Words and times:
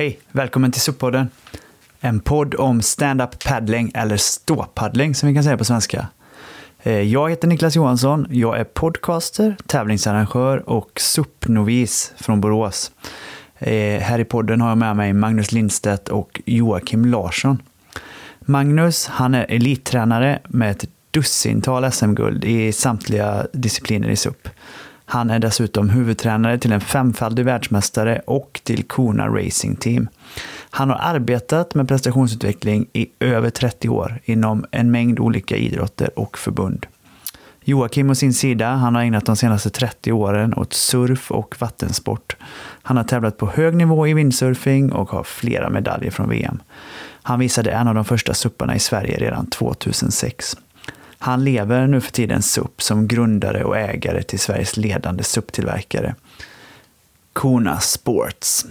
Hej, 0.00 0.18
välkommen 0.32 0.72
till 0.72 0.80
SUP-podden. 0.80 1.28
En 2.00 2.20
podd 2.20 2.54
om 2.54 2.82
stand-up 2.82 3.44
paddling, 3.44 3.90
eller 3.94 4.16
ståpaddling 4.16 5.14
som 5.14 5.28
vi 5.28 5.34
kan 5.34 5.44
säga 5.44 5.56
på 5.56 5.64
svenska. 5.64 6.08
Eh, 6.82 7.00
jag 7.00 7.30
heter 7.30 7.48
Niklas 7.48 7.76
Johansson, 7.76 8.26
jag 8.30 8.60
är 8.60 8.64
podcaster, 8.64 9.56
tävlingsarrangör 9.66 10.68
och 10.68 10.90
SUP-novis 11.00 12.12
från 12.16 12.40
Borås. 12.40 12.92
Eh, 13.58 14.00
här 14.00 14.18
i 14.18 14.24
podden 14.24 14.60
har 14.60 14.68
jag 14.68 14.78
med 14.78 14.96
mig 14.96 15.12
Magnus 15.12 15.52
Lindstedt 15.52 16.08
och 16.08 16.40
Joakim 16.46 17.04
Larsson. 17.04 17.62
Magnus, 18.40 19.06
han 19.06 19.34
är 19.34 19.46
elittränare 19.48 20.38
med 20.48 20.70
ett 20.70 20.84
dussintal 21.10 21.92
SM-guld 21.92 22.44
i 22.44 22.72
samtliga 22.72 23.46
discipliner 23.52 24.08
i 24.08 24.16
SUP. 24.16 24.48
Han 25.12 25.30
är 25.30 25.38
dessutom 25.38 25.90
huvudtränare 25.90 26.58
till 26.58 26.72
en 26.72 26.80
femfaldig 26.80 27.44
världsmästare 27.44 28.22
och 28.26 28.60
till 28.64 28.84
Kona 28.84 29.28
Racing 29.28 29.76
Team. 29.76 30.08
Han 30.70 30.90
har 30.90 30.96
arbetat 30.96 31.74
med 31.74 31.88
prestationsutveckling 31.88 32.86
i 32.92 33.06
över 33.20 33.50
30 33.50 33.88
år 33.88 34.20
inom 34.24 34.64
en 34.70 34.90
mängd 34.90 35.20
olika 35.20 35.56
idrotter 35.56 36.18
och 36.18 36.38
förbund. 36.38 36.86
Joakim 37.64 38.10
å 38.10 38.14
sin 38.14 38.34
sida, 38.34 38.68
han 38.68 38.94
har 38.94 39.02
ägnat 39.02 39.26
de 39.26 39.36
senaste 39.36 39.70
30 39.70 40.12
åren 40.12 40.54
åt 40.54 40.72
surf 40.72 41.30
och 41.30 41.56
vattensport. 41.58 42.36
Han 42.82 42.96
har 42.96 43.04
tävlat 43.04 43.36
på 43.36 43.46
hög 43.46 43.76
nivå 43.76 44.06
i 44.06 44.14
windsurfing 44.14 44.92
och 44.92 45.10
har 45.10 45.24
flera 45.24 45.70
medaljer 45.70 46.10
från 46.10 46.28
VM. 46.28 46.62
Han 47.22 47.40
visade 47.40 47.70
en 47.70 47.88
av 47.88 47.94
de 47.94 48.04
första 48.04 48.34
supparna 48.34 48.76
i 48.76 48.78
Sverige 48.78 49.16
redan 49.18 49.46
2006. 49.46 50.56
Han 51.22 51.44
lever 51.44 51.86
nu 51.86 52.00
för 52.00 52.12
tiden 52.12 52.42
SUP 52.42 52.82
som 52.82 53.08
grundare 53.08 53.64
och 53.64 53.78
ägare 53.78 54.22
till 54.22 54.38
Sveriges 54.38 54.76
ledande 54.76 55.24
SUP-tillverkare, 55.24 56.14
Kona 57.32 57.80
Sports. 57.80 58.66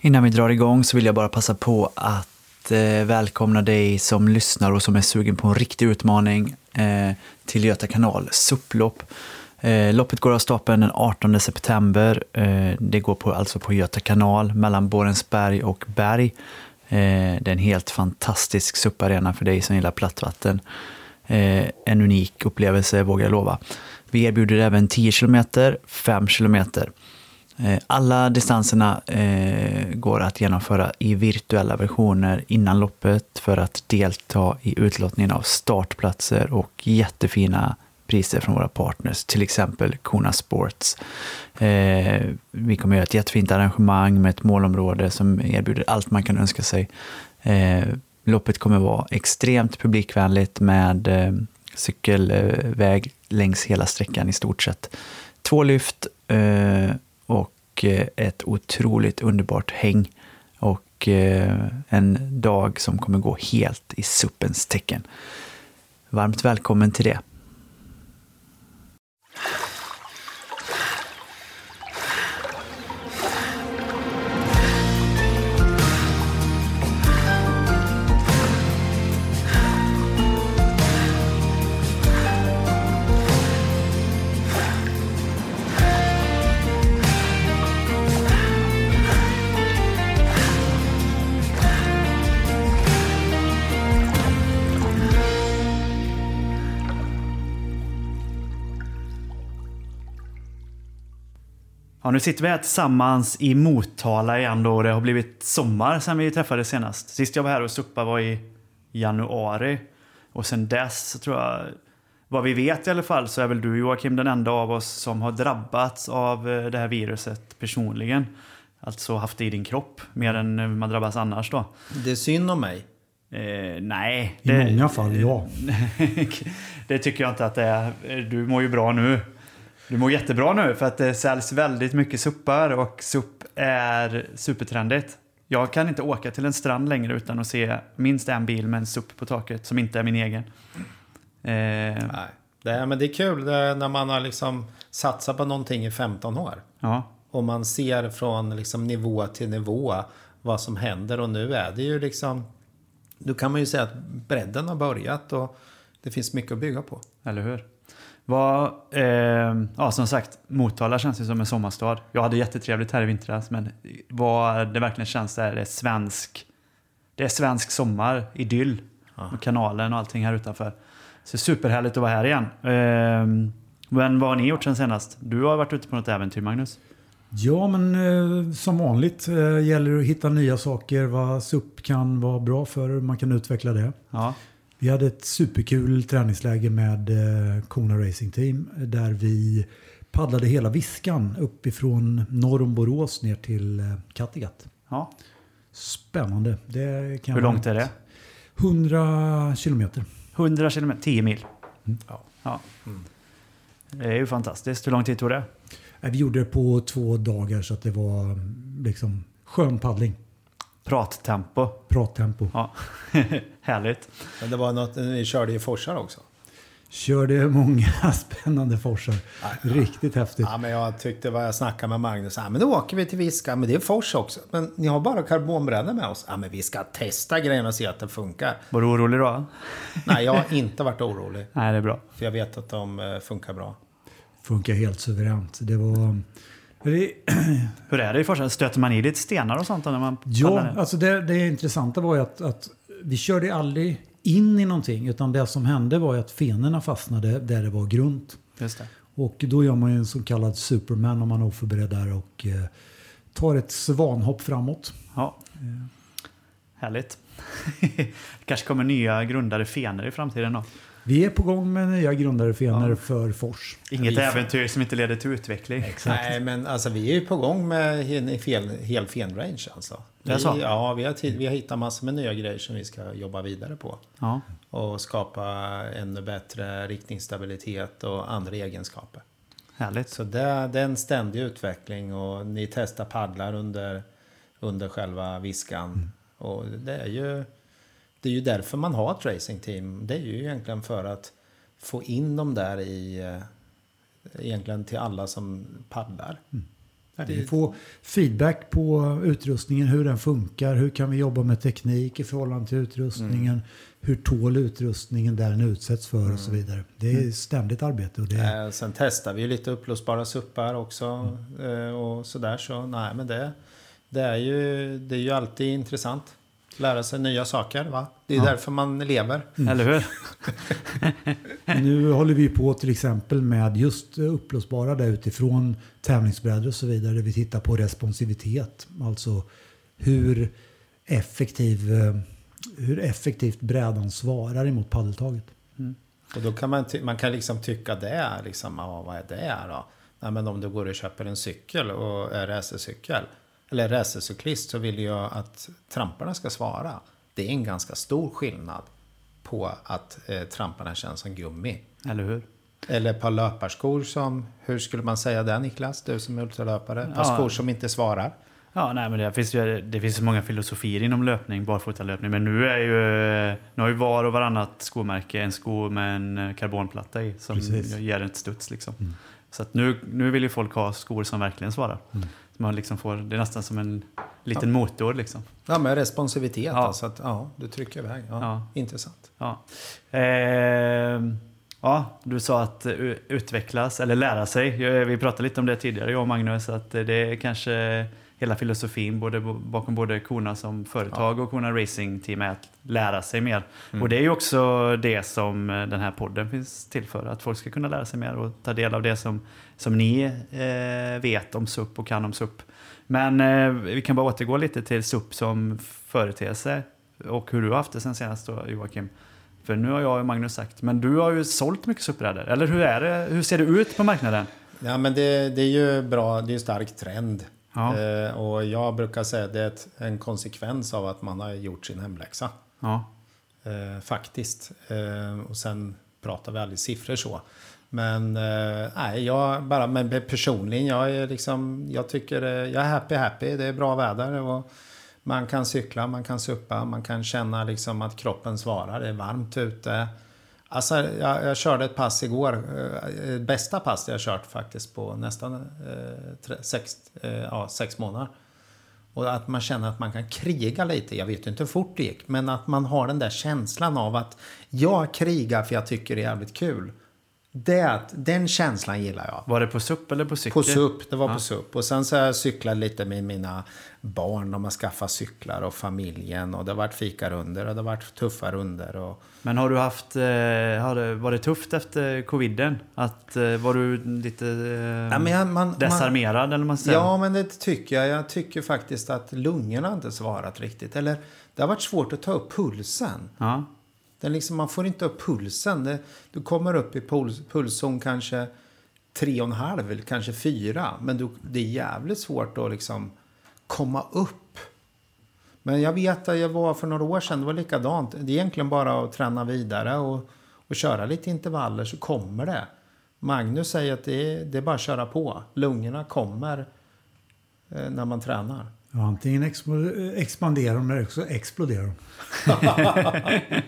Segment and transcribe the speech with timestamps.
[0.00, 4.28] Innan vi drar igång så vill jag bara passa på att eh, välkomna dig som
[4.28, 7.12] lyssnar och som är sugen på en riktig utmaning Eh,
[7.44, 9.02] till Göta kanal, SUP-lopp.
[9.60, 12.24] Eh, loppet går av stapeln den 18 september.
[12.32, 16.34] Eh, det går på, alltså på Göta kanal mellan Borensberg och Berg.
[16.88, 20.60] Eh, det är en helt fantastisk SUP-arena för dig som gillar plattvatten.
[21.26, 23.58] Eh, en unik upplevelse vågar jag lova.
[24.10, 25.44] Vi erbjuder även 10 km,
[25.86, 26.64] 5 km.
[27.64, 34.56] Eh, alla distanserna eh, går att genomföra i virtuella versioner innan loppet för att delta
[34.62, 40.96] i utlottningen av startplatser och jättefina priser från våra partners, till exempel Kona Sports.
[41.58, 46.38] Eh, vi kommer göra ett jättefint arrangemang med ett målområde som erbjuder allt man kan
[46.38, 46.88] önska sig.
[47.42, 47.84] Eh,
[48.24, 51.32] loppet kommer vara extremt publikvänligt med eh,
[51.74, 54.96] cykelväg längs hela sträckan i stort sett.
[55.42, 56.90] Två lyft eh,
[57.30, 60.10] och eh, ett otroligt underbart häng
[60.58, 65.06] och eh, en dag som kommer gå helt i suppens tecken.
[66.10, 67.18] Varmt välkommen till det.
[102.02, 104.82] Ja, nu sitter vi här tillsammans i Motala igen då.
[104.82, 107.08] Det har blivit sommar sedan vi träffades senast.
[107.08, 108.38] Sist jag var här och suppade var i
[108.92, 109.78] januari.
[110.32, 111.66] Och sen dess så tror jag,
[112.28, 114.86] vad vi vet i alla fall, så är väl du Joakim den enda av oss
[114.86, 118.26] som har drabbats av eh, det här viruset personligen.
[118.80, 121.64] Alltså haft det i din kropp, mer än eh, man drabbas annars då.
[122.04, 122.84] Det är synd om mig.
[123.30, 124.40] Eh, nej.
[124.42, 125.46] I många fall, ja.
[126.88, 127.92] det tycker jag inte att det är.
[128.30, 129.20] Du mår ju bra nu.
[129.90, 135.18] Du mår jättebra nu för att det säljs väldigt mycket suppar och supp är supertrendigt.
[135.48, 138.78] Jag kan inte åka till en strand längre utan att se minst en bil med
[138.78, 140.42] en supp på taket som inte är min egen.
[140.42, 140.82] Eh,
[141.42, 142.28] Nej.
[142.62, 145.86] Det är, men det är kul det är när man har liksom satsat på någonting
[145.86, 146.62] i 15 år.
[146.80, 147.02] ja.
[147.30, 149.94] Och man ser från liksom nivå till nivå
[150.42, 151.20] vad som händer.
[151.20, 152.44] Och nu är det ju liksom...
[153.18, 153.94] Då kan man ju säga att
[154.28, 155.58] bredden har börjat och
[156.02, 157.00] det finns mycket att bygga på.
[157.24, 157.64] Eller hur?
[158.30, 161.98] Vad, eh, ja, som sagt, Motala känns ju som en sommarstad.
[162.12, 163.68] Jag hade jättetrevligt här i vintras, men
[164.08, 166.46] vad det verkligen känns är det är svensk,
[167.14, 168.82] det är svensk sommar, idyll.
[169.30, 170.72] Med kanalen och allting här utanför.
[171.24, 172.44] Så superhärligt att vara här igen.
[172.62, 173.50] Eh,
[173.88, 175.18] men vad har ni gjort sen senast?
[175.20, 176.78] Du har varit ute på något äventyr, Magnus?
[177.30, 181.06] Ja, men eh, som vanligt eh, gäller det att hitta nya saker.
[181.06, 182.88] Vad SUP kan vara bra för.
[182.88, 183.92] Man kan utveckla det.
[184.10, 184.34] Ja.
[184.82, 188.70] Vi hade ett superkul träningsläge med eh, Kona Racing Team.
[188.76, 189.66] Där vi
[190.10, 194.66] paddlade hela Viskan uppifrån norr om Borås ner till eh, Kattegatt.
[194.88, 195.10] ja.
[195.72, 196.58] Spännande.
[196.66, 197.88] Det kan Hur långt är det?
[198.60, 200.04] 100 kilometer.
[200.36, 201.44] 100 kilometer, 10 mil.
[202.08, 202.22] Ja.
[202.42, 202.60] Ja.
[203.90, 204.86] Det är ju fantastiskt.
[204.86, 205.42] Hur lång tid tog det?
[206.00, 210.14] Eh, Vi gjorde det på två dagar så att det var mm, liksom skön paddling.
[210.90, 211.68] Prattempo.
[211.88, 212.48] Prattempo.
[212.52, 212.70] Ja,
[213.60, 214.08] härligt.
[214.40, 216.20] Men det var något, ni körde i forsar också.
[216.88, 219.14] Körde många spännande forsar.
[219.62, 220.46] Riktigt häftigt.
[220.50, 222.36] Ja, men jag tyckte vad jag snackade med Magnus.
[222.36, 223.56] Ja, men då åker vi till Viska.
[223.56, 224.40] Men det är fors också.
[224.50, 226.24] Men ni har bara karbonbrännor med oss.
[226.28, 228.56] Ja, men vi ska testa grejen och se att det funkar.
[228.70, 229.44] Var du orolig då?
[230.06, 231.46] Nej, jag har inte varit orolig.
[231.52, 232.00] Nej, det är bra.
[232.14, 233.76] För jag vet att de eh, funkar bra.
[234.42, 235.58] Funkar helt suveränt.
[235.62, 236.20] Det var...
[236.82, 237.12] Det,
[237.88, 238.50] Hur är det i Forsa?
[238.50, 242.14] Stöter man i lite stenar och sånt när man ja, alltså det, det intressanta var
[242.14, 242.68] ju att, att
[243.02, 245.08] vi körde aldrig in i någonting.
[245.08, 248.38] Utan det som hände var ju att fenorna fastnade där det var grunt.
[248.58, 248.86] Just det.
[249.14, 252.46] Och då gör man ju en så kallad superman om man är oförberedd där och
[252.46, 252.64] eh,
[253.32, 254.94] tar ett svanhopp framåt.
[255.16, 255.38] Ja.
[256.74, 257.18] Härligt.
[258.44, 260.64] kanske kommer nya grundare fenor i framtiden då.
[261.04, 263.76] Vi är på gång med nya grundare fenor för Fors.
[263.90, 265.84] Inget Vi- äventyr som inte leder till utveckling.
[266.06, 270.02] Nej, men alltså vi är ju på gång med en hel, hel fenrange alltså.
[270.22, 270.58] Vi, så?
[270.60, 273.42] ja, vi har, tid, vi har hittat massor med nya grejer som vi ska jobba
[273.42, 273.98] vidare på.
[274.20, 274.40] Ja.
[274.70, 275.44] Och skapa
[275.94, 279.22] ännu bättre riktningsstabilitet och andra egenskaper.
[279.76, 280.08] Härligt.
[280.08, 284.02] Så det, det är en ständig utveckling och ni testar paddlar under,
[284.60, 286.12] under själva viskan.
[286.38, 287.44] Och det är ju
[288.20, 290.06] det är ju därför man har ett racingteam.
[290.06, 291.32] Det är ju egentligen för att
[291.78, 293.42] få in dem där i eh,
[294.38, 296.40] egentligen till alla som paddlar.
[297.26, 302.24] Vi får feedback på utrustningen, hur den funkar, hur kan vi jobba med teknik i
[302.24, 303.62] förhållande till utrustningen,
[304.00, 306.84] hur tål utrustningen där den utsätts för och så vidare.
[306.96, 308.20] Det är ständigt arbete.
[308.20, 312.56] Och det, Eh, sen testar vi lite upplösbara suppar också eh, och sådär.
[312.56, 313.52] Så nej, men det,
[314.08, 316.36] det, är ju, det är ju alltid intressant.
[316.76, 318.06] Lära sig nya saker, va?
[318.26, 319.46] Det är därför man lever.
[319.68, 320.06] Eller hur?
[321.82, 327.14] Nu håller vi på till exempel med just upplösbara där utifrån tävlingsbrädor och så vidare.
[327.14, 328.88] Där vi tittar på responsivitet.
[329.02, 329.42] Alltså
[329.96, 330.54] hur,
[331.06, 332.16] effektiv, eh,
[332.76, 335.44] hur effektivt brädan svarar emot paddeltaget.
[336.36, 339.56] Och då kan man, man kan liksom tycka det är liksom, ja, vad är det
[339.68, 339.86] då?
[340.20, 343.24] Nej, men om du går och köper en cykel och är racercykel
[343.70, 347.00] eller racercyklist så vill jag att tramparna ska svara.
[347.34, 348.82] Det är en ganska stor skillnad
[349.42, 351.80] på att eh, tramparna känns som gummi.
[352.10, 352.42] Eller hur?
[352.88, 356.02] Eller ett par löparskor som, hur skulle man säga det Niklas?
[356.02, 357.02] Du som är ultralöpare.
[357.02, 357.34] Ett par Ja.
[357.36, 358.34] skor som inte svarar.
[358.72, 362.30] Ja, nej, men det finns ju det finns så många filosofier inom löpning, barfotalöpning.
[362.30, 366.38] Men nu är ju, nu har ju var och varannat skomärke en sko med en
[366.38, 367.96] eh, karbonplatta i som Precis.
[367.96, 368.70] ger ett studs.
[368.70, 368.94] Liksom.
[369.50, 371.98] Så att nu, nu vill ju folk ha skor som verkligen svarar.
[372.12, 372.18] Så
[372.60, 374.04] man liksom får, det är nästan som en
[374.44, 375.14] liten motor.
[375.14, 375.42] Liksom.
[375.66, 376.64] Ja, med responsivitet.
[376.64, 376.72] Ja.
[376.76, 378.24] Alltså att, ja, du trycker iväg.
[378.28, 378.66] Ja, Ja.
[378.74, 379.30] Intressant.
[379.38, 379.64] Ja.
[380.10, 381.36] Ehm,
[381.80, 382.92] ja, du sa att eh,
[383.28, 384.84] utvecklas eller lära sig.
[384.84, 388.06] Eh, Vi pratade lite om det tidigare, jag och Magnus, att eh, det är kanske
[388.40, 393.22] hela filosofin både, bakom både Kona som företag och Kona Racing Team är att lära
[393.22, 393.62] sig mer.
[394.00, 397.42] Och det är ju också det som eh, den här podden finns till för, att
[397.42, 399.40] folk ska kunna lära sig mer och ta del av det som,
[399.76, 402.62] som ni eh, vet om SUP och kan om SUP.
[403.06, 406.82] Men eh, vi kan bara återgå lite till SUP som företeelse
[407.28, 409.08] och hur du har haft det sen senast då, Joakim.
[409.64, 412.48] För nu har jag och Magnus sagt, men du har ju sålt mycket SUP-brädor.
[412.48, 413.34] Eller hur, är det?
[413.34, 414.46] hur ser det ut på marknaden?
[414.78, 416.40] Ja, men det, det är ju bra.
[416.40, 417.44] Det är en stark trend.
[417.72, 417.98] Ja.
[417.98, 421.52] Eh, och jag brukar säga att det är ett, en konsekvens av att man har
[421.52, 422.48] gjort sin hemläxa.
[422.80, 423.04] Ja,
[423.62, 424.72] Eh, faktiskt.
[424.88, 427.40] Eh, och sen pratar vi aldrig siffror så.
[427.88, 432.88] Men eh, nej, jag bara men personligen, jag är liksom, jag tycker, eh, jag är
[432.88, 433.56] happy happy.
[433.56, 434.70] Det är bra väder och
[435.22, 439.00] man kan cykla, man kan suppa, man kan känna liksom att kroppen svarar.
[439.00, 440.08] Det är varmt ute.
[440.72, 445.16] Alltså, jag, jag körde ett pass igår, eh, eh, bästa pass jag kört faktiskt på
[445.16, 448.28] nästan eh, tre, sex, eh, ja, sex månader.
[449.14, 451.16] Och att man känner att man kan kriga lite.
[451.16, 452.28] Jag vet ju inte hur fort det gick.
[452.28, 454.36] Men att man har den där känslan av att
[454.68, 456.92] jag krigar för jag tycker det är jävligt kul.
[457.52, 459.52] Det, den känslan gillar jag.
[459.52, 460.52] var det på SUP eller på cykel?
[460.52, 461.34] På SUP, det var Ja.
[461.34, 461.76] på SUP.
[461.76, 463.64] Och sen så har jag cyklat lite med mina
[464.00, 464.50] barn.
[464.50, 466.54] De har skaffat cyklar och familjen.
[466.54, 468.96] Och det har varit fikarunder och det har varit tuffa runder.
[468.96, 469.22] Och...
[469.42, 470.22] Men har du haft, eh,
[470.82, 472.78] har det, var det tufft efter coviden?
[472.94, 476.98] Att, eh, var du lite eh, Ja, jag, man, man, desarmerad eller vad man säger?
[476.98, 478.08] Ja, men det tycker jag.
[478.08, 480.96] Jag tycker faktiskt att lungorna inte svarat riktigt.
[480.96, 481.16] Eller
[481.54, 483.30] det har varit svårt att ta upp pulsen.
[483.38, 483.64] Ja.
[484.20, 485.84] Den liksom, man får inte upp pulsen.
[485.84, 485.98] Det,
[486.30, 488.46] du kommer upp i puls, pulszon kanske
[489.12, 490.94] tre och en halv eller kanske fyra.
[491.00, 493.10] Men du, det är jävligt svårt att liksom
[493.66, 494.58] komma upp.
[495.62, 498.10] Men jag vet att jag var för några år sedan, det var likadant.
[498.10, 500.30] Det är egentligen bara att träna vidare och,
[500.68, 502.66] och köra lite intervaller så kommer det.
[503.18, 505.42] Magnus säger att det är, det är bara att köra på.
[505.54, 506.58] Lungorna kommer
[507.68, 508.66] eh, när man tränar.
[508.92, 509.42] Ja, antingen
[510.16, 511.92] expanderar de eller också exploderar de.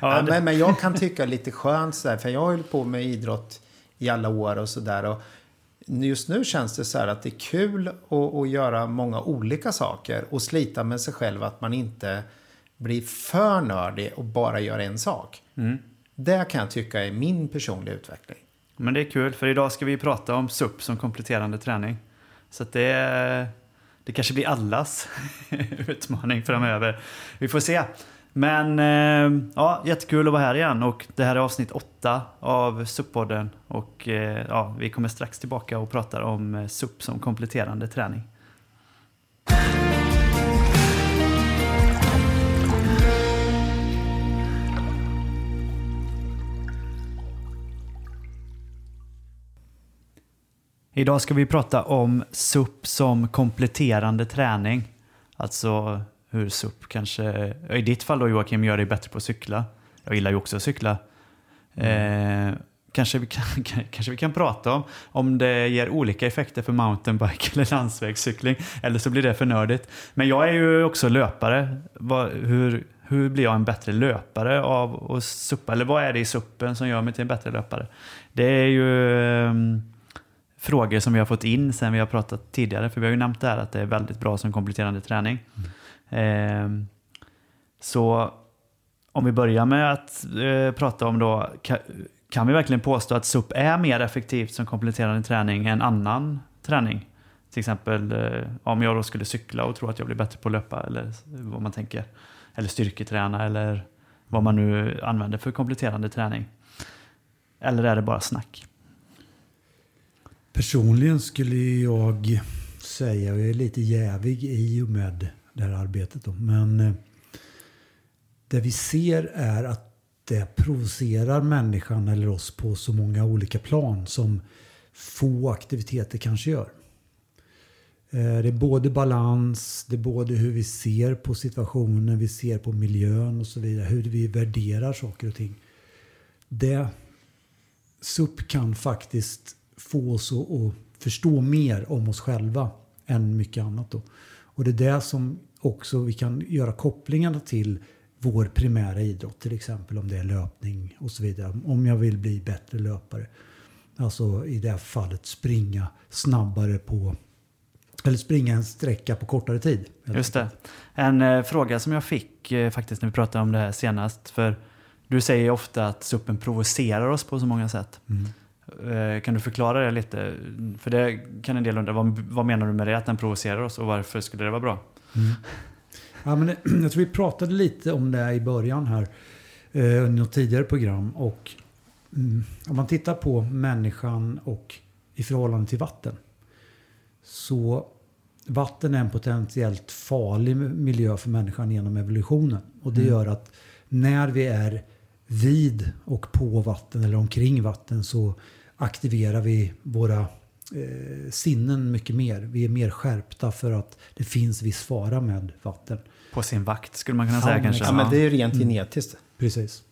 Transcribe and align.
Ja, 0.00 0.22
men, 0.28 0.44
men 0.44 0.58
jag 0.58 0.80
kan 0.80 0.94
tycka 0.94 1.24
lite 1.24 1.50
skönt 1.50 1.94
sådär, 1.94 2.16
för 2.16 2.28
jag 2.28 2.40
har 2.40 2.46
hållit 2.46 2.70
på 2.70 2.84
med 2.84 3.04
idrott 3.04 3.60
i 3.98 4.08
alla 4.08 4.28
år 4.28 4.56
och 4.56 4.68
sådär. 4.68 5.16
Just 5.86 6.28
nu 6.28 6.44
känns 6.44 6.76
det 6.76 6.84
så 6.84 6.98
här 6.98 7.06
att 7.06 7.22
det 7.22 7.28
är 7.28 7.38
kul 7.38 7.88
att, 7.88 8.34
att 8.34 8.48
göra 8.48 8.86
många 8.86 9.20
olika 9.20 9.72
saker 9.72 10.24
och 10.30 10.42
slita 10.42 10.84
med 10.84 11.00
sig 11.00 11.14
själv 11.14 11.42
att 11.42 11.60
man 11.60 11.72
inte 11.72 12.22
blir 12.76 13.02
för 13.02 13.60
nördig 13.60 14.12
och 14.16 14.24
bara 14.24 14.60
gör 14.60 14.78
en 14.78 14.98
sak. 14.98 15.42
Det 16.14 16.48
kan 16.50 16.60
jag 16.60 16.70
tycka 16.70 17.04
är 17.04 17.12
min 17.12 17.48
personliga 17.48 17.94
utveckling. 17.94 18.38
Men 18.76 18.94
det 18.94 19.00
är 19.00 19.10
kul, 19.10 19.32
för 19.32 19.46
idag 19.46 19.72
ska 19.72 19.84
vi 19.84 19.96
prata 19.96 20.34
om 20.34 20.48
SUP 20.48 20.82
som 20.82 20.96
kompletterande 20.96 21.58
träning. 21.58 21.96
Så 22.50 22.62
att 22.62 22.72
det, 22.72 23.48
det 24.04 24.12
kanske 24.12 24.34
blir 24.34 24.48
allas 24.48 25.08
utmaning 25.88 26.42
framöver. 26.42 26.98
Vi 27.38 27.48
får 27.48 27.60
se. 27.60 27.82
Men 28.36 28.78
eh, 28.78 29.48
ja, 29.54 29.82
jättekul 29.84 30.26
att 30.26 30.32
vara 30.32 30.42
här 30.42 30.54
igen 30.54 30.82
och 30.82 31.06
det 31.14 31.24
här 31.24 31.36
är 31.36 31.40
avsnitt 31.40 31.70
åtta 31.70 32.22
av 32.40 32.84
SUP-podden. 32.84 33.50
Och 33.68 34.08
eh, 34.08 34.46
ja, 34.48 34.76
vi 34.78 34.90
kommer 34.90 35.08
strax 35.08 35.38
tillbaka 35.38 35.78
och 35.78 35.90
pratar 35.90 36.20
om 36.20 36.54
eh, 36.54 36.66
SUP 36.66 37.02
som 37.02 37.18
kompletterande 37.18 37.88
träning. 37.88 38.22
Idag 50.96 51.20
ska 51.20 51.34
vi 51.34 51.46
prata 51.46 51.82
om 51.82 52.24
SUP 52.30 52.86
som 52.86 53.28
kompletterande 53.28 54.24
träning. 54.24 54.82
Alltså 55.36 56.00
hur 56.30 56.48
SUP 56.48 56.88
kanske, 56.88 57.54
i 57.70 57.82
ditt 57.82 58.02
fall 58.02 58.18
då 58.18 58.28
Joakim, 58.28 58.64
gör 58.64 58.76
dig 58.76 58.86
bättre 58.86 59.10
på 59.10 59.16
att 59.16 59.22
cykla. 59.22 59.64
Jag 60.04 60.14
gillar 60.14 60.30
ju 60.30 60.36
också 60.36 60.56
att 60.56 60.62
cykla. 60.62 60.96
Eh, 61.74 62.52
kanske, 62.92 63.18
vi 63.18 63.26
kan, 63.26 63.44
kanske 63.90 64.10
vi 64.10 64.16
kan 64.16 64.32
prata 64.32 64.72
om 64.72 64.82
om 65.04 65.38
det 65.38 65.68
ger 65.68 65.88
olika 65.88 66.26
effekter 66.26 66.62
för 66.62 66.72
mountainbike 66.72 67.50
eller 67.54 67.70
landsvägscykling. 67.70 68.56
Eller 68.82 68.98
så 68.98 69.10
blir 69.10 69.22
det 69.22 69.34
för 69.34 69.46
nördigt. 69.46 69.88
Men 70.14 70.28
jag 70.28 70.48
är 70.48 70.52
ju 70.52 70.84
också 70.84 71.08
löpare. 71.08 71.76
Vad, 71.94 72.30
hur, 72.30 72.86
hur 73.02 73.28
blir 73.28 73.44
jag 73.44 73.54
en 73.54 73.64
bättre 73.64 73.92
löpare 73.92 74.62
av 74.62 75.12
att 75.12 75.24
suppa? 75.24 75.72
Eller 75.72 75.84
vad 75.84 76.04
är 76.04 76.12
det 76.12 76.18
i 76.18 76.24
suppen 76.24 76.76
som 76.76 76.88
gör 76.88 77.02
mig 77.02 77.14
till 77.14 77.22
en 77.22 77.28
bättre 77.28 77.50
löpare? 77.50 77.86
Det 78.32 78.44
är 78.44 78.66
ju 78.66 79.93
frågor 80.64 81.00
som 81.00 81.12
vi 81.12 81.18
har 81.18 81.26
fått 81.26 81.44
in 81.44 81.72
sen 81.72 81.92
vi 81.92 81.98
har 81.98 82.06
pratat 82.06 82.52
tidigare. 82.52 82.90
För 82.90 83.00
vi 83.00 83.06
har 83.06 83.10
ju 83.10 83.16
nämnt 83.16 83.40
det 83.40 83.48
här 83.48 83.58
att 83.58 83.72
det 83.72 83.80
är 83.80 83.86
väldigt 83.86 84.20
bra 84.20 84.38
som 84.38 84.52
kompletterande 84.52 85.00
träning. 85.00 85.38
Ehm, 86.10 86.86
så 87.80 88.34
om 89.12 89.24
vi 89.24 89.32
börjar 89.32 89.66
med 89.66 89.92
att 89.92 90.24
eh, 90.24 90.72
prata 90.72 91.06
om 91.06 91.18
då, 91.18 91.50
kan, 91.62 91.78
kan 92.30 92.46
vi 92.46 92.52
verkligen 92.52 92.80
påstå 92.80 93.14
att 93.14 93.24
SUP 93.24 93.52
är 93.54 93.78
mer 93.78 94.00
effektivt 94.00 94.52
som 94.54 94.66
kompletterande 94.66 95.22
träning 95.22 95.66
än 95.66 95.82
annan 95.82 96.40
träning? 96.62 97.10
Till 97.50 97.60
exempel 97.60 98.12
eh, 98.12 98.48
om 98.62 98.82
jag 98.82 98.96
då 98.96 99.02
skulle 99.02 99.24
cykla 99.24 99.64
och 99.64 99.76
tro 99.76 99.88
att 99.88 99.98
jag 99.98 100.06
blir 100.06 100.16
bättre 100.16 100.38
på 100.38 100.48
att 100.48 100.52
löpa 100.52 100.82
eller 100.82 101.12
vad 101.24 101.62
man 101.62 101.72
tänker. 101.72 102.04
Eller 102.54 102.68
styrketräna 102.68 103.44
eller 103.44 103.86
vad 104.28 104.42
man 104.42 104.56
nu 104.56 105.00
använder 105.02 105.38
för 105.38 105.50
kompletterande 105.50 106.08
träning. 106.08 106.44
Eller 107.60 107.84
är 107.84 107.96
det 107.96 108.02
bara 108.02 108.20
snack? 108.20 108.66
Personligen 110.54 111.20
skulle 111.20 111.56
jag 111.56 112.40
säga, 112.78 113.32
och 113.32 113.40
jag 113.40 113.48
är 113.48 113.54
lite 113.54 113.80
jävig 113.80 114.44
i 114.44 114.82
och 114.82 114.88
med 114.88 115.28
det 115.52 115.62
här 115.62 115.72
arbetet 115.72 116.24
då, 116.24 116.32
men 116.32 116.80
eh, 116.80 116.92
det 118.48 118.60
vi 118.60 118.70
ser 118.70 119.24
är 119.34 119.64
att 119.64 119.96
det 120.24 120.56
provocerar 120.56 121.42
människan 121.42 122.08
eller 122.08 122.28
oss 122.28 122.56
på 122.56 122.74
så 122.74 122.92
många 122.92 123.24
olika 123.24 123.58
plan 123.58 124.06
som 124.06 124.40
få 124.92 125.50
aktiviteter 125.50 126.18
kanske 126.18 126.50
gör. 126.50 126.68
Eh, 128.10 128.38
det 128.42 128.48
är 128.48 128.52
både 128.52 128.90
balans, 128.90 129.86
det 129.88 129.96
är 129.96 130.00
både 130.00 130.34
hur 130.34 130.52
vi 130.52 130.64
ser 130.64 131.14
på 131.14 131.34
situationen, 131.34 132.18
vi 132.18 132.28
ser 132.28 132.58
på 132.58 132.72
miljön 132.72 133.40
och 133.40 133.46
så 133.46 133.60
vidare. 133.60 133.86
Hur 133.86 134.02
vi 134.02 134.26
värderar 134.26 134.92
saker 134.92 135.28
och 135.28 135.34
ting. 135.34 135.54
Det 136.48 136.86
SUP 138.00 138.48
kan 138.48 138.74
faktiskt 138.74 139.56
få 139.86 140.14
oss 140.14 140.32
att 140.32 140.38
att 140.38 141.02
förstå 141.02 141.40
mer 141.40 141.92
om 141.92 142.08
oss 142.08 142.20
själva 142.20 142.70
än 143.06 143.36
mycket 143.36 143.64
annat. 143.64 143.90
Då. 143.90 144.02
Och 144.42 144.64
det 144.64 144.70
är 144.70 144.94
det 144.94 145.00
som 145.00 145.38
också 145.60 146.02
vi 146.02 146.12
kan 146.12 146.42
göra 146.48 146.72
kopplingarna 146.72 147.40
till 147.40 147.78
vår 148.18 148.44
primära 148.44 149.00
idrott. 149.00 149.40
Till 149.40 149.52
exempel 149.52 149.98
om 149.98 150.08
det 150.08 150.16
är 150.16 150.24
löpning 150.24 150.96
och 151.00 151.10
så 151.10 151.22
vidare. 151.22 151.60
Om 151.64 151.86
jag 151.86 151.96
vill 151.96 152.18
bli 152.18 152.40
bättre 152.40 152.78
löpare. 152.78 153.26
Alltså 153.96 154.46
i 154.46 154.58
det 154.58 154.70
här 154.70 154.78
fallet 154.78 155.26
springa 155.26 155.86
snabbare 156.10 156.78
på 156.78 157.16
eller 158.04 158.16
springa 158.16 158.54
en 158.54 158.64
sträcka 158.64 159.16
på 159.16 159.26
kortare 159.26 159.58
tid. 159.58 159.86
Just 160.04 160.34
det. 160.34 160.48
En 160.94 161.22
eh, 161.22 161.42
fråga 161.42 161.78
som 161.78 161.92
jag 161.92 162.04
fick 162.04 162.52
eh, 162.52 162.70
faktiskt 162.70 163.02
när 163.02 163.08
vi 163.08 163.12
pratade 163.12 163.42
om 163.42 163.52
det 163.52 163.58
här 163.58 163.72
senast. 163.72 164.30
För 164.30 164.56
du 165.08 165.20
säger 165.20 165.44
ju 165.44 165.50
ofta 165.50 165.86
att 165.86 166.04
suppen 166.04 166.38
provocerar 166.38 167.08
oss 167.08 167.24
på 167.24 167.40
så 167.40 167.46
många 167.46 167.68
sätt. 167.68 168.00
Eh, 168.08 168.14
kan 169.24 169.34
du 169.34 169.40
förklara 169.40 169.84
det 169.84 169.90
lite? 169.90 170.34
För 170.78 170.90
det 170.90 171.20
kan 171.42 171.56
en 171.56 171.62
del 171.62 171.78
undra. 171.78 171.92
Vad, 171.92 172.18
vad 172.18 172.46
menar 172.46 172.66
du 172.66 172.72
med 172.72 172.86
det? 172.86 172.96
Att 172.96 173.06
den 173.06 173.16
provocerar 173.16 173.60
oss 173.60 173.78
och 173.78 173.86
varför 173.86 174.20
skulle 174.20 174.44
det 174.44 174.50
vara 174.50 174.60
bra? 174.60 174.82
Ja, 176.24 176.36
men 176.36 176.48
jag 176.82 176.92
tror 176.92 177.04
vi 177.04 177.06
pratade 177.06 177.52
lite 177.52 177.92
om 177.92 178.10
det 178.12 178.32
i 178.32 178.40
början 178.40 178.86
här. 178.86 179.02
eh, 179.72 179.82
Under 179.84 180.10
något 180.22 180.32
tidigare 180.32 180.64
program. 180.64 181.16
Och 181.16 181.50
mm, 182.16 182.44
om 182.68 182.76
man 182.76 182.86
tittar 182.86 183.14
på 183.14 183.42
människan 183.42 184.40
och 184.44 184.74
i 185.14 185.22
förhållande 185.22 185.66
till 185.66 185.78
vatten. 185.78 186.16
Så 187.22 187.86
vatten 188.46 188.94
är 188.94 189.00
en 189.00 189.10
potentiellt 189.10 189.90
farlig 189.92 190.56
miljö 190.56 191.16
för 191.16 191.28
människan 191.30 191.70
genom 191.70 191.96
evolutionen. 191.96 192.60
Och 192.82 192.92
det 192.92 193.02
gör 193.02 193.26
att 193.26 193.50
när 193.88 194.28
vi 194.28 194.46
är 194.46 194.82
vid 195.26 195.92
och 196.04 196.32
på 196.32 196.60
vatten 196.60 197.04
eller 197.04 197.16
omkring 197.16 197.62
vatten 197.62 198.04
så 198.04 198.34
aktiverar 198.76 199.40
vi 199.40 199.72
våra 199.82 200.20
eh, 200.20 201.30
sinnen 201.30 201.90
mycket 201.90 202.16
mer. 202.16 202.40
Vi 202.40 202.64
är 202.64 202.68
mer 202.68 202.90
skärpta 202.90 203.52
för 203.52 203.72
att 203.72 203.98
det 204.14 204.24
finns 204.24 204.62
viss 204.62 204.78
fara 204.78 205.20
med 205.20 205.52
vatten. 205.62 205.98
På 206.32 206.42
sin 206.42 206.64
vakt 206.64 206.96
skulle 206.96 207.16
man 207.16 207.26
kunna 207.26 207.38
Ja, 207.38 207.44
säga 207.44 207.62
kanske. 207.62 207.84
Ja, 207.84 207.92
men 207.92 208.10
det 208.10 208.16
är 208.16 208.22
ju 208.22 208.30
rent 208.30 208.54
genetiskt. 208.54 209.16
Precis. 209.38 209.82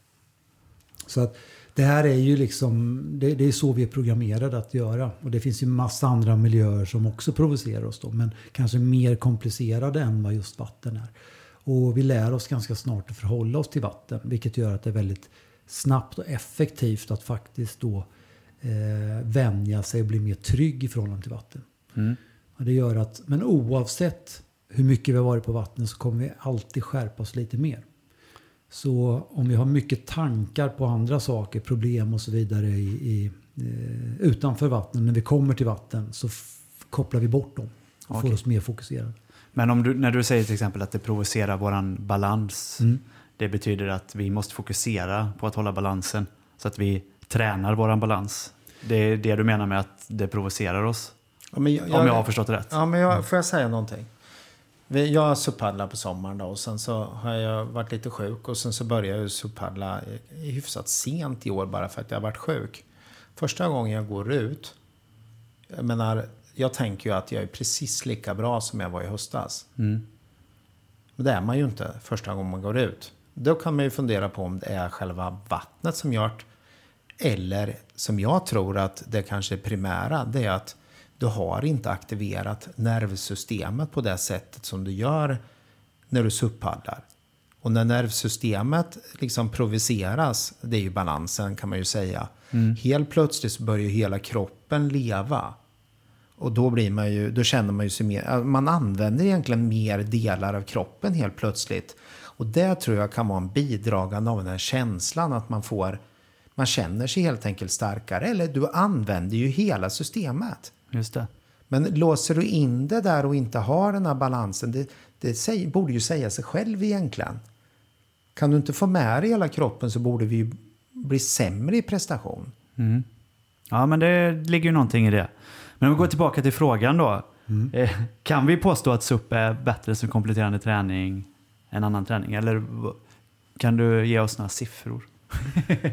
Så 1.06 1.20
att 1.20 1.36
det 1.74 1.82
här 1.82 2.04
är 2.04 2.14
ju 2.14 2.36
liksom, 2.36 3.02
det, 3.18 3.34
det 3.34 3.44
är 3.44 3.52
så 3.52 3.72
vi 3.72 3.82
är 3.82 3.86
programmerade 3.86 4.58
att 4.58 4.74
göra. 4.74 5.10
Och 5.20 5.30
det 5.30 5.40
finns 5.40 5.62
ju 5.62 5.66
massa 5.66 6.06
andra 6.06 6.36
miljöer 6.36 6.84
som 6.84 7.06
också 7.06 7.32
provocerar 7.32 7.84
oss 7.84 8.00
då. 8.00 8.10
Men 8.10 8.30
kanske 8.52 8.78
mer 8.78 9.16
komplicerade 9.16 10.00
än 10.00 10.22
vad 10.22 10.34
just 10.34 10.58
vatten 10.58 10.96
är. 10.96 11.08
Och 11.64 11.96
vi 11.96 12.02
lär 12.02 12.32
oss 12.32 12.48
ganska 12.48 12.74
snart 12.74 13.10
att 13.10 13.16
förhålla 13.16 13.58
oss 13.58 13.70
till 13.70 13.82
vatten. 13.82 14.20
Vilket 14.24 14.56
gör 14.56 14.74
att 14.74 14.82
det 14.82 14.90
är 14.90 14.94
väldigt 14.94 15.30
snabbt 15.66 16.18
och 16.18 16.28
effektivt 16.28 17.10
att 17.10 17.22
faktiskt 17.22 17.80
då 17.80 18.06
eh, 18.60 19.24
vänja 19.24 19.82
sig 19.82 20.00
och 20.00 20.06
bli 20.06 20.20
mer 20.20 20.34
trygg 20.34 20.84
i 20.84 20.88
förhållande 20.88 21.22
till 21.22 21.32
vatten. 21.32 21.62
Mm. 21.96 22.16
Och 22.56 22.64
det 22.64 22.72
gör 22.72 22.96
att, 22.96 23.22
men 23.26 23.42
oavsett 23.42 24.42
hur 24.68 24.84
mycket 24.84 25.14
vi 25.14 25.18
har 25.18 25.24
varit 25.24 25.44
på 25.44 25.52
vattnet 25.52 25.88
så 25.88 25.96
kommer 25.96 26.24
vi 26.24 26.32
alltid 26.38 26.84
skärpa 26.84 27.22
oss 27.22 27.36
lite 27.36 27.56
mer. 27.56 27.84
Så 28.70 29.26
om 29.30 29.48
vi 29.48 29.54
har 29.54 29.64
mycket 29.64 30.06
tankar 30.06 30.68
på 30.68 30.86
andra 30.86 31.20
saker, 31.20 31.60
problem 31.60 32.14
och 32.14 32.20
så 32.20 32.30
vidare 32.30 32.66
i, 32.66 33.10
i, 33.10 33.30
eh, 33.56 34.20
utanför 34.20 34.68
vattnet, 34.68 35.02
när 35.02 35.12
vi 35.12 35.20
kommer 35.20 35.54
till 35.54 35.66
vatten 35.66 36.12
så 36.12 36.28
kopplar 36.90 37.20
vi 37.20 37.28
bort 37.28 37.56
dem 37.56 37.70
och 38.06 38.16
Okej. 38.16 38.30
får 38.30 38.34
oss 38.34 38.46
mer 38.46 38.60
fokuserade. 38.60 39.12
Men 39.52 39.70
om 39.70 39.82
du, 39.82 39.94
när 39.94 40.10
du 40.10 40.24
säger 40.24 40.44
till 40.44 40.52
exempel 40.52 40.82
att 40.82 40.90
det 40.90 40.98
provocerar 40.98 41.56
våran 41.56 42.06
balans. 42.06 42.80
Mm. 42.80 42.98
Det 43.36 43.48
betyder 43.48 43.88
att 43.88 44.14
vi 44.14 44.30
måste 44.30 44.54
fokusera 44.54 45.32
på 45.38 45.46
att 45.46 45.54
hålla 45.54 45.72
balansen. 45.72 46.26
Så 46.56 46.68
att 46.68 46.78
vi 46.78 47.04
tränar 47.28 47.74
våran 47.74 48.00
balans. 48.00 48.52
Det 48.80 48.96
är 48.96 49.16
det 49.16 49.36
du 49.36 49.44
menar 49.44 49.66
med 49.66 49.80
att 49.80 50.04
det 50.06 50.26
provocerar 50.26 50.84
oss? 50.84 51.12
Ja, 51.52 51.60
men 51.60 51.74
jag, 51.74 51.84
Om 51.84 52.06
jag 52.06 52.14
har 52.14 52.24
förstått 52.24 52.46
det 52.46 52.52
rätt. 52.56 52.68
Ja, 52.70 52.86
men 52.86 53.00
jag, 53.00 53.28
får 53.28 53.36
jag 53.36 53.44
säga 53.44 53.68
någonting? 53.68 54.06
Jag 54.88 55.38
suppaddlar 55.38 55.86
på 55.86 55.96
sommaren 55.96 56.38
då 56.38 56.44
och 56.44 56.58
sen 56.58 56.78
så 56.78 57.04
har 57.04 57.34
jag 57.34 57.64
varit 57.64 57.92
lite 57.92 58.10
sjuk 58.10 58.48
och 58.48 58.56
sen 58.56 58.72
så 58.72 58.84
började 58.84 59.20
jag 59.20 59.30
suppaddla 59.30 60.00
hyfsat 60.28 60.88
sent 60.88 61.46
i 61.46 61.50
år 61.50 61.66
bara 61.66 61.88
för 61.88 62.00
att 62.00 62.10
jag 62.10 62.16
har 62.16 62.22
varit 62.22 62.36
sjuk. 62.36 62.84
Första 63.36 63.68
gången 63.68 63.92
jag 63.92 64.08
går 64.08 64.32
ut, 64.32 64.74
jag 65.68 65.84
menar, 65.84 66.26
jag 66.54 66.74
tänker 66.74 67.10
ju 67.10 67.16
att 67.16 67.32
jag 67.32 67.42
är 67.42 67.46
precis 67.46 68.06
lika 68.06 68.34
bra 68.34 68.60
som 68.60 68.80
jag 68.80 68.90
var 68.90 69.02
i 69.02 69.06
höstas. 69.06 69.66
Mm. 69.78 70.06
Men 71.16 71.26
det 71.26 71.32
är 71.32 71.40
man 71.40 71.58
ju 71.58 71.64
inte 71.64 71.94
första 72.02 72.34
gången 72.34 72.50
man 72.50 72.62
går 72.62 72.78
ut. 72.78 73.12
Då 73.34 73.54
kan 73.54 73.76
man 73.76 73.84
ju 73.84 73.90
fundera 73.90 74.28
på 74.28 74.42
om 74.42 74.58
det 74.58 74.66
är 74.66 74.88
själva 74.88 75.40
vattnet 75.48 75.96
som 75.96 76.12
gör 76.12 76.28
det. 76.28 76.44
Eller 77.32 77.76
som 77.94 78.20
jag 78.20 78.46
tror 78.46 78.78
att 78.78 79.02
det 79.06 79.22
kanske 79.22 79.54
är 79.54 79.58
primära, 79.58 80.24
det 80.24 80.44
är 80.44 80.50
att 80.50 80.76
du 81.18 81.26
har 81.26 81.64
inte 81.64 81.90
aktiverat 81.90 82.68
nervsystemet 82.76 83.92
på 83.92 84.00
det 84.00 84.18
sättet 84.18 84.64
som 84.64 84.84
du 84.84 84.92
gör 84.92 85.38
när 86.08 86.24
du 86.24 86.30
suppaddlar. 86.30 87.04
Och 87.60 87.72
när 87.72 87.84
nervsystemet 87.84 88.98
liksom 89.20 89.50
provoceras, 89.50 90.54
det 90.60 90.76
är 90.76 90.80
ju 90.80 90.90
balansen 90.90 91.56
kan 91.56 91.68
man 91.68 91.78
ju 91.78 91.84
säga. 91.84 92.28
Mm. 92.50 92.76
Helt 92.76 93.10
plötsligt 93.10 93.52
så 93.52 93.62
börjar 93.62 93.88
hela 93.88 94.18
kroppen 94.18 94.88
leva. 94.88 95.54
Och 96.42 96.52
då, 96.52 96.70
blir 96.70 96.90
man 96.90 97.12
ju, 97.12 97.30
då 97.30 97.42
känner 97.42 97.72
man 97.72 97.86
ju 97.86 97.90
sig 97.90 98.06
mer, 98.06 98.44
man 98.44 98.68
använder 98.68 99.24
egentligen 99.24 99.68
mer 99.68 99.98
delar 99.98 100.54
av 100.54 100.62
kroppen 100.62 101.14
helt 101.14 101.36
plötsligt. 101.36 101.96
Och 102.22 102.46
det 102.46 102.74
tror 102.74 102.96
jag 102.96 103.12
kan 103.12 103.28
vara 103.28 103.38
en 103.38 103.48
bidragande 103.48 104.30
av 104.30 104.38
den 104.38 104.46
här 104.46 104.58
känslan 104.58 105.32
att 105.32 105.48
man 105.48 105.62
får, 105.62 106.00
man 106.54 106.66
känner 106.66 107.06
sig 107.06 107.22
helt 107.22 107.46
enkelt 107.46 107.70
starkare. 107.70 108.24
Eller 108.24 108.48
du 108.48 108.68
använder 108.68 109.36
ju 109.36 109.46
hela 109.46 109.90
systemet. 109.90 110.72
Just 110.90 111.14
det. 111.14 111.26
Men 111.68 111.84
låser 111.84 112.34
du 112.34 112.42
in 112.42 112.88
det 112.88 113.00
där 113.00 113.26
och 113.26 113.34
inte 113.34 113.58
har 113.58 113.92
den 113.92 114.06
här 114.06 114.14
balansen, 114.14 114.72
det, 114.72 114.90
det 115.20 115.34
säg, 115.34 115.66
borde 115.66 115.92
ju 115.92 116.00
säga 116.00 116.30
sig 116.30 116.44
själv 116.44 116.84
egentligen. 116.84 117.40
Kan 118.34 118.50
du 118.50 118.56
inte 118.56 118.72
få 118.72 118.86
med 118.86 119.22
dig 119.22 119.30
hela 119.30 119.48
kroppen 119.48 119.90
så 119.90 119.98
borde 119.98 120.24
vi 120.24 120.52
bli 120.92 121.18
sämre 121.18 121.76
i 121.76 121.82
prestation. 121.82 122.52
Mm. 122.76 123.02
Ja, 123.70 123.86
men 123.86 124.00
det 124.00 124.32
ligger 124.32 124.64
ju 124.64 124.72
någonting 124.72 125.06
i 125.06 125.10
det. 125.10 125.28
Men 125.82 125.90
om 125.90 125.96
vi 125.96 125.98
går 125.98 126.06
tillbaka 126.06 126.42
till 126.42 126.52
frågan 126.52 126.96
då. 126.96 127.22
Mm. 127.46 127.70
Eh, 127.74 127.90
kan 128.22 128.46
vi 128.46 128.56
påstå 128.56 128.90
att 128.90 129.02
SUP 129.02 129.32
är 129.32 129.54
bättre 129.54 129.94
som 129.94 130.08
kompletterande 130.08 130.58
träning 130.58 131.24
än 131.70 131.84
annan 131.84 132.04
träning? 132.04 132.34
Eller 132.34 132.64
kan 133.58 133.76
du 133.76 134.06
ge 134.06 134.18
oss 134.20 134.38
några 134.38 134.48
siffror? 134.48 135.02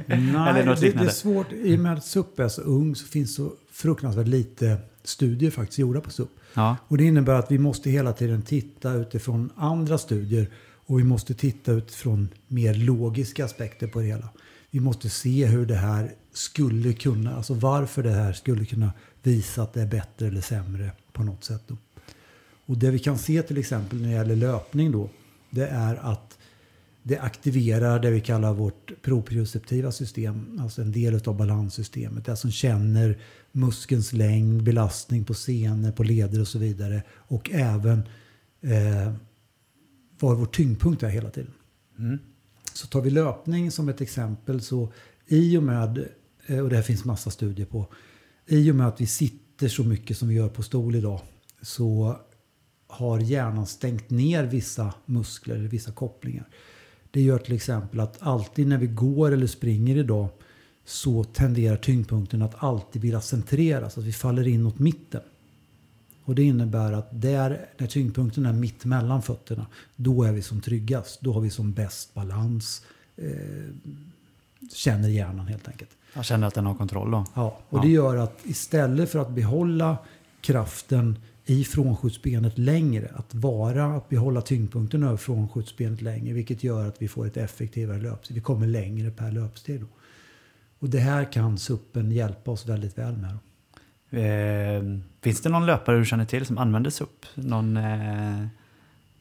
Nej, 0.08 0.64
det, 0.64 0.76
det, 0.76 0.96
är 0.96 1.10
svårt. 1.10 1.52
I 1.52 1.76
och 1.76 1.80
med 1.80 1.94
att 1.94 2.06
SUP 2.06 2.40
är 2.40 2.48
så 2.48 2.62
ung 2.62 2.96
så 2.96 3.06
finns 3.06 3.36
så 3.36 3.52
fruktansvärt 3.72 4.28
lite 4.28 4.78
studier 5.04 5.52
faktiskt 5.52 5.80
gjorda 5.80 6.02
på 6.02 6.10
SUP. 6.10 6.30
Ja. 6.54 6.78
Och 6.88 6.98
det 6.98 7.04
innebär 7.04 7.34
att 7.34 7.52
vi 7.52 7.58
måste 7.58 7.90
hela 7.90 8.14
tiden 8.14 8.42
titta 8.42 8.94
utifrån 8.94 9.50
andra 9.56 9.98
studier 9.98 10.48
och 10.86 11.00
vi 11.00 11.04
måste 11.04 11.34
titta 11.34 11.72
utifrån 11.72 12.30
mer 12.48 12.74
logiska 12.74 13.46
aspekter 13.46 13.88
på 13.88 14.00
det 14.00 14.06
hela. 14.06 14.30
Vi 14.72 14.80
måste 14.80 15.10
se 15.10 15.46
hur 15.46 15.66
det 15.66 15.76
här 15.76 16.12
skulle 16.34 16.94
kunna, 16.94 17.36
alltså 17.36 17.54
varför 17.54 18.04
det 18.04 18.12
här 18.12 18.34
skulle 18.34 18.66
kunna 18.66 18.92
visa 19.24 19.64
att 19.64 19.74
det 19.74 19.82
är 19.82 19.88
bättre 19.88 20.28
eller 20.28 20.42
sämre 20.42 20.92
på 21.14 21.24
något 21.24 21.44
sätt. 21.44 21.64
Då. 21.68 21.78
Och 22.66 22.78
det 22.78 22.92
vi 22.92 23.00
kan 23.00 23.18
se 23.18 23.42
till 23.42 23.58
exempel 23.58 24.02
när 24.02 24.08
det 24.08 24.14
gäller 24.16 24.36
löpning 24.36 24.92
då, 24.92 25.10
det 25.50 25.68
är 25.68 25.96
att 25.96 26.38
det 27.04 27.20
aktiverar 27.20 28.00
det 28.00 28.12
vi 28.12 28.22
kallar 28.22 28.54
vårt 28.54 29.02
proprioceptiva 29.02 29.92
system, 29.92 30.60
alltså 30.62 30.82
en 30.82 30.92
del 30.92 31.28
av 31.28 31.38
balanssystemet. 31.38 32.26
Det 32.26 32.36
som 32.36 32.52
känner 32.52 33.20
muskelns 33.52 34.14
längd, 34.14 34.64
belastning 34.64 35.26
på 35.26 35.34
senor, 35.34 35.92
på 35.92 36.04
leder 36.04 36.42
och 36.42 36.48
så 36.48 36.60
vidare. 36.60 37.04
Och 37.12 37.50
även 37.54 38.04
eh, 38.62 39.14
var 40.20 40.36
vår 40.36 40.46
tyngdpunkt 40.46 41.04
är 41.04 41.10
hela 41.10 41.30
tiden. 41.30 41.54
Mm. 42.00 42.20
Så 42.74 42.88
tar 42.88 43.02
vi 43.02 43.10
löpning 43.10 43.72
som 43.72 43.90
ett 43.90 44.02
exempel 44.02 44.62
så 44.62 44.94
i 45.28 45.58
och 45.58 45.64
med, 45.64 46.06
eh, 46.46 46.60
och 46.60 46.70
det 46.70 46.76
här 46.76 46.84
finns 46.84 47.06
massa 47.06 47.32
studier 47.32 47.66
på, 47.66 47.88
i 48.50 48.72
och 48.72 48.76
med 48.76 48.88
att 48.88 49.02
vi 49.02 49.06
sitter 49.06 49.68
så 49.68 49.84
mycket 49.84 50.18
som 50.18 50.28
vi 50.28 50.36
gör 50.36 50.50
på 50.50 50.64
stol 50.64 50.96
idag 50.96 51.22
så 51.62 52.20
har 52.88 53.20
hjärnan 53.20 53.66
stängt 53.66 54.10
ner 54.10 54.44
vissa 54.44 54.94
muskler, 55.06 55.56
eller 55.56 55.68
vissa 55.68 55.92
kopplingar. 55.92 56.48
Det 57.12 57.22
gör 57.22 57.40
till 57.40 57.56
exempel 57.56 58.00
att 58.00 58.18
alltid 58.20 58.68
när 58.68 58.78
vi 58.78 58.88
går 58.88 59.32
eller 59.32 59.48
springer 59.48 59.98
idag 59.98 60.30
så 60.86 61.24
tenderar 61.24 61.78
tyngdpunkten 61.78 62.42
att 62.42 62.64
alltid 62.64 63.02
vilja 63.02 63.22
centreras, 63.22 63.98
att 63.98 64.04
vi 64.04 64.14
faller 64.14 64.48
in 64.48 64.64
mot 64.64 64.80
mitten. 64.80 65.22
Och 66.24 66.36
det 66.36 66.44
innebär 66.44 66.94
att 66.94 67.22
där, 67.22 67.70
när 67.78 67.88
tyngdpunkten 67.88 68.46
är 68.46 68.54
mitt 68.54 68.86
mellan 68.86 69.22
fötterna, 69.22 69.68
då 69.96 70.24
är 70.24 70.32
vi 70.32 70.42
som 70.42 70.62
tryggast. 70.62 71.22
Då 71.22 71.34
har 71.34 71.42
vi 71.42 71.50
som 71.50 71.74
bäst 71.74 72.14
balans. 72.14 72.86
Eh, 73.16 73.28
känner 74.74 75.10
hjärnan 75.10 75.48
helt 75.48 75.68
enkelt. 75.68 75.90
Jag 76.14 76.26
känner 76.26 76.48
att 76.48 76.54
den 76.54 76.66
har 76.66 76.76
kontroll 76.76 77.12
då? 77.12 77.26
Ja, 77.34 77.60
och 77.70 77.78
ja. 77.78 77.82
det 77.82 77.90
gör 77.90 78.18
att 78.18 78.40
istället 78.44 79.12
för 79.12 79.20
att 79.20 79.30
behålla 79.30 79.98
kraften 80.42 81.20
i 81.46 81.64
frånskjutsbenet 81.64 82.58
längre, 82.58 83.12
att 83.16 83.36
vara, 83.36 83.86
att 83.86 84.10
behålla 84.10 84.42
tyngdpunkten 84.42 85.04
över 85.04 85.18
frånskjutsbenet 85.18 86.02
längre, 86.02 86.34
vilket 86.34 86.64
gör 86.64 86.88
att 86.88 87.02
vi 87.02 87.08
får 87.08 87.28
ett 87.28 87.38
effektivare 87.38 88.02
löpsteg. 88.02 88.36
Vi 88.36 88.42
kommer 88.42 88.68
längre 88.68 89.12
per 89.12 89.32
löpsteg. 89.32 89.82
Då. 89.82 89.88
Och 90.80 90.90
det 90.90 91.00
här 91.00 91.32
kan 91.32 91.58
suppen 91.58 92.12
hjälpa 92.12 92.52
oss 92.52 92.66
väldigt 92.66 92.98
väl 92.98 93.18
med. 93.18 93.38
Eh, 94.12 95.00
finns 95.22 95.42
det 95.42 95.50
någon 95.50 95.66
löpare 95.66 96.00
du 96.00 96.06
känner 96.06 96.26
till 96.26 96.46
som 96.46 96.58
använder 96.58 96.90
SUP? 96.90 97.26
Någon, 97.36 97.78
eh... 97.78 98.46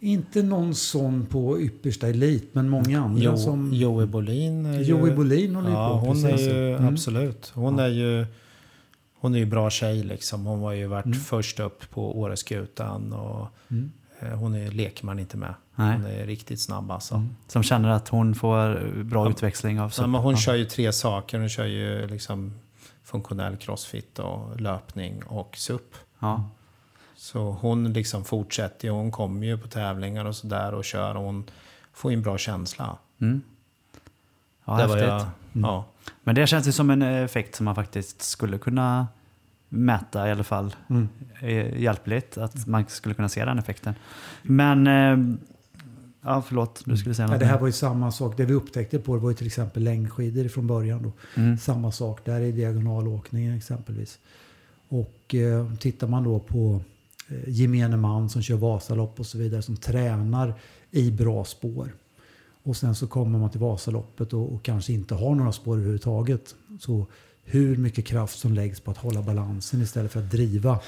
Inte 0.00 0.42
någon 0.42 0.74
sån 0.74 1.26
på 1.26 1.60
yppersta 1.60 2.08
elit, 2.08 2.54
men 2.54 2.68
många 2.68 3.00
andra 3.00 3.22
jo, 3.22 3.36
som... 3.36 3.74
Joey 3.74 4.06
Bolin. 4.06 4.84
Joey 4.84 5.14
Bolin 5.14 5.54
håller 5.54 5.70
ja, 5.70 6.00
på 6.00 6.06
hon 6.06 6.24
är 6.24 6.38
ju, 6.38 6.76
mm. 6.76 6.88
Absolut. 6.88 7.52
Hon 7.54 7.78
ja. 7.78 7.84
är 7.84 7.88
ju... 7.88 8.26
Hon 9.20 9.34
är 9.34 9.38
ju 9.38 9.46
bra 9.46 9.70
tjej 9.70 10.02
liksom. 10.02 10.46
Hon 10.46 10.60
var 10.60 10.72
ju 10.72 10.86
varit 10.86 11.04
mm. 11.04 11.18
först 11.18 11.60
upp 11.60 11.90
på 11.90 12.18
Åreskutan 12.18 13.12
och 13.12 13.48
mm. 13.70 13.92
Eh, 14.20 14.28
hon 14.28 14.54
är 14.54 14.70
lekman 14.70 15.18
inte 15.18 15.36
med. 15.36 15.54
Nej. 15.74 15.96
Hon 15.96 16.06
är 16.06 16.26
riktigt 16.26 16.60
snabb 16.60 16.90
alltså. 16.90 17.14
Mm. 17.14 17.36
Som 17.46 17.62
känner 17.62 17.88
att 17.88 18.08
hon 18.08 18.34
får 18.34 19.02
bra 19.04 19.26
ja. 19.26 19.30
utväxling 19.30 19.80
av 19.80 19.88
SUP? 19.88 20.02
Ja, 20.02 20.06
men 20.06 20.20
hon 20.20 20.36
kör 20.36 20.54
ju 20.54 20.64
tre 20.64 20.92
saker. 20.92 21.38
Hon 21.38 21.48
kör 21.48 21.64
ju 21.64 22.06
liksom 22.06 22.54
funktionell 23.04 23.56
crossfit 23.56 24.18
och 24.18 24.60
löpning 24.60 25.22
och 25.22 25.56
SUP. 25.56 25.94
Ja. 26.18 26.50
Så 27.18 27.50
hon 27.60 27.92
liksom 27.92 28.24
fortsätter 28.24 28.90
hon 28.90 29.10
kommer 29.10 29.46
ju 29.46 29.58
på 29.58 29.68
tävlingar 29.68 30.24
och 30.24 30.36
sådär 30.36 30.74
och 30.74 30.84
kör 30.84 31.14
och 31.14 31.22
hon 31.22 31.44
får 31.92 32.10
ju 32.10 32.16
en 32.16 32.22
bra 32.22 32.38
känsla. 32.38 32.98
Mm. 33.20 33.42
Ja, 34.64 34.72
det 34.72 34.82
häftigt. 34.82 35.02
Jag, 35.02 35.20
mm. 35.20 35.30
ja. 35.52 35.84
Men 36.22 36.34
det 36.34 36.46
känns 36.46 36.68
ju 36.68 36.72
som 36.72 36.90
en 36.90 37.02
effekt 37.02 37.54
som 37.54 37.64
man 37.64 37.74
faktiskt 37.74 38.22
skulle 38.22 38.58
kunna 38.58 39.06
mäta 39.68 40.28
i 40.28 40.30
alla 40.30 40.44
fall 40.44 40.76
mm. 40.90 41.08
hjälpligt. 41.76 42.38
Att 42.38 42.66
man 42.66 42.84
skulle 42.88 43.14
kunna 43.14 43.28
se 43.28 43.44
den 43.44 43.58
effekten. 43.58 43.94
Men 44.42 44.86
eh, 44.86 45.38
Ja, 46.20 46.42
förlåt. 46.46 46.82
Du 46.86 46.96
skulle 46.96 47.14
säga 47.14 47.26
något. 47.26 47.34
Ja, 47.34 47.38
det 47.38 47.46
här 47.46 47.58
var 47.58 47.66
ju 47.66 47.72
samma 47.72 48.12
sak. 48.12 48.36
Det 48.36 48.44
vi 48.44 48.54
upptäckte 48.54 48.98
på 48.98 49.14
det 49.14 49.20
var 49.20 49.30
ju 49.30 49.36
till 49.36 49.46
exempel 49.46 49.82
längdskidor 49.82 50.48
från 50.48 50.66
början. 50.66 51.02
Då. 51.02 51.12
Mm. 51.40 51.58
Samma 51.58 51.92
sak 51.92 52.24
där 52.24 52.40
i 52.40 52.52
diagonalåkningen 52.52 53.56
exempelvis. 53.56 54.18
Och 54.88 55.34
eh, 55.34 55.74
tittar 55.74 56.06
man 56.06 56.24
då 56.24 56.38
på 56.38 56.74
eh, 56.74 56.80
gemene 57.46 57.96
man 57.96 58.30
som 58.30 58.42
kör 58.42 58.56
Vasalopp 58.56 59.20
och 59.20 59.26
så 59.26 59.38
vidare 59.38 59.62
som 59.62 59.76
tränar 59.76 60.54
i 60.90 61.10
bra 61.10 61.44
spår. 61.44 61.94
Och 62.62 62.76
sen 62.76 62.94
så 62.94 63.06
kommer 63.06 63.38
man 63.38 63.50
till 63.50 63.60
Vasaloppet 63.60 64.32
och, 64.32 64.54
och 64.54 64.62
kanske 64.62 64.92
inte 64.92 65.14
har 65.14 65.34
några 65.34 65.52
spår 65.52 65.76
överhuvudtaget. 65.76 66.54
Så 66.80 67.06
hur 67.44 67.76
mycket 67.76 68.06
kraft 68.06 68.38
som 68.38 68.52
läggs 68.52 68.80
på 68.80 68.90
att 68.90 68.96
hålla 68.96 69.22
balansen 69.22 69.82
istället 69.82 70.12
för 70.12 70.20
att 70.20 70.30
driva 70.30 70.80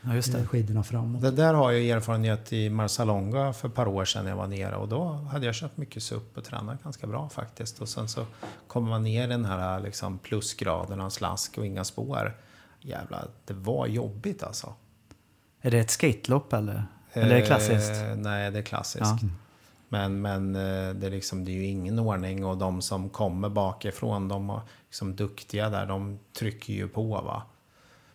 ja, 0.00 0.14
just 0.14 0.32
det. 0.32 0.46
skidorna 0.46 0.82
framåt. 0.82 1.22
Det 1.22 1.30
där 1.30 1.54
har 1.54 1.72
jag 1.72 1.88
erfarenhet 1.88 2.52
i 2.52 2.70
Marsalonga 2.70 3.52
för 3.52 3.68
ett 3.68 3.74
par 3.74 3.88
år 3.88 4.04
sedan 4.04 4.24
när 4.24 4.30
jag 4.30 4.36
var 4.36 4.46
nere 4.46 4.76
och 4.76 4.88
då 4.88 5.04
hade 5.04 5.46
jag 5.46 5.54
kört 5.54 5.76
mycket 5.76 6.02
SUP 6.02 6.36
och 6.36 6.44
tränat 6.44 6.82
ganska 6.82 7.06
bra 7.06 7.28
faktiskt. 7.28 7.80
Och 7.80 7.88
sen 7.88 8.08
så 8.08 8.26
kommer 8.66 8.88
man 8.88 9.02
ner 9.02 9.24
i 9.24 9.30
den 9.30 9.44
här 9.44 9.80
liksom 9.80 10.18
plusgraden 10.18 11.10
slask 11.10 11.58
och 11.58 11.66
inga 11.66 11.84
spår. 11.84 12.36
Jävlar, 12.80 13.28
det 13.44 13.54
var 13.54 13.86
jobbigt 13.86 14.42
alltså. 14.42 14.74
Är 15.64 15.70
det 15.70 15.78
ett 15.78 15.90
skatelopp 15.90 16.52
eller? 16.52 16.86
Eller 17.12 17.30
är 17.30 17.40
det 17.40 17.46
klassiskt? 17.46 17.90
Eh, 17.90 18.16
nej, 18.16 18.50
det 18.50 18.58
är 18.58 18.62
klassiskt. 18.62 19.04
Ja. 19.22 19.28
Men, 19.88 20.22
men 20.22 20.56
eh, 20.56 20.94
det, 20.94 21.06
är 21.06 21.10
liksom, 21.10 21.44
det 21.44 21.50
är 21.50 21.54
ju 21.54 21.66
ingen 21.66 21.98
ordning 21.98 22.44
och 22.44 22.56
de 22.56 22.82
som 22.82 23.08
kommer 23.08 23.48
bakifrån, 23.48 24.28
de 24.28 24.50
är 24.50 24.60
liksom 24.86 25.16
duktiga 25.16 25.68
där, 25.68 25.86
de 25.86 26.18
trycker 26.38 26.72
ju 26.72 26.88
på. 26.88 27.04
va. 27.04 27.42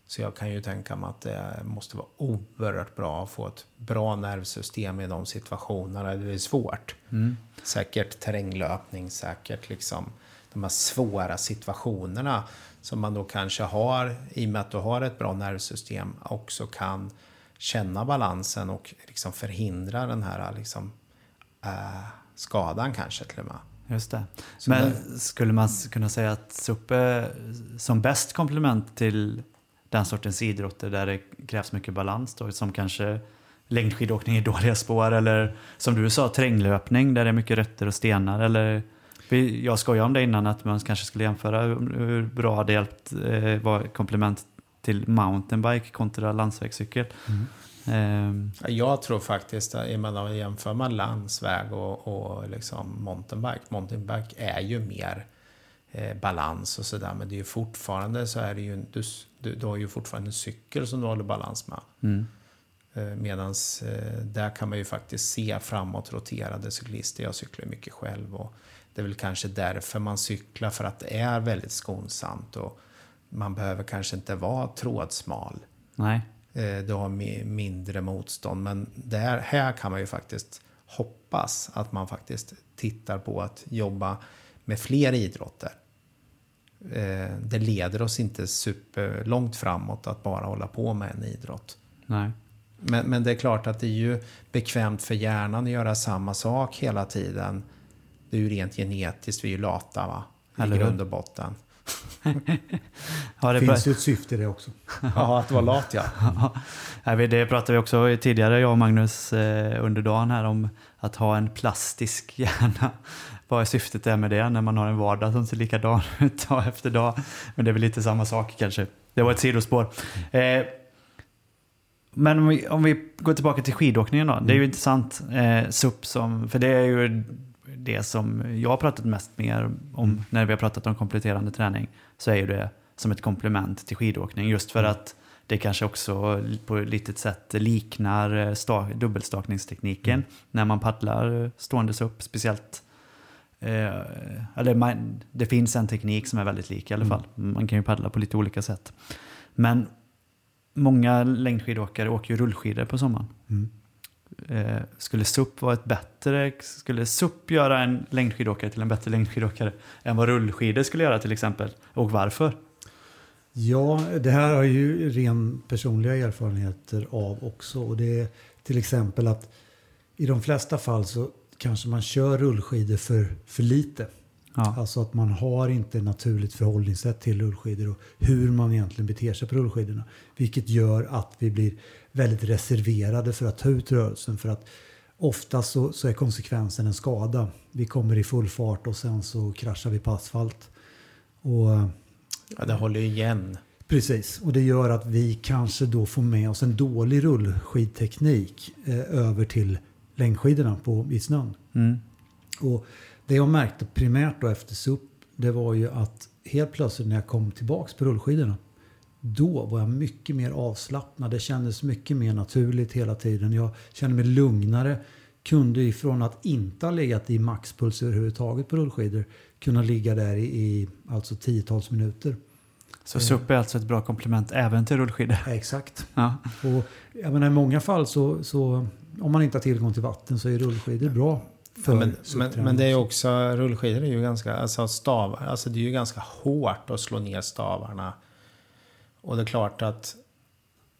Så 0.08 0.22
jag 0.22 0.36
kan 0.36 0.52
ju 0.52 0.62
tänka 0.62 0.96
mig 0.96 1.10
att 1.10 1.22
det 1.22 1.64
måste 1.64 1.98
vara 1.98 2.08
oerhört 2.18 2.96
bra 2.96 3.24
att 3.24 3.30
få 3.30 3.48
ett 3.48 3.66
bra 3.78 4.16
nervsystem 4.16 5.00
i 5.00 5.08
de 5.08 5.26
situationerna 5.26 6.16
det 6.16 6.34
är 6.34 6.38
svårt. 6.38 6.96
Mm. 7.12 7.38
Säkert 7.64 8.20
terränglöpning, 8.20 9.10
säkert 9.10 9.70
liksom 9.70 10.06
de 10.54 10.64
här 10.64 10.70
svåra 10.70 11.38
situationerna 11.38 12.44
som 12.82 13.00
man 13.00 13.14
då 13.14 13.24
kanske 13.24 13.64
har, 13.64 14.16
i 14.30 14.46
och 14.46 14.50
med 14.50 14.62
att 14.62 14.72
du 14.72 14.78
har 14.78 15.02
ett 15.02 15.20
bra 15.20 15.34
nervsystem, 15.34 16.14
också 16.24 16.68
kan 16.68 17.12
känna 17.60 18.06
balansen 18.06 18.70
och 18.70 18.96
liksom 19.08 19.34
förhindra 19.34 20.06
den 20.06 20.24
här 20.24 20.54
liksom, 20.58 20.92
äh, 21.66 21.70
skadan 22.36 22.94
kanske 22.94 23.26
till 23.26 23.40
och 23.40 23.46
med. 23.46 23.58
Just 23.88 24.12
det. 24.12 24.24
Så 24.58 24.70
Men 24.70 24.90
det... 24.90 25.20
skulle 25.20 25.54
man 25.54 25.70
kunna 25.92 26.10
säga 26.10 26.32
att 26.32 26.52
SUP 26.52 26.92
är 26.92 27.36
som 27.78 28.02
bäst 28.02 28.34
komplement 28.34 28.96
till 28.96 29.44
den 29.90 30.06
sortens 30.06 30.42
idrotter 30.42 30.90
där 30.90 31.06
det 31.06 31.20
krävs 31.48 31.72
mycket 31.72 31.94
balans 31.94 32.36
då, 32.36 32.52
som 32.52 32.72
kanske 32.72 33.20
längdskidåkning 33.68 34.38
i 34.38 34.42
dåliga 34.42 34.76
spår 34.76 35.12
eller 35.12 35.58
som 35.78 35.96
du 35.96 36.10
sa 36.10 36.30
terränglöpning 36.30 37.14
där 37.14 37.24
det 37.24 37.30
är 37.30 37.34
mycket 37.34 37.58
rötter 37.58 37.88
och 37.88 37.94
stenar 37.94 38.40
eller 38.40 38.84
jag 39.62 39.80
skojade 39.80 40.06
om 40.06 40.14
det 40.14 40.24
innan 40.24 40.48
att 40.48 40.66
man 40.66 40.80
kanske 40.80 41.06
skulle 41.06 41.24
jämföra 41.24 41.62
hur 41.62 42.26
bra 42.26 42.64
det 42.64 42.74
hjälpt 42.74 43.14
eh, 43.14 43.62
var 43.62 43.94
komplement 43.94 44.46
till 44.90 45.08
mountainbike 45.08 45.90
kontra 45.90 46.32
landsvägscykel. 46.32 47.06
Mm. 47.28 48.52
Jag 48.68 49.02
tror 49.02 49.20
faktiskt, 49.20 49.76
att 49.76 50.00
man 50.00 50.38
jämför 50.38 50.74
man 50.74 50.96
landsväg 50.96 51.74
och, 51.74 52.08
och 52.08 52.50
liksom 52.50 53.04
mountainbike, 53.04 53.62
mountainbike 53.70 54.36
är 54.38 54.60
ju 54.60 54.80
mer 54.80 55.26
eh, 55.92 56.18
balans 56.18 56.80
och 56.80 56.86
sådär. 56.86 57.14
Men 57.14 57.30
det 57.30 57.36
är 57.36 57.38
ju 57.38 57.44
fortfarande 57.44 58.28
så 58.28 58.40
är 58.40 58.54
det 58.56 58.62
ju, 58.62 58.86
du, 58.92 59.02
du, 59.40 59.56
du 59.56 59.66
har 59.66 59.78
ju 59.78 59.88
fortfarande 59.88 60.30
en 60.30 60.34
cykel 60.34 60.88
som 60.88 61.02
du 61.02 61.08
håller 61.08 61.24
balans 61.24 61.68
med. 61.68 61.82
Mm. 62.04 62.28
Eh, 62.94 63.04
Medan 63.04 63.54
eh, 63.86 64.20
där 64.24 64.56
kan 64.56 64.70
man 64.70 64.78
ju 64.78 64.86
faktiskt 64.86 65.30
se 65.30 65.60
framåt 65.60 66.14
roterade 66.14 66.72
cyklister. 66.72 67.24
Jag 67.24 67.36
cyklar 67.36 67.66
mycket 67.66 67.94
själv 67.94 68.36
och 68.36 68.54
det 68.94 69.02
är 69.02 69.06
väl 69.06 69.16
kanske 69.16 69.48
därför 69.48 70.00
man 70.00 70.18
cyklar, 70.18 70.70
för 70.70 70.84
att 70.84 71.00
det 71.00 71.20
är 71.20 71.40
väldigt 71.40 71.72
skonsamt 71.72 72.56
och 72.56 72.80
man 73.30 73.56
behöver 73.56 73.84
kanske 73.84 74.16
inte 74.16 74.36
vara 74.36 74.68
trådsmal. 74.68 75.60
Nej. 75.96 76.22
Eh, 76.54 76.78
du 76.78 76.94
har 76.94 77.10
mindre 77.46 78.02
motstånd, 78.02 78.64
men 78.64 78.90
där, 78.96 79.38
här 79.38 79.72
kan 79.72 79.92
man 79.92 80.00
ju 80.00 80.06
faktiskt 80.06 80.62
hoppas 80.86 81.72
att 81.74 81.92
man 81.92 82.08
faktiskt 82.08 82.54
tittar 82.76 83.20
på 83.20 83.42
att 83.42 83.64
jobba 83.70 84.18
med 84.66 84.80
fler 84.80 85.14
idrotter. 85.14 85.72
Det 87.42 87.60
leder 87.60 88.02
oss 88.02 88.20
inte 88.20 88.48
superlångt 88.48 89.56
framåt 89.56 90.08
att 90.08 90.24
bara 90.24 90.46
hålla 90.46 90.68
på 90.68 90.94
med 90.94 91.12
en 91.16 91.24
idrott. 91.24 91.78
Nej. 92.06 92.32
Men, 92.80 93.06
men 93.06 93.24
det 93.24 93.32
är 93.32 93.36
klart 93.36 93.68
att 93.68 93.80
det 93.80 93.88
är 93.88 93.92
ju 93.92 94.24
bekvämt 94.52 95.04
för 95.04 95.16
hjärnan 95.16 95.64
att 95.64 95.70
göra 95.70 95.96
samma 95.96 96.34
sak 96.34 96.76
hela 96.76 97.06
tiden. 97.06 97.64
Det 98.30 98.38
är 98.38 98.42
ju 98.42 98.50
rent 98.50 98.76
genetiskt, 98.76 99.44
vi 99.44 99.48
är 99.48 99.52
ju 99.52 99.58
lata 99.58 100.08
va? 100.08 100.24
I 100.66 100.78
grund 100.78 101.02
och 101.02 101.08
botten. 101.08 101.56
ja, 103.42 103.54
det 103.54 103.60
finns 103.60 103.88
ju 103.88 103.92
ett 103.92 104.00
syfte 104.00 104.36
i 104.36 104.38
det 104.38 104.48
också. 104.48 104.72
ja, 105.16 105.40
att 105.40 105.52
vara 105.52 105.62
lat 105.62 105.94
ja. 105.94 106.04
ja. 107.04 107.16
Det 107.16 107.46
pratade 107.46 107.72
vi 107.72 107.78
också 107.78 108.18
tidigare, 108.22 108.60
jag 108.60 108.72
och 108.72 108.78
Magnus, 108.78 109.34
eh, 109.34 109.86
under 109.86 110.02
dagen 110.02 110.32
här 110.32 110.44
om 110.44 110.70
att 110.98 111.16
ha 111.16 111.38
en 111.38 111.50
plastisk 111.50 112.34
hjärna. 112.40 112.92
Vad 113.48 113.62
är 113.62 113.66
syftet 113.66 114.08
är 114.08 114.18
med 114.18 114.30
det 114.30 114.50
när 114.50 114.62
man 114.62 114.78
har 114.78 114.88
en 114.88 114.98
vardag 114.98 115.34
som 115.34 115.46
ser 115.46 115.58
likadan 115.58 116.02
ut 116.20 116.50
dag 116.50 116.68
efter 116.68 116.90
dag? 116.90 117.20
Men 117.56 117.66
det 117.66 117.72
är 117.72 117.74
väl 117.74 117.82
lite 117.82 118.04
samma 118.04 118.26
sak 118.26 118.56
kanske. 118.58 118.88
Det 119.14 119.22
var 119.22 119.32
ett 119.32 119.40
sidospår. 119.40 119.92
Eh, 120.32 120.64
men 122.14 122.40
om 122.40 122.48
vi, 122.48 122.68
om 122.68 122.84
vi, 122.84 123.06
går 123.18 123.34
tillbaka 123.34 123.62
till 123.62 123.74
skidåkningen 123.74 124.28
då. 124.28 124.40
Det 124.40 124.54
är 124.54 124.56
ju 124.56 124.60
mm. 124.60 124.66
intressant. 124.66 125.22
Eh, 125.32 125.70
SUP 125.70 126.06
som, 126.06 126.50
för 126.50 126.60
det 126.60 126.68
är 126.68 126.84
ju 126.84 127.24
det 127.84 128.04
som 128.04 128.44
jag 128.62 128.70
har 128.70 128.78
pratat 128.78 129.06
mest 129.06 129.38
mer 129.38 129.72
om 129.94 130.10
mm. 130.10 130.24
när 130.30 130.46
vi 130.46 130.52
har 130.52 130.58
pratat 130.58 130.88
om 130.88 130.96
kompletterande 130.96 131.52
träning. 131.52 131.88
Så 132.18 132.32
är 132.32 132.36
ju 132.36 132.48
det 132.48 132.70
som 132.96 133.12
ett 133.12 133.22
komplement 133.22 133.88
till 133.88 133.98
skidåkning. 133.98 134.50
Just 134.50 134.72
för 134.72 134.80
mm. 134.80 134.92
att 134.92 135.16
det 135.48 135.58
kanske 135.58 135.86
också 135.86 136.44
på 136.66 136.78
ett 136.78 136.90
litet 136.90 137.18
sätt 137.18 137.54
liknar 137.54 138.48
eh, 138.48 138.54
sta, 138.54 138.90
dubbelstakningstekniken 138.96 140.14
mm. 140.14 140.26
när 140.52 140.66
man 140.66 140.80
paddlar 140.80 141.52
ståendes 141.58 142.02
upp. 142.02 142.24
Speciellt 142.24 142.84
eh, 143.60 144.02
eller 144.56 144.76
man, 144.76 145.24
det 145.32 145.46
finns 145.46 145.76
en 145.76 145.88
teknik 145.88 146.28
som 146.28 146.40
är 146.40 146.44
väldigt 146.44 146.70
lik 146.70 146.92
i 146.92 146.94
alla 146.94 147.06
fall. 147.06 147.24
Man 147.36 147.68
kan 147.68 147.78
ju 147.78 147.84
paddla 147.84 148.10
på 148.10 148.20
lite 148.20 148.38
olika 148.38 148.62
sätt. 148.62 148.94
Men 149.56 149.88
många 150.74 151.24
längdskidåkare 151.24 152.10
åker 152.10 152.34
ju 152.34 152.38
rullskidor 152.38 152.86
på 152.86 152.98
sommaren. 152.98 153.28
Mm. 153.50 153.70
Eh, 154.48 154.78
skulle 154.98 155.26
SUP 155.26 155.62
vara 155.62 155.74
ett 155.74 155.86
bättre, 155.86 156.52
skulle 156.60 157.06
SUP 157.06 157.52
göra 157.52 157.84
en 157.84 158.06
längdskidåkare 158.10 158.70
till 158.70 158.82
en 158.82 158.88
bättre 158.88 159.12
längdskidåkare 159.12 159.72
än 160.04 160.16
vad 160.16 160.28
rullskidor 160.28 160.84
skulle 160.84 161.04
göra 161.04 161.20
till 161.20 161.32
exempel? 161.32 161.70
Och 161.94 162.12
varför? 162.12 162.54
Ja, 163.54 164.02
det 164.24 164.32
här 164.32 164.56
har 164.56 164.64
ju 164.64 165.10
ren 165.10 165.62
personliga 165.68 166.16
erfarenheter 166.16 167.08
av 167.12 167.44
också. 167.44 167.82
Och 167.82 167.98
det 167.98 168.20
är 168.20 168.28
till 168.64 168.78
exempel 168.78 169.28
att 169.28 169.50
i 170.16 170.26
de 170.26 170.42
flesta 170.42 170.78
fall 170.78 171.06
så 171.06 171.30
kanske 171.58 171.90
man 171.90 172.02
kör 172.02 172.38
rullskidor 172.38 172.98
för, 172.98 173.36
för 173.46 173.64
lite. 173.64 174.08
Ja. 174.56 174.76
Alltså 174.78 175.02
att 175.02 175.14
man 175.14 175.30
har 175.30 175.70
inte 175.70 176.02
naturligt 176.02 176.54
förhållningssätt 176.54 177.22
till 177.22 177.42
rullskidor 177.42 177.90
och 177.90 178.00
hur 178.18 178.52
man 178.52 178.74
egentligen 178.74 179.06
beter 179.06 179.34
sig 179.34 179.48
på 179.48 179.56
rullskidorna. 179.56 180.04
Vilket 180.38 180.70
gör 180.70 181.08
att 181.10 181.36
vi 181.40 181.52
blir 181.52 181.74
väldigt 182.12 182.44
reserverade 182.44 183.34
för 183.34 183.46
att 183.46 183.58
ta 183.58 183.70
ut 183.70 183.92
rörelsen. 183.92 184.38
För 184.38 184.50
att 184.50 184.66
oftast 185.18 185.72
så, 185.72 185.92
så 185.92 186.08
är 186.08 186.14
konsekvensen 186.14 186.88
en 186.88 186.94
skada. 186.94 187.48
Vi 187.72 187.86
kommer 187.86 188.18
i 188.18 188.24
full 188.24 188.50
fart 188.50 188.88
och 188.88 188.96
sen 188.96 189.24
så 189.24 189.52
kraschar 189.52 189.90
vi 189.90 190.00
på 190.00 190.12
asfalt. 190.12 190.70
Och, 191.42 191.70
ja, 192.58 192.66
det 192.66 192.74
håller 192.74 193.00
igen. 193.00 193.58
Precis, 193.88 194.42
och 194.42 194.54
det 194.54 194.62
gör 194.62 194.90
att 194.90 195.06
vi 195.06 195.36
kanske 195.36 195.86
då 195.86 196.06
får 196.06 196.22
med 196.22 196.50
oss 196.50 196.64
en 196.64 196.76
dålig 196.76 197.24
rullskidteknik 197.24 198.74
eh, 198.86 199.00
över 199.00 199.46
till 199.46 199.78
längdskidorna 200.16 200.76
på, 200.84 201.08
i 201.12 201.20
snön. 201.20 201.54
Mm. 201.74 201.98
Och 202.62 202.86
det 203.28 203.36
jag 203.36 203.50
märkte 203.50 203.86
primärt 203.86 204.42
då 204.42 204.48
efter 204.48 204.76
SUP, 204.76 205.02
det 205.36 205.52
var 205.52 205.74
ju 205.74 205.90
att 205.90 206.30
helt 206.46 206.72
plötsligt 206.72 207.08
när 207.08 207.16
jag 207.16 207.28
kom 207.28 207.52
tillbaks 207.52 207.94
på 207.94 208.06
rullskidorna, 208.06 208.58
då 209.22 209.66
var 209.66 209.80
jag 209.80 209.90
mycket 209.90 210.36
mer 210.36 210.52
avslappnad. 210.52 211.32
Det 211.32 211.40
kändes 211.40 211.84
mycket 211.84 212.18
mer 212.18 212.34
naturligt 212.34 212.94
hela 212.94 213.16
tiden. 213.16 213.54
Jag 213.54 213.70
kände 213.94 214.16
mig 214.16 214.26
lugnare. 214.26 214.98
Kunde 215.44 215.82
ifrån 215.82 216.22
att 216.22 216.46
inte 216.46 216.86
ha 216.86 216.92
legat 216.92 217.30
i 217.30 217.40
maxpuls 217.40 218.04
överhuvudtaget 218.04 218.68
på 218.68 218.76
rullskidor 218.76 219.26
kunna 219.60 219.82
ligga 219.82 220.16
där 220.16 220.36
i, 220.36 220.46
i 220.46 220.88
alltså 221.10 221.36
tiotals 221.36 221.92
minuter. 221.92 222.36
Så 223.04 223.20
SUP 223.20 223.50
är 223.50 223.56
alltså 223.56 223.78
ett 223.78 223.84
bra 223.84 224.02
komplement 224.02 224.52
även 224.52 224.86
till 224.86 224.98
rullskidor? 224.98 225.38
Ja, 225.46 225.54
exakt. 225.54 226.08
Ja. 226.14 226.36
Och, 226.64 226.84
jag 227.22 227.34
menar, 227.34 227.48
I 227.48 227.50
många 227.50 227.82
fall 227.82 228.08
så, 228.08 228.44
så 228.44 228.88
om 229.22 229.32
man 229.32 229.42
inte 229.42 229.58
har 229.58 229.64
tillgång 229.64 229.94
till 229.94 230.02
vatten 230.02 230.40
så 230.40 230.50
är 230.50 230.58
rullskidor 230.58 231.10
bra 231.10 231.42
men, 231.88 232.16
men, 232.36 232.52
men, 232.64 232.78
det 232.78 232.86
är 232.86 232.96
också, 232.96 233.30
rullskidor 233.56 234.04
är 234.04 234.08
ju 234.08 234.22
ganska, 234.22 234.56
alltså 234.56 234.88
stavar, 234.88 235.46
alltså 235.46 235.70
det 235.70 235.80
är 235.80 235.82
ju 235.82 235.92
ganska 235.92 236.22
hårt 236.26 236.90
att 236.90 237.00
slå 237.00 237.20
ner 237.20 237.42
stavarna. 237.42 238.14
Och 239.22 239.36
det 239.36 239.42
är 239.42 239.46
klart 239.46 239.82
att 239.82 240.16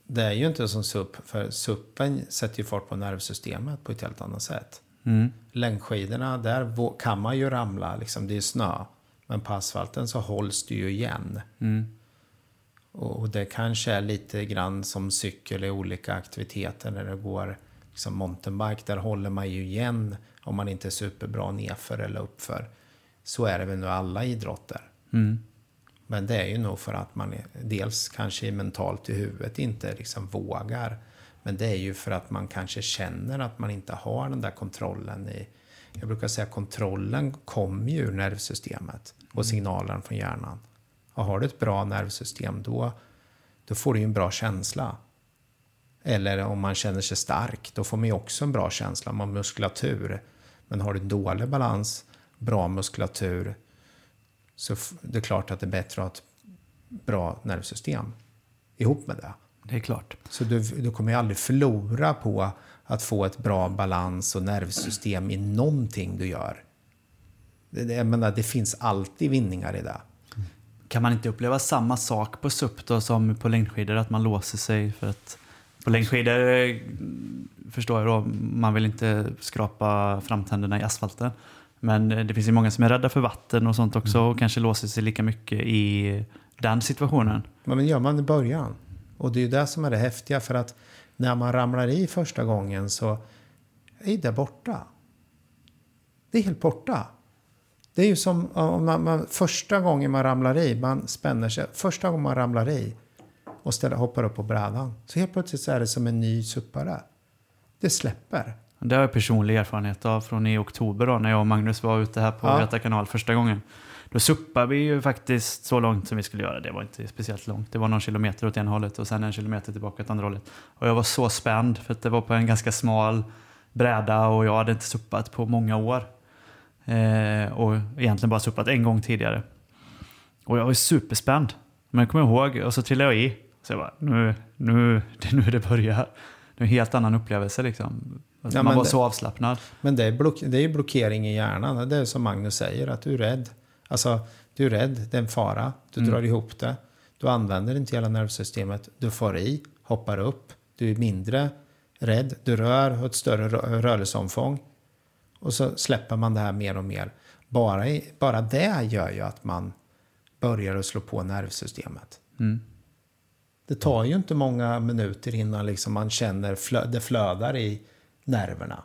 det 0.04 0.24
är 0.24 0.32
ju 0.32 0.48
inte 0.48 0.68
som 0.68 0.84
SUP, 0.84 1.16
för 1.26 1.50
SUPen 1.50 2.26
sätter 2.30 2.58
ju 2.58 2.64
fart 2.64 2.90
på 2.90 2.96
nervsystemet 2.96 3.84
på 3.84 3.92
ett 3.92 4.02
helt 4.02 4.22
annat 4.22 4.42
sätt. 4.42 4.82
Mm. 5.04 5.34
Längdskidorna, 5.52 6.38
där 6.38 6.98
kan 7.00 7.22
man 7.22 7.38
ju 7.38 7.50
ramla, 7.50 7.96
liksom, 7.96 8.28
det 8.28 8.38
är 8.38 8.42
snö. 8.42 8.86
Men 9.26 9.42
på 9.42 9.54
asfalten 9.54 10.08
så 10.08 10.20
hålls 10.20 10.66
det 10.66 10.76
ju 10.76 10.90
igen. 10.90 11.42
Mm. 11.60 11.98
Och 12.92 13.30
det 13.30 13.46
kanske 13.46 13.92
är 13.92 14.02
lite 14.02 14.46
grann 14.46 14.84
som 14.84 15.12
cykel 15.12 15.64
i 15.64 15.70
olika 15.70 16.14
aktiviteter 16.14 16.92
när 16.92 17.04
det 17.04 17.16
går 17.16 17.58
liksom 17.92 18.18
mountainbike. 18.18 18.82
Där 18.86 18.98
håller 18.98 19.30
man 19.30 19.50
ju 19.50 19.64
igen 19.64 20.16
om 20.42 20.56
man 20.56 20.68
inte 20.68 20.88
är 20.88 20.90
superbra 20.90 21.52
nedför 21.52 21.98
eller 21.98 22.20
uppför. 22.20 22.70
Så 23.24 23.46
är 23.46 23.60
det 23.60 23.66
väl 23.66 23.78
nu 23.78 23.88
alla 23.88 24.26
idrotter. 24.26 24.82
Mm. 25.14 25.40
Men 26.12 26.28
det 26.28 26.42
är 26.42 26.48
ju 26.48 26.58
nog 26.58 26.80
för 26.80 26.94
att 26.94 27.16
man 27.16 27.34
dels 27.64 28.10
kanske 28.10 28.52
mentalt 28.52 29.10
i 29.10 29.14
huvudet 29.14 29.60
inte 29.60 29.96
liksom 29.96 30.28
vågar. 30.28 30.98
Men 31.44 31.58
det 31.58 31.66
är 31.66 31.76
ju 31.76 31.94
för 31.94 32.12
att 32.12 32.30
man 32.30 32.48
kanske 32.48 32.82
känner 32.82 33.40
att 33.40 33.60
man 33.60 33.70
inte 33.70 33.94
har 33.94 34.30
den 34.30 34.42
där 34.42 34.52
kontrollen 34.52 35.30
i... 35.30 35.48
Jag 35.94 36.08
brukar 36.08 36.28
säga 36.28 36.46
att 36.46 36.52
kontrollen 36.52 37.34
kommer 37.46 37.92
ju 37.92 38.00
ur 38.00 38.12
nervsystemet 38.12 39.14
och 39.28 39.34
mm. 39.34 39.44
signalen 39.44 40.02
från 40.02 40.18
hjärnan. 40.18 40.60
Och 41.14 41.26
har 41.26 41.40
du 41.40 41.46
ett 41.46 41.60
bra 41.60 41.86
nervsystem 41.86 42.64
då, 42.64 42.92
då 43.66 43.76
får 43.76 43.94
du 43.94 44.00
ju 44.00 44.04
en 44.06 44.14
bra 44.14 44.32
känsla. 44.32 44.98
Eller 46.04 46.46
om 46.46 46.60
man 46.60 46.76
känner 46.76 47.02
sig 47.02 47.18
stark, 47.18 47.72
då 47.74 47.84
får 47.84 47.98
man 47.98 48.06
ju 48.06 48.14
också 48.14 48.46
en 48.46 48.52
bra 48.52 48.70
känsla. 48.70 49.12
Man 49.12 49.28
har 49.28 49.36
muskulatur. 49.36 50.24
Men 50.68 50.82
har 50.82 50.94
du 50.94 51.00
dålig 51.00 51.48
balans, 51.48 52.06
bra 52.38 52.68
muskulatur, 52.68 53.56
så 54.60 54.76
det 55.02 55.18
är 55.18 55.22
klart 55.22 55.52
att 55.52 55.60
det 55.60 55.66
är 55.66 55.70
bättre 55.72 56.02
att 56.02 56.08
ha 56.08 56.14
ett 56.14 56.24
bra 57.06 57.40
nervsystem 57.44 58.14
ihop 58.78 59.08
med 59.08 59.16
det. 59.16 59.34
Det 59.64 59.76
är 59.76 59.80
klart. 59.80 60.18
Så 60.30 60.44
du, 60.44 60.60
du 60.60 60.92
kommer 60.92 61.12
ju 61.12 61.18
aldrig 61.18 61.38
förlora 61.38 62.14
på 62.14 62.52
att 62.84 63.04
få 63.04 63.26
ett 63.26 63.38
bra 63.38 63.70
balans 63.70 64.36
och 64.36 64.44
nervsystem 64.44 65.32
i 65.32 65.38
någonting 65.38 66.18
du 66.18 66.28
gör. 66.28 66.64
Det, 67.70 67.94
jag 67.94 68.08
menar, 68.08 68.32
det 68.32 68.44
finns 68.44 68.76
alltid 68.80 69.32
vinningar 69.32 69.76
i 69.76 69.82
det. 69.82 70.02
Kan 70.88 71.02
man 71.02 71.14
inte 71.14 71.30
uppleva 71.30 71.60
samma 71.60 71.98
sak 71.98 72.42
på 72.42 72.50
SUP 72.50 72.86
då 72.86 73.02
som 73.02 73.36
på 73.36 73.50
längdskidor? 73.50 73.96
Att 73.96 74.10
man 74.10 74.24
låser 74.24 74.58
sig 74.58 74.92
för 74.92 75.10
att 75.10 75.38
på 75.84 75.90
längdskidor 75.90 76.40
eh, 76.40 76.76
förstår 77.72 78.00
jag 78.00 78.08
då, 78.08 78.30
man 78.42 78.74
vill 78.74 78.86
inte 78.86 79.32
skrapa 79.40 80.22
framtänderna 80.22 80.80
i 80.80 80.84
asfalten. 80.84 81.32
Men 81.80 82.12
eh, 82.12 82.26
det 82.26 82.34
finns 82.34 82.48
ju 82.48 82.52
många 82.52 82.72
som 82.72 82.84
är 82.84 82.90
rädda 82.90 83.10
för 83.10 83.20
vatten 83.20 83.68
och 83.68 83.76
sånt 83.76 83.96
också 83.96 84.18
mm. 84.18 84.30
och 84.30 84.40
kanske 84.40 84.60
låser 84.60 84.88
sig 84.88 85.04
lika 85.04 85.24
mycket 85.24 85.60
i 85.60 86.26
den 86.60 86.82
situationen. 86.82 87.42
Men 87.64 87.88
gör 87.88 88.00
man 88.00 88.20
i 88.20 88.22
början. 88.22 88.76
Och 89.18 89.32
det 89.32 89.40
är 89.40 89.42
ju 89.42 89.48
det 89.48 89.68
som 89.68 89.86
är 89.86 89.92
det 89.92 89.98
häftiga 89.98 90.40
för 90.40 90.56
att 90.56 90.76
när 91.16 91.36
man 91.36 91.54
ramlar 91.54 91.88
i 91.88 92.08
första 92.08 92.44
gången 92.44 92.90
så 92.90 93.18
är 94.00 94.18
det 94.18 94.32
borta. 94.32 94.88
Det 96.32 96.38
är 96.38 96.44
helt 96.44 96.62
borta. 96.62 97.08
Det 97.96 98.02
är 98.02 98.08
ju 98.08 98.16
som 98.16 98.52
om 98.54 98.86
man, 98.86 99.04
man, 99.04 99.28
första 99.30 99.80
gången 99.80 100.12
man 100.12 100.24
ramlar 100.24 100.58
i, 100.58 100.80
man 100.80 101.08
spänner 101.08 101.50
sig, 101.50 101.66
första 101.74 102.08
gången 102.10 102.24
man 102.24 102.36
ramlar 102.36 102.70
i 102.70 102.96
och 103.64 103.74
ställer, 103.74 103.96
hoppar 103.96 104.24
upp 104.24 104.36
på 104.36 104.44
brädan. 104.44 104.94
Så 105.06 105.20
helt 105.20 105.34
plötsligt 105.34 105.62
så 105.62 105.72
är 105.72 105.80
det 105.80 105.88
som 105.88 106.08
en 106.08 106.20
ny 106.20 106.44
suppare. 106.44 107.02
Det 107.80 107.90
släpper. 107.90 108.54
Det 108.80 108.96
har 108.96 109.02
jag 109.02 109.12
personlig 109.12 109.56
erfarenhet 109.56 110.06
av 110.06 110.22
från 110.22 110.48
i 110.48 110.58
oktober 110.58 111.06
då, 111.06 111.20
när 111.20 111.30
jag 111.30 111.40
och 111.40 111.48
Magnus 111.48 111.84
var 111.84 112.00
ute 112.00 112.22
här 112.22 112.32
på 112.32 112.48
Ja. 112.48 112.60
Göta 112.60 112.80
kanal 112.80 113.06
första 113.06 113.34
gången. 113.34 113.62
Då 114.12 114.20
suppade 114.20 114.68
vi 114.68 114.78
ju 114.78 115.02
faktiskt 115.02 115.66
så 115.66 115.80
långt 115.80 116.08
som 116.08 116.18
vi 116.18 116.24
skulle 116.24 116.44
göra. 116.44 116.60
Det 116.60 116.72
var 116.72 116.82
inte 116.82 117.08
speciellt 117.08 117.48
långt. 117.48 117.72
Det 117.72 117.80
var 117.80 117.88
någon 117.88 118.00
kilometer 118.00 118.48
åt 118.48 118.58
ena 118.58 118.72
hållet 118.72 119.00
och 119.00 119.08
sen 119.08 119.24
en 119.24 119.32
kilometer 119.32 119.72
tillbaka 119.72 120.04
åt 120.04 120.10
andra 120.10 120.26
hållet. 120.26 120.52
Och 120.52 120.88
jag 120.88 120.96
var 120.96 121.04
så 121.04 121.30
spänd 121.30 121.78
för 121.78 121.94
att 121.94 122.02
det 122.02 122.10
var 122.10 122.22
på 122.22 122.34
en 122.34 122.46
ganska 122.46 122.72
smal 122.72 123.24
bräda 123.74 124.28
och 124.28 124.46
jag 124.46 124.58
hade 124.58 124.72
inte 124.72 124.84
suppat 124.84 125.32
på 125.32 125.46
många 125.46 125.78
år. 125.78 126.04
Eh, 126.86 127.52
och 127.52 127.76
egentligen 127.98 128.30
bara 128.30 128.40
suppat 128.40 128.68
en 128.68 128.84
gång 128.84 129.02
tidigare. 129.02 129.44
Och 130.46 130.60
jag 130.60 130.66
var 130.66 130.74
superspänd. 130.74 131.54
Men 131.90 132.00
jag 132.00 132.10
kommer 132.10 132.26
ihåg, 132.26 132.66
och 132.66 132.74
så 132.74 132.82
trillade 132.82 133.14
jag 133.14 133.24
i. 133.24 133.38
Så 133.64 133.74
jag 133.74 133.80
bara, 133.80 133.94
nu, 134.00 134.36
nu, 134.56 135.02
det 135.20 135.32
är 135.32 135.36
nu 135.36 135.42
det 135.42 135.70
börjar. 135.70 136.08
Det 136.56 136.64
är 136.64 136.66
en 136.66 136.68
helt 136.68 136.96
annan 136.96 137.16
upplevelse 137.16 137.62
liksom. 137.64 138.22
Ja, 138.42 138.64
man 138.64 138.76
var 138.76 138.84
det- 138.84 138.90
så 138.90 139.04
avslappnad. 139.04 139.58
Men 139.82 139.96
det 139.96 140.04
är, 140.04 140.12
block, 140.12 140.40
det 140.42 140.58
är 140.58 140.62
ju 140.62 140.74
blockering 140.74 141.28
i 141.28 141.36
hjärnan. 141.36 141.90
Det 141.90 141.96
är 141.96 142.06
som 142.06 142.22
Magnus 142.22 142.56
säger, 142.56 142.88
att 142.88 143.02
du 143.02 143.14
är 143.14 143.18
rädd. 143.18 143.50
Alltså, 143.88 144.20
du 144.54 144.66
är 144.66 144.70
rädd, 144.70 145.08
det 145.12 145.18
är 145.18 145.22
en 145.22 145.28
fara. 145.28 145.74
Du 145.94 146.00
Mm. 146.02 146.12
drar 146.12 146.22
ihop 146.24 146.60
det. 146.60 146.76
Du 147.18 147.28
använder 147.30 147.76
inte 147.76 147.96
hela 147.96 148.10
nervsystemet. 148.10 148.90
Du 148.98 149.12
får 149.12 149.38
i, 149.38 149.64
hoppar 149.84 150.18
upp. 150.18 150.54
Du 150.76 150.92
är 150.92 150.96
mindre 150.96 151.50
rädd. 152.00 152.34
Du 152.44 152.56
rör, 152.56 152.92
har 152.92 153.06
ett 153.06 153.16
större 153.16 153.50
rö- 153.50 153.82
rörelseomfång. 153.82 154.60
Och 155.40 155.54
så 155.54 155.78
släpper 155.78 156.16
man 156.16 156.34
det 156.34 156.40
här 156.40 156.52
mer 156.52 156.78
och 156.78 156.84
mer. 156.86 157.14
Bara, 157.48 157.88
i, 157.90 158.14
bara 158.20 158.42
det 158.42 158.84
gör 158.90 159.10
ju 159.10 159.22
att 159.22 159.44
man 159.44 159.74
börjar 160.40 160.76
att 160.76 160.86
slå 160.86 161.02
på 161.02 161.24
nervsystemet. 161.24 162.20
Mm. 162.40 162.62
Det 163.68 163.76
tar 163.76 164.04
ju 164.04 164.16
inte 164.16 164.36
många 164.36 164.80
minuter 164.80 165.36
innan 165.36 165.66
liksom 165.66 165.94
man 165.94 166.10
känner 166.10 166.56
flö, 166.56 166.86
det 166.86 167.02
flödar 167.02 167.58
i 167.58 167.82
nerverna. 168.30 168.84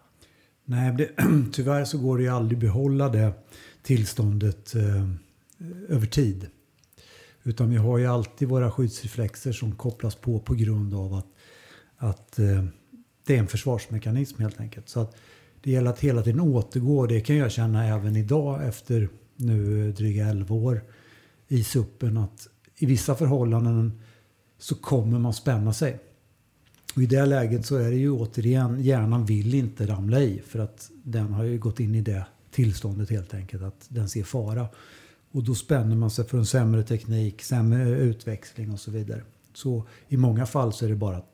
Nej, 0.64 0.92
det, 0.92 1.10
tyvärr 1.52 1.84
så 1.84 1.98
går 1.98 2.16
det 2.18 2.22
ju 2.22 2.28
aldrig 2.28 2.58
behålla 2.58 3.08
det 3.08 3.32
tillståndet 3.82 4.74
eh, 4.74 5.08
över 5.88 6.06
tid. 6.06 6.46
Utan 7.42 7.70
vi 7.70 7.76
har 7.76 7.98
ju 7.98 8.06
alltid 8.06 8.48
våra 8.48 8.70
skyddsreflexer 8.70 9.52
som 9.52 9.76
kopplas 9.76 10.14
på 10.14 10.40
på 10.40 10.54
grund 10.54 10.94
av 10.94 11.14
att, 11.14 11.26
att 11.96 12.38
eh, 12.38 12.64
det 13.26 13.34
är 13.34 13.38
en 13.38 13.46
försvarsmekanism 13.46 14.42
helt 14.42 14.60
enkelt. 14.60 14.88
Så 14.88 15.00
att 15.00 15.16
det 15.62 15.70
gäller 15.70 15.90
att 15.90 16.00
hela 16.00 16.22
tiden 16.22 16.40
återgå. 16.40 17.06
Det 17.06 17.20
kan 17.20 17.36
jag 17.36 17.52
känna 17.52 17.86
även 17.86 18.16
idag 18.16 18.66
efter 18.66 19.08
nu 19.36 19.88
eh, 19.88 19.94
dryga 19.94 20.26
11 20.26 20.54
år 20.54 20.82
i 21.48 21.64
suppen. 21.64 22.16
Att 22.16 22.48
i 22.76 22.86
vissa 22.86 23.14
förhållanden 23.14 24.00
så 24.58 24.74
kommer 24.74 25.18
man 25.18 25.34
spänna 25.34 25.72
sig. 25.72 25.98
Och 26.96 27.02
I 27.02 27.06
det 27.06 27.26
läget 27.26 27.66
så 27.66 27.76
är 27.76 27.90
det 27.90 27.96
ju 27.96 28.10
återigen, 28.10 28.82
hjärnan 28.82 29.24
vill 29.24 29.54
inte 29.54 29.86
ramla 29.86 30.20
i 30.20 30.42
för 30.46 30.58
att 30.58 30.90
den 31.04 31.32
har 31.32 31.44
ju 31.44 31.58
gått 31.58 31.80
in 31.80 31.94
i 31.94 32.00
det 32.00 32.26
tillståndet 32.50 33.10
helt 33.10 33.34
enkelt, 33.34 33.62
att 33.62 33.86
den 33.88 34.08
ser 34.08 34.22
fara. 34.22 34.68
Och 35.32 35.44
då 35.44 35.54
spänner 35.54 35.96
man 35.96 36.10
sig 36.10 36.24
för 36.24 36.38
en 36.38 36.46
sämre 36.46 36.82
teknik, 36.82 37.42
sämre 37.42 37.90
utväxling 37.90 38.72
och 38.72 38.80
så 38.80 38.90
vidare. 38.90 39.22
Så 39.54 39.84
i 40.08 40.16
många 40.16 40.46
fall 40.46 40.72
så 40.72 40.84
är 40.84 40.88
det 40.88 40.96
bara 40.96 41.16
att 41.16 41.30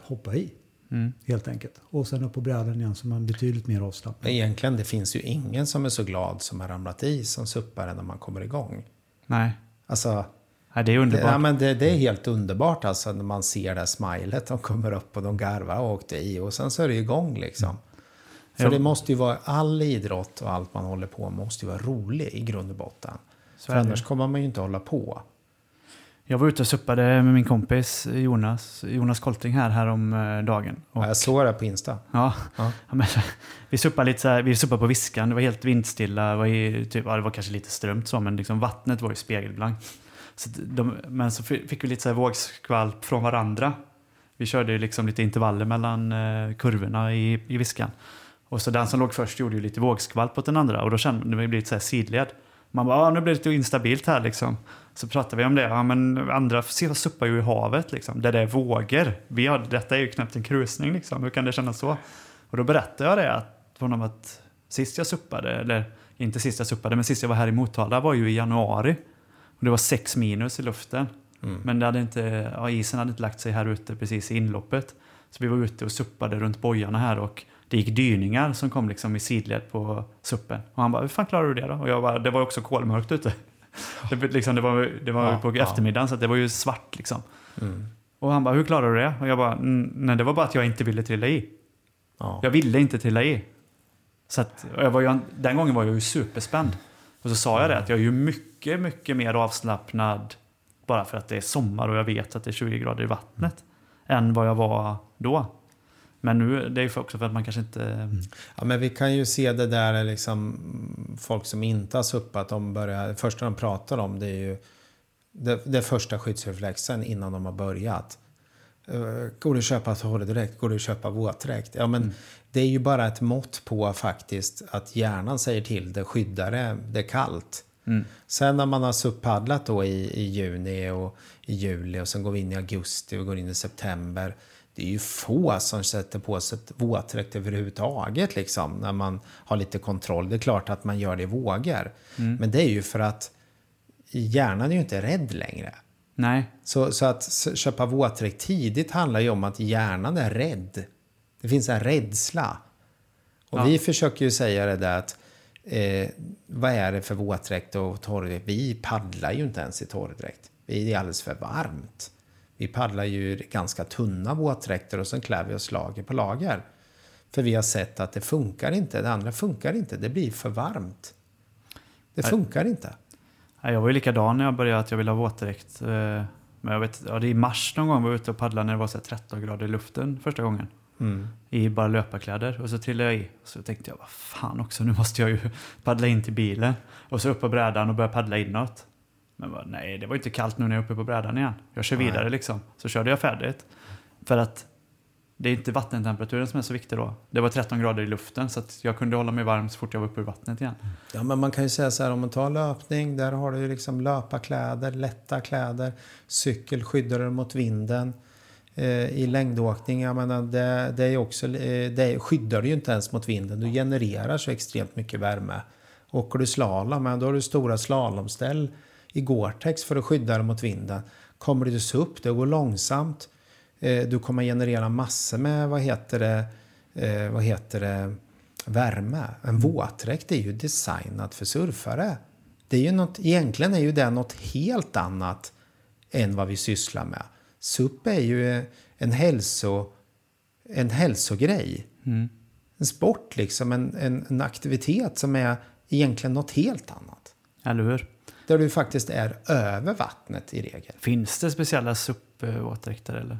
hoppa 0.00 0.34
i 0.34 0.52
Mm. 0.92 1.12
helt 1.24 1.48
enkelt. 1.48 1.80
Och 1.84 2.08
sen 2.08 2.24
upp 2.24 2.32
på 2.32 2.40
brädan 2.40 2.74
igen 2.74 2.94
så 2.94 3.06
man 3.06 3.22
är 3.22 3.26
betydligt 3.26 3.66
mer 3.66 3.80
avslappnad. 3.80 4.24
Men 4.24 4.32
egentligen, 4.32 4.76
det 4.76 4.84
finns 4.84 5.16
ju 5.16 5.20
ingen 5.20 5.66
som 5.66 5.84
är 5.84 5.88
så 5.88 6.04
glad 6.04 6.42
som 6.42 6.60
har 6.60 6.68
ramlat 6.68 7.02
i 7.02 7.24
som 7.24 7.46
suppare 7.46 7.94
när 7.94 8.02
man 8.02 8.18
kommer 8.18 8.40
igång. 8.40 8.84
Nej. 9.26 9.52
Alltså, 9.86 10.24
Nej, 10.74 10.84
det 10.84 10.92
är 10.94 10.98
underbart. 10.98 11.30
ja, 11.30 11.38
men 11.38 11.58
det, 11.58 11.74
det 11.74 11.90
är 11.90 11.96
helt 11.96 12.26
underbart 12.28 12.84
alltså 12.84 13.12
när 13.12 13.24
man 13.24 13.42
ser 13.42 13.74
det 13.74 13.80
här 13.80 13.86
smilet. 13.86 14.46
De 14.46 14.58
kommer 14.58 14.92
upp 14.92 15.16
och 15.16 15.22
de 15.22 15.36
garvar 15.36 15.78
och 15.78 15.92
åkte 15.92 16.16
i 16.16 16.38
och 16.38 16.54
sen 16.54 16.70
så 16.70 16.82
är 16.82 16.88
det 16.88 16.94
igång 16.94 17.38
liksom. 17.40 17.76
För 18.56 18.64
Ja. 18.64 18.70
det 18.70 18.78
måste 18.78 19.12
ju 19.12 19.18
vara, 19.18 19.38
all 19.44 19.82
idrott 19.82 20.40
och 20.40 20.52
allt 20.52 20.74
man 20.74 20.84
håller 20.84 21.06
på 21.06 21.30
med 21.30 21.38
måste 21.38 21.64
ju 21.66 21.70
vara 21.72 21.82
rolig 21.82 22.28
i 22.32 22.40
grund 22.40 22.70
och 22.70 22.76
botten. 22.76 23.14
Så 23.56 23.72
För 23.72 23.78
annars 23.78 24.02
kommer 24.02 24.26
man 24.26 24.40
ju 24.40 24.46
inte 24.46 24.60
hålla 24.60 24.80
på. 24.80 25.22
Jag 26.24 26.38
var 26.38 26.48
ute 26.48 26.62
och 26.62 26.66
suppade 26.66 27.02
med 27.02 27.34
min 27.34 27.44
kompis 27.44 28.06
Jonas, 28.12 28.84
Jonas 28.88 29.20
Kolting 29.20 29.52
här, 29.52 29.70
här 29.70 29.86
om 29.86 30.12
eh, 30.12 30.42
dagen. 30.44 30.82
Och, 30.92 31.02
Ja, 31.02 31.06
jag 31.06 31.16
såg 31.16 31.46
det 31.46 31.52
på 31.52 31.64
Insta. 31.64 31.98
ja, 32.12 32.34
Ja. 32.56 32.72
ja, 32.88 32.94
men, 32.94 33.06
vi 33.70 33.78
suppade 33.78 34.06
lite 34.10 34.20
så 34.20 34.28
här, 34.28 34.42
vi 34.42 34.56
suppade 34.56 34.80
på 34.80 34.86
Viskan, 34.86 35.28
det 35.28 35.34
var 35.34 35.42
helt 35.42 35.64
vindstilla, 35.64 36.30
det 36.30 36.36
var, 36.36 36.46
i, 36.46 36.86
typ, 36.90 37.04
ja, 37.06 37.16
det 37.16 37.22
var 37.22 37.30
kanske 37.30 37.52
lite 37.52 37.70
strömt 37.70 38.08
så, 38.08 38.20
men 38.20 38.36
liksom 38.36 38.60
vattnet 38.60 39.02
var 39.02 39.10
ju 39.10 39.16
spegelblankt. 39.16 39.86
Så 40.42 40.50
de, 40.54 40.96
men 41.08 41.30
så 41.30 41.42
fick 41.42 41.84
vi 41.84 41.88
lite 41.88 42.02
så 42.02 42.08
här 42.08 42.16
vågskvalp 42.16 43.04
från 43.04 43.22
varandra. 43.22 43.72
Vi 44.36 44.46
körde 44.46 44.72
ju 44.72 44.78
liksom 44.78 45.06
lite 45.06 45.22
intervaller 45.22 45.64
mellan 45.64 46.12
eh, 46.12 46.54
kurvorna 46.54 47.14
i, 47.14 47.40
i 47.48 47.56
Viskan. 47.56 47.90
Och 48.48 48.62
så 48.62 48.70
den 48.70 48.86
som 48.86 49.00
låg 49.00 49.14
först 49.14 49.38
gjorde 49.38 49.56
ju 49.56 49.62
lite 49.62 49.80
vågskvalp 49.80 50.38
åt 50.38 50.46
den 50.46 50.56
andra 50.56 50.82
och 50.82 50.90
då 50.90 50.98
kände 50.98 51.20
man 51.20 51.30
det 51.30 51.36
blev 51.36 51.50
lite 51.50 51.68
så 51.68 51.74
här 51.74 51.80
sidled. 51.80 52.26
Man 52.70 52.86
bara, 52.86 52.96
ah, 52.96 53.10
nu 53.10 53.20
blir 53.20 53.34
det 53.34 53.38
lite 53.38 53.50
instabilt 53.50 54.06
här 54.06 54.20
liksom. 54.20 54.56
Så 54.94 55.08
pratade 55.08 55.36
vi 55.36 55.44
om 55.44 55.54
det, 55.54 55.62
ja 55.62 55.82
men 55.82 56.30
andra 56.30 56.62
suppar 56.62 57.26
ju 57.26 57.38
i 57.38 57.40
havet 57.40 57.92
liksom, 57.92 58.22
där 58.22 58.32
det 58.32 58.38
är 58.38 58.46
vågor. 58.46 59.12
Vi 59.28 59.46
har, 59.46 59.58
detta 59.58 59.96
är 59.96 60.00
ju 60.00 60.08
knappt 60.08 60.36
en 60.36 60.42
krusning 60.42 60.92
liksom, 60.92 61.22
hur 61.22 61.30
kan 61.30 61.44
det 61.44 61.52
kännas 61.52 61.78
så? 61.78 61.96
Och 62.50 62.56
då 62.56 62.64
berättade 62.64 63.10
jag 63.10 63.18
det 63.18 63.34
att, 63.34 63.72
för 63.78 63.86
honom 63.86 64.02
att 64.02 64.42
sist 64.68 64.98
jag 64.98 65.06
suppade, 65.06 65.50
eller 65.50 65.84
inte 66.16 66.40
sist 66.40 66.58
jag 66.58 66.66
suppade, 66.66 66.96
men 66.96 67.04
sist 67.04 67.22
jag 67.22 67.28
var 67.28 67.36
här 67.36 67.48
i 67.48 67.52
Motala 67.52 68.00
var 68.00 68.14
ju 68.14 68.30
i 68.30 68.36
januari. 68.36 68.96
Och 69.62 69.64
det 69.64 69.70
var 69.70 69.76
sex 69.76 70.16
minus 70.16 70.60
i 70.60 70.62
luften. 70.62 71.06
Men 71.64 71.78
det 71.78 71.86
hade 71.86 72.00
inte, 72.00 72.50
ja, 72.56 72.70
isen 72.70 72.98
hade 72.98 73.08
inte 73.10 73.22
lagt 73.22 73.40
sig 73.40 73.52
här 73.52 73.66
ute 73.66 73.96
precis 73.96 74.30
i 74.30 74.36
inloppet. 74.36 74.94
Så 75.30 75.36
vi 75.40 75.48
var 75.48 75.56
ute 75.56 75.84
och 75.84 75.92
suppade 75.92 76.36
runt 76.38 76.60
bojarna 76.60 76.98
här 76.98 77.18
och 77.18 77.44
det 77.68 77.76
gick 77.76 77.96
dyningar 77.96 78.52
som 78.52 78.70
kom 78.70 78.88
liksom 78.88 79.16
i 79.16 79.20
sidled 79.20 79.70
på 79.72 80.04
suppen. 80.22 80.60
Och 80.74 80.82
han 80.82 80.92
bara, 80.92 81.02
hur 81.02 81.08
fan 81.08 81.26
klarar 81.26 81.48
du 81.48 81.54
det 81.54 81.66
då? 81.66 81.74
Och 81.74 81.88
jag 81.88 82.02
bara, 82.02 82.18
det 82.18 82.30
var 82.30 82.40
också 82.42 82.60
kolmörkt 82.60 83.12
ute. 83.12 83.34
Det, 84.10 84.32
liksom, 84.32 84.54
det 84.54 84.60
var, 84.60 84.90
det 85.04 85.12
var 85.12 85.32
Ja, 85.32 85.38
på 85.38 85.56
ja. 85.56 85.62
eftermiddagen 85.62 86.08
så 86.08 86.16
det 86.16 86.26
var 86.26 86.36
ju 86.36 86.48
svart 86.48 86.96
liksom. 86.96 87.22
Mm. 87.60 87.86
Och 88.18 88.32
han 88.32 88.44
bara, 88.44 88.54
hur 88.54 88.64
klarar 88.64 88.94
du 88.94 89.00
det? 89.00 89.14
Och 89.20 89.28
jag 89.28 89.38
bara, 89.38 89.52
"Mm, 89.52 89.92
nej 89.96 90.16
det 90.16 90.24
var 90.24 90.34
bara 90.34 90.46
att 90.46 90.54
jag 90.54 90.66
inte 90.66 90.84
ville 90.84 91.02
trilla 91.02 91.26
i. 91.28 91.48
Ja. 92.18 92.40
Jag 92.42 92.50
ville 92.50 92.80
inte 92.80 92.98
trilla 92.98 93.22
i. 93.22 93.44
Så 94.28 94.40
att, 94.40 94.66
jag 94.76 94.90
var 94.90 95.00
ju, 95.00 95.18
den 95.40 95.56
gången 95.56 95.74
var 95.74 95.84
jag 95.84 95.94
ju 95.94 96.00
superspänd. 96.00 96.76
Och 97.22 97.30
så 97.30 97.36
sa 97.36 97.60
jag 97.60 97.70
det, 97.70 97.78
att 97.78 97.88
jag 97.88 97.98
är 97.98 98.02
ju 98.02 98.12
mycket, 98.12 98.80
mycket 98.80 99.16
mer 99.16 99.34
avslappnad 99.34 100.34
bara 100.86 101.04
för 101.04 101.18
att 101.18 101.28
det 101.28 101.36
är 101.36 101.40
sommar 101.40 101.88
och 101.88 101.96
jag 101.96 102.04
vet 102.04 102.36
att 102.36 102.44
det 102.44 102.50
är 102.50 102.52
20 102.52 102.78
grader 102.78 103.02
i 103.02 103.06
vattnet. 103.06 103.64
Än 104.06 104.32
vad 104.32 104.48
jag 104.48 104.54
var 104.54 104.96
då. 105.18 105.46
Men 106.20 106.38
nu, 106.38 106.68
det 106.68 106.80
är 106.80 106.82
ju 106.82 107.00
också 107.00 107.18
för 107.18 107.26
att 107.26 107.32
man 107.32 107.44
kanske 107.44 107.60
inte... 107.60 108.10
Ja, 108.56 108.64
men 108.64 108.80
vi 108.80 108.90
kan 108.90 109.14
ju 109.14 109.26
se 109.26 109.52
det 109.52 109.66
där 109.66 110.04
liksom 110.04 110.58
folk 111.20 111.46
som 111.46 111.62
inte 111.62 111.98
har 111.98 112.02
suppat, 112.02 112.48
de 112.48 112.74
börjar, 112.74 113.08
det 113.08 113.16
första 113.16 113.44
de 113.44 113.54
pratar 113.54 113.98
om 113.98 114.18
det 114.18 114.26
är 114.26 114.38
ju 114.38 114.56
det, 115.32 115.60
det 115.64 115.82
första 115.82 116.18
skyddsreflexen 116.18 117.04
innan 117.04 117.32
de 117.32 117.46
har 117.46 117.52
börjat. 117.52 118.18
Uh, 118.88 119.28
går 119.38 119.54
det 119.54 119.58
att 119.58 119.64
köpa 119.64 119.94
torrdräkt? 119.94 120.58
Går 120.58 120.68
det 120.68 120.74
att 120.74 120.80
köpa 120.80 121.10
våtdräkt? 121.10 121.74
Ja, 121.74 121.86
men 121.86 122.14
det 122.52 122.60
är 122.60 122.66
ju 122.66 122.78
bara 122.78 123.06
ett 123.06 123.20
mått 123.20 123.62
på 123.64 123.92
faktiskt 123.92 124.62
att 124.70 124.96
hjärnan 124.96 125.38
säger 125.38 125.62
till 125.62 125.92
det, 125.92 126.04
skydda 126.04 126.50
det, 126.50 126.76
det 126.88 126.98
är 126.98 127.08
kallt. 127.08 127.64
Mm. 127.86 128.04
Sen 128.26 128.56
när 128.56 128.66
man 128.66 128.82
har 128.82 128.92
supppaddlat 128.92 129.66
då 129.66 129.84
i, 129.84 130.20
i 130.20 130.22
juni 130.22 130.90
och 130.90 131.16
i 131.46 131.54
juli 131.54 132.00
och 132.00 132.08
sen 132.08 132.22
går 132.22 132.30
vi 132.30 132.40
in 132.40 132.52
i 132.52 132.56
augusti 132.56 133.16
och 133.16 133.26
går 133.26 133.38
in 133.38 133.48
i 133.48 133.54
september. 133.54 134.36
Det 134.74 134.82
är 134.82 134.88
ju 134.88 134.98
få 134.98 135.56
som 135.60 135.84
sätter 135.84 136.18
på 136.18 136.40
sig 136.40 136.58
ett 136.58 136.72
våtdräkt 136.76 137.36
överhuvudtaget 137.36 138.36
liksom 138.36 138.72
när 138.72 138.92
man 138.92 139.20
har 139.26 139.56
lite 139.56 139.78
kontroll. 139.78 140.28
Det 140.28 140.36
är 140.36 140.38
klart 140.38 140.70
att 140.70 140.84
man 140.84 140.98
gör 140.98 141.16
det 141.16 141.22
i 141.22 141.26
vågor. 141.26 141.92
Men 142.16 142.50
det 142.50 142.62
är 142.62 142.68
ju 142.68 142.82
för 142.82 143.00
att 143.00 143.30
hjärnan 144.10 144.70
är 144.70 144.74
ju 144.74 144.80
inte 144.80 145.02
rädd 145.02 145.34
längre. 145.34 145.74
Nej, 146.14 146.44
Så, 146.64 146.92
så 146.92 147.06
att 147.06 147.32
köpa 147.54 147.86
våtdräkt 147.86 148.40
tidigt 148.40 148.90
handlar 148.90 149.20
ju 149.20 149.30
om 149.30 149.44
att 149.44 149.60
hjärnan 149.60 150.16
är 150.16 150.30
rädd. 150.30 150.84
Det 151.40 151.48
finns 151.48 151.68
en 151.68 151.80
rädsla. 151.80 152.56
Och 153.50 153.58
Ja. 153.58 153.64
vi 153.64 153.78
försöker 153.78 154.24
ju 154.24 154.30
säga 154.30 154.66
det 154.66 154.76
där 154.76 154.98
att 154.98 155.16
eh, 155.64 156.08
vad 156.46 156.70
är 156.72 156.92
det 156.92 157.02
för 157.02 157.14
våtdräkt 157.14 157.74
och 157.76 158.00
torrdräkt? 158.00 158.48
Vi 158.48 158.74
paddlar 158.74 159.32
ju 159.32 159.42
inte 159.42 159.60
ens 159.60 159.82
i 159.82 159.86
torrdräkt. 159.86 160.50
Det 160.66 160.92
är 160.92 160.98
alldeles 160.98 161.22
för 161.22 161.34
varmt. 161.34 162.10
Vi 162.56 162.68
paddlar 162.68 163.04
ju 163.04 163.36
ganska 163.50 163.84
tunna 163.84 164.34
våtdräkter 164.34 164.98
och 164.98 165.06
sen 165.06 165.20
klär 165.20 165.44
vi 165.44 165.54
oss 165.54 165.72
lager 165.72 166.02
på 166.02 166.12
lager. 166.12 166.62
För 167.30 167.42
vi 167.42 167.54
har 167.54 167.62
sett 167.62 168.00
att 168.00 168.12
det 168.12 168.20
funkar 168.20 168.72
inte. 168.72 169.02
Det 169.02 169.10
andra 169.10 169.32
funkar 169.32 169.72
inte. 169.72 169.96
Det 169.96 170.08
blir 170.08 170.30
för 170.30 170.48
varmt. 170.48 171.14
Det 172.14 172.22
funkar 172.22 172.64
inte. 172.64 172.94
Nej, 173.64 173.72
jag 173.72 173.80
var 173.80 173.88
ju 173.88 173.94
likadan 173.94 174.36
när 174.36 174.44
jag 174.44 174.54
började 174.54 174.80
att 174.80 174.90
jag 174.90 174.98
ville 174.98 175.10
ha 175.10 175.16
våtdräkt. 175.16 175.82
eh, 175.82 175.88
Men 176.60 176.72
jag 176.72 176.80
vet, 176.80 177.02
ja, 177.08 177.18
det 177.18 177.26
är 177.26 177.28
i 177.30 177.34
mars 177.34 177.74
någon 177.76 177.88
gång 177.88 178.02
var 178.02 178.10
jag 178.10 178.14
ute 178.16 178.30
och 178.30 178.36
paddlade 178.36 178.66
när 178.66 178.72
det 178.72 178.78
var 178.78 178.86
så 178.86 178.98
här 178.98 179.04
13 179.04 179.40
grader 179.42 179.66
i 179.66 179.68
luften 179.68 180.20
första 180.22 180.42
gången. 180.42 180.66
Mm. 181.00 181.28
I 181.50 181.68
bara 181.68 181.88
löparkläder. 181.88 182.60
Och 182.62 182.70
så 182.70 182.78
trillade 182.78 183.12
jag 183.12 183.20
i. 183.22 183.30
Så 183.44 183.62
tänkte 183.62 183.90
jag, 183.90 183.98
vad 183.98 184.08
fan 184.08 184.60
också, 184.60 184.84
nu 184.84 184.92
måste 184.92 185.22
jag 185.22 185.30
ju 185.30 185.38
paddla 185.84 186.06
in 186.06 186.22
till 186.22 186.32
bilen. 186.32 186.74
Och 187.08 187.20
så 187.22 187.28
upp 187.28 187.40
på 187.40 187.48
brädan 187.48 187.88
och 187.88 187.94
börja 187.94 188.08
paddla 188.08 188.38
inåt. 188.38 188.86
Men 189.36 189.52
bara, 189.52 189.64
nej, 189.66 189.98
det 189.98 190.06
var 190.06 190.16
inte 190.16 190.30
kallt 190.30 190.58
nu 190.58 190.68
när 190.68 190.76
jag 190.76 190.82
är 190.82 190.84
uppe 190.84 190.94
på 190.94 191.04
brädan 191.04 191.38
igen. 191.38 191.52
Jag 191.74 191.84
kör 191.84 191.96
vidare 191.96 192.28
liksom. 192.30 192.60
Så 192.76 192.88
körde 192.88 193.10
jag 193.10 193.18
färdigt. 193.20 193.66
För 194.26 194.36
att 194.36 194.66
det 195.42 195.48
är 195.48 195.52
inte 195.52 195.72
vattentemperaturen 195.72 196.46
som 196.46 196.58
är 196.58 196.62
så 196.62 196.72
viktig 196.72 196.98
då. 196.98 197.14
Det 197.30 197.40
var 197.40 197.48
13 197.48 197.80
grader 197.80 198.02
i 198.02 198.06
luften 198.06 198.50
så 198.50 198.60
att 198.60 198.78
jag 198.82 198.98
kunde 198.98 199.16
hålla 199.16 199.32
mig 199.32 199.44
varm 199.44 199.68
så 199.68 199.78
fort 199.78 199.94
jag 199.94 200.00
var 200.00 200.06
uppe 200.06 200.20
ur 200.20 200.24
vattnet 200.24 200.60
igen. 200.60 200.74
Ja, 201.14 201.22
men 201.22 201.38
man 201.38 201.50
kan 201.50 201.64
ju 201.64 201.70
säga 201.70 201.90
så 201.90 202.02
här 202.02 202.10
om 202.10 202.20
man 202.20 202.30
tar 202.30 202.50
löpning, 202.50 203.16
där 203.16 203.32
har 203.32 203.52
du 203.52 203.58
ju 203.58 203.68
liksom 203.68 204.00
löparkläder, 204.00 204.90
lätta 204.90 205.40
kläder, 205.40 205.92
cykel 206.26 206.84
skyddar 206.84 207.18
dig 207.18 207.30
mot 207.30 207.54
vinden. 207.54 208.12
Eh, 208.74 209.06
I 209.06 209.26
längdåkning, 209.26 210.02
jag 210.02 210.16
menar, 210.16 210.42
det, 210.42 210.94
det 210.96 211.04
är 211.04 211.16
också, 211.16 211.46
eh, 211.46 211.92
det 211.92 212.18
skyddar 212.18 212.62
du 212.62 212.68
ju 212.68 212.74
inte 212.74 212.92
ens 212.92 213.12
mot 213.12 213.28
vinden. 213.28 213.60
Du 213.60 213.70
genererar 213.70 214.38
så 214.38 214.50
extremt 214.50 214.96
mycket 214.96 215.20
värme. 215.20 215.60
Åker 216.10 216.38
du 216.38 216.46
slalom, 216.46 217.18
då 217.20 217.26
har 217.26 217.32
du 217.32 217.42
stora 217.42 217.78
slalomställ 217.78 218.70
i 219.12 219.20
Gore-Tex 219.20 219.84
för 219.84 219.96
att 219.96 220.04
skydda 220.04 220.34
dig 220.34 220.42
mot 220.42 220.62
vinden. 220.62 221.02
Kommer 221.38 221.66
du 221.66 221.98
upp, 221.98 222.22
det 222.22 222.30
går 222.30 222.46
långsamt. 222.46 223.28
Eh, 223.82 224.08
du 224.08 224.18
kommer 224.18 224.42
generera 224.42 224.88
massor 224.88 225.38
med, 225.38 225.68
vad 225.68 225.80
heter 225.80 226.18
det, 226.18 226.44
eh, 227.06 227.30
vad 227.30 227.42
heter 227.42 227.80
det, 227.80 228.14
värme. 228.66 229.26
En 229.42 229.58
våtdräkt 229.58 230.32
är 230.32 230.36
ju 230.36 230.52
designad 230.52 231.34
för 231.34 231.44
surfare. 231.44 232.16
Det 232.68 232.76
är 232.76 232.80
ju 232.80 232.92
något, 232.92 233.18
egentligen 233.18 233.74
är 233.74 233.78
ju 233.78 233.92
det 233.92 234.10
något 234.10 234.32
helt 234.32 234.96
annat 234.96 235.52
än 236.10 236.36
vad 236.36 236.48
vi 236.48 236.56
sysslar 236.56 237.04
med. 237.04 237.22
SUP 237.60 238.06
är 238.06 238.20
ju 238.20 238.64
en, 238.98 239.12
hälso, 239.12 239.92
en 240.68 240.90
hälsogrej. 240.90 241.86
Mm. 242.06 242.28
En 242.78 242.86
sport, 242.86 243.36
liksom, 243.36 243.72
en, 243.72 243.96
en, 243.96 244.26
en, 244.28 244.40
aktivitet 244.40 245.18
som 245.18 245.36
är 245.36 245.56
egentligen 245.88 246.34
något 246.34 246.50
helt 246.50 246.90
annat. 246.90 247.34
Eller 247.64 247.84
hur? 247.84 248.08
Där 248.46 248.58
du 248.58 248.70
faktiskt 248.70 249.10
är 249.10 249.38
över 249.48 249.94
vattnet 249.94 250.54
i 250.54 250.62
regel. 250.62 250.94
Finns 250.98 251.38
det 251.38 251.50
speciella 251.50 251.94
SUP-våtdräkter 251.94 253.14
eller? 253.14 253.38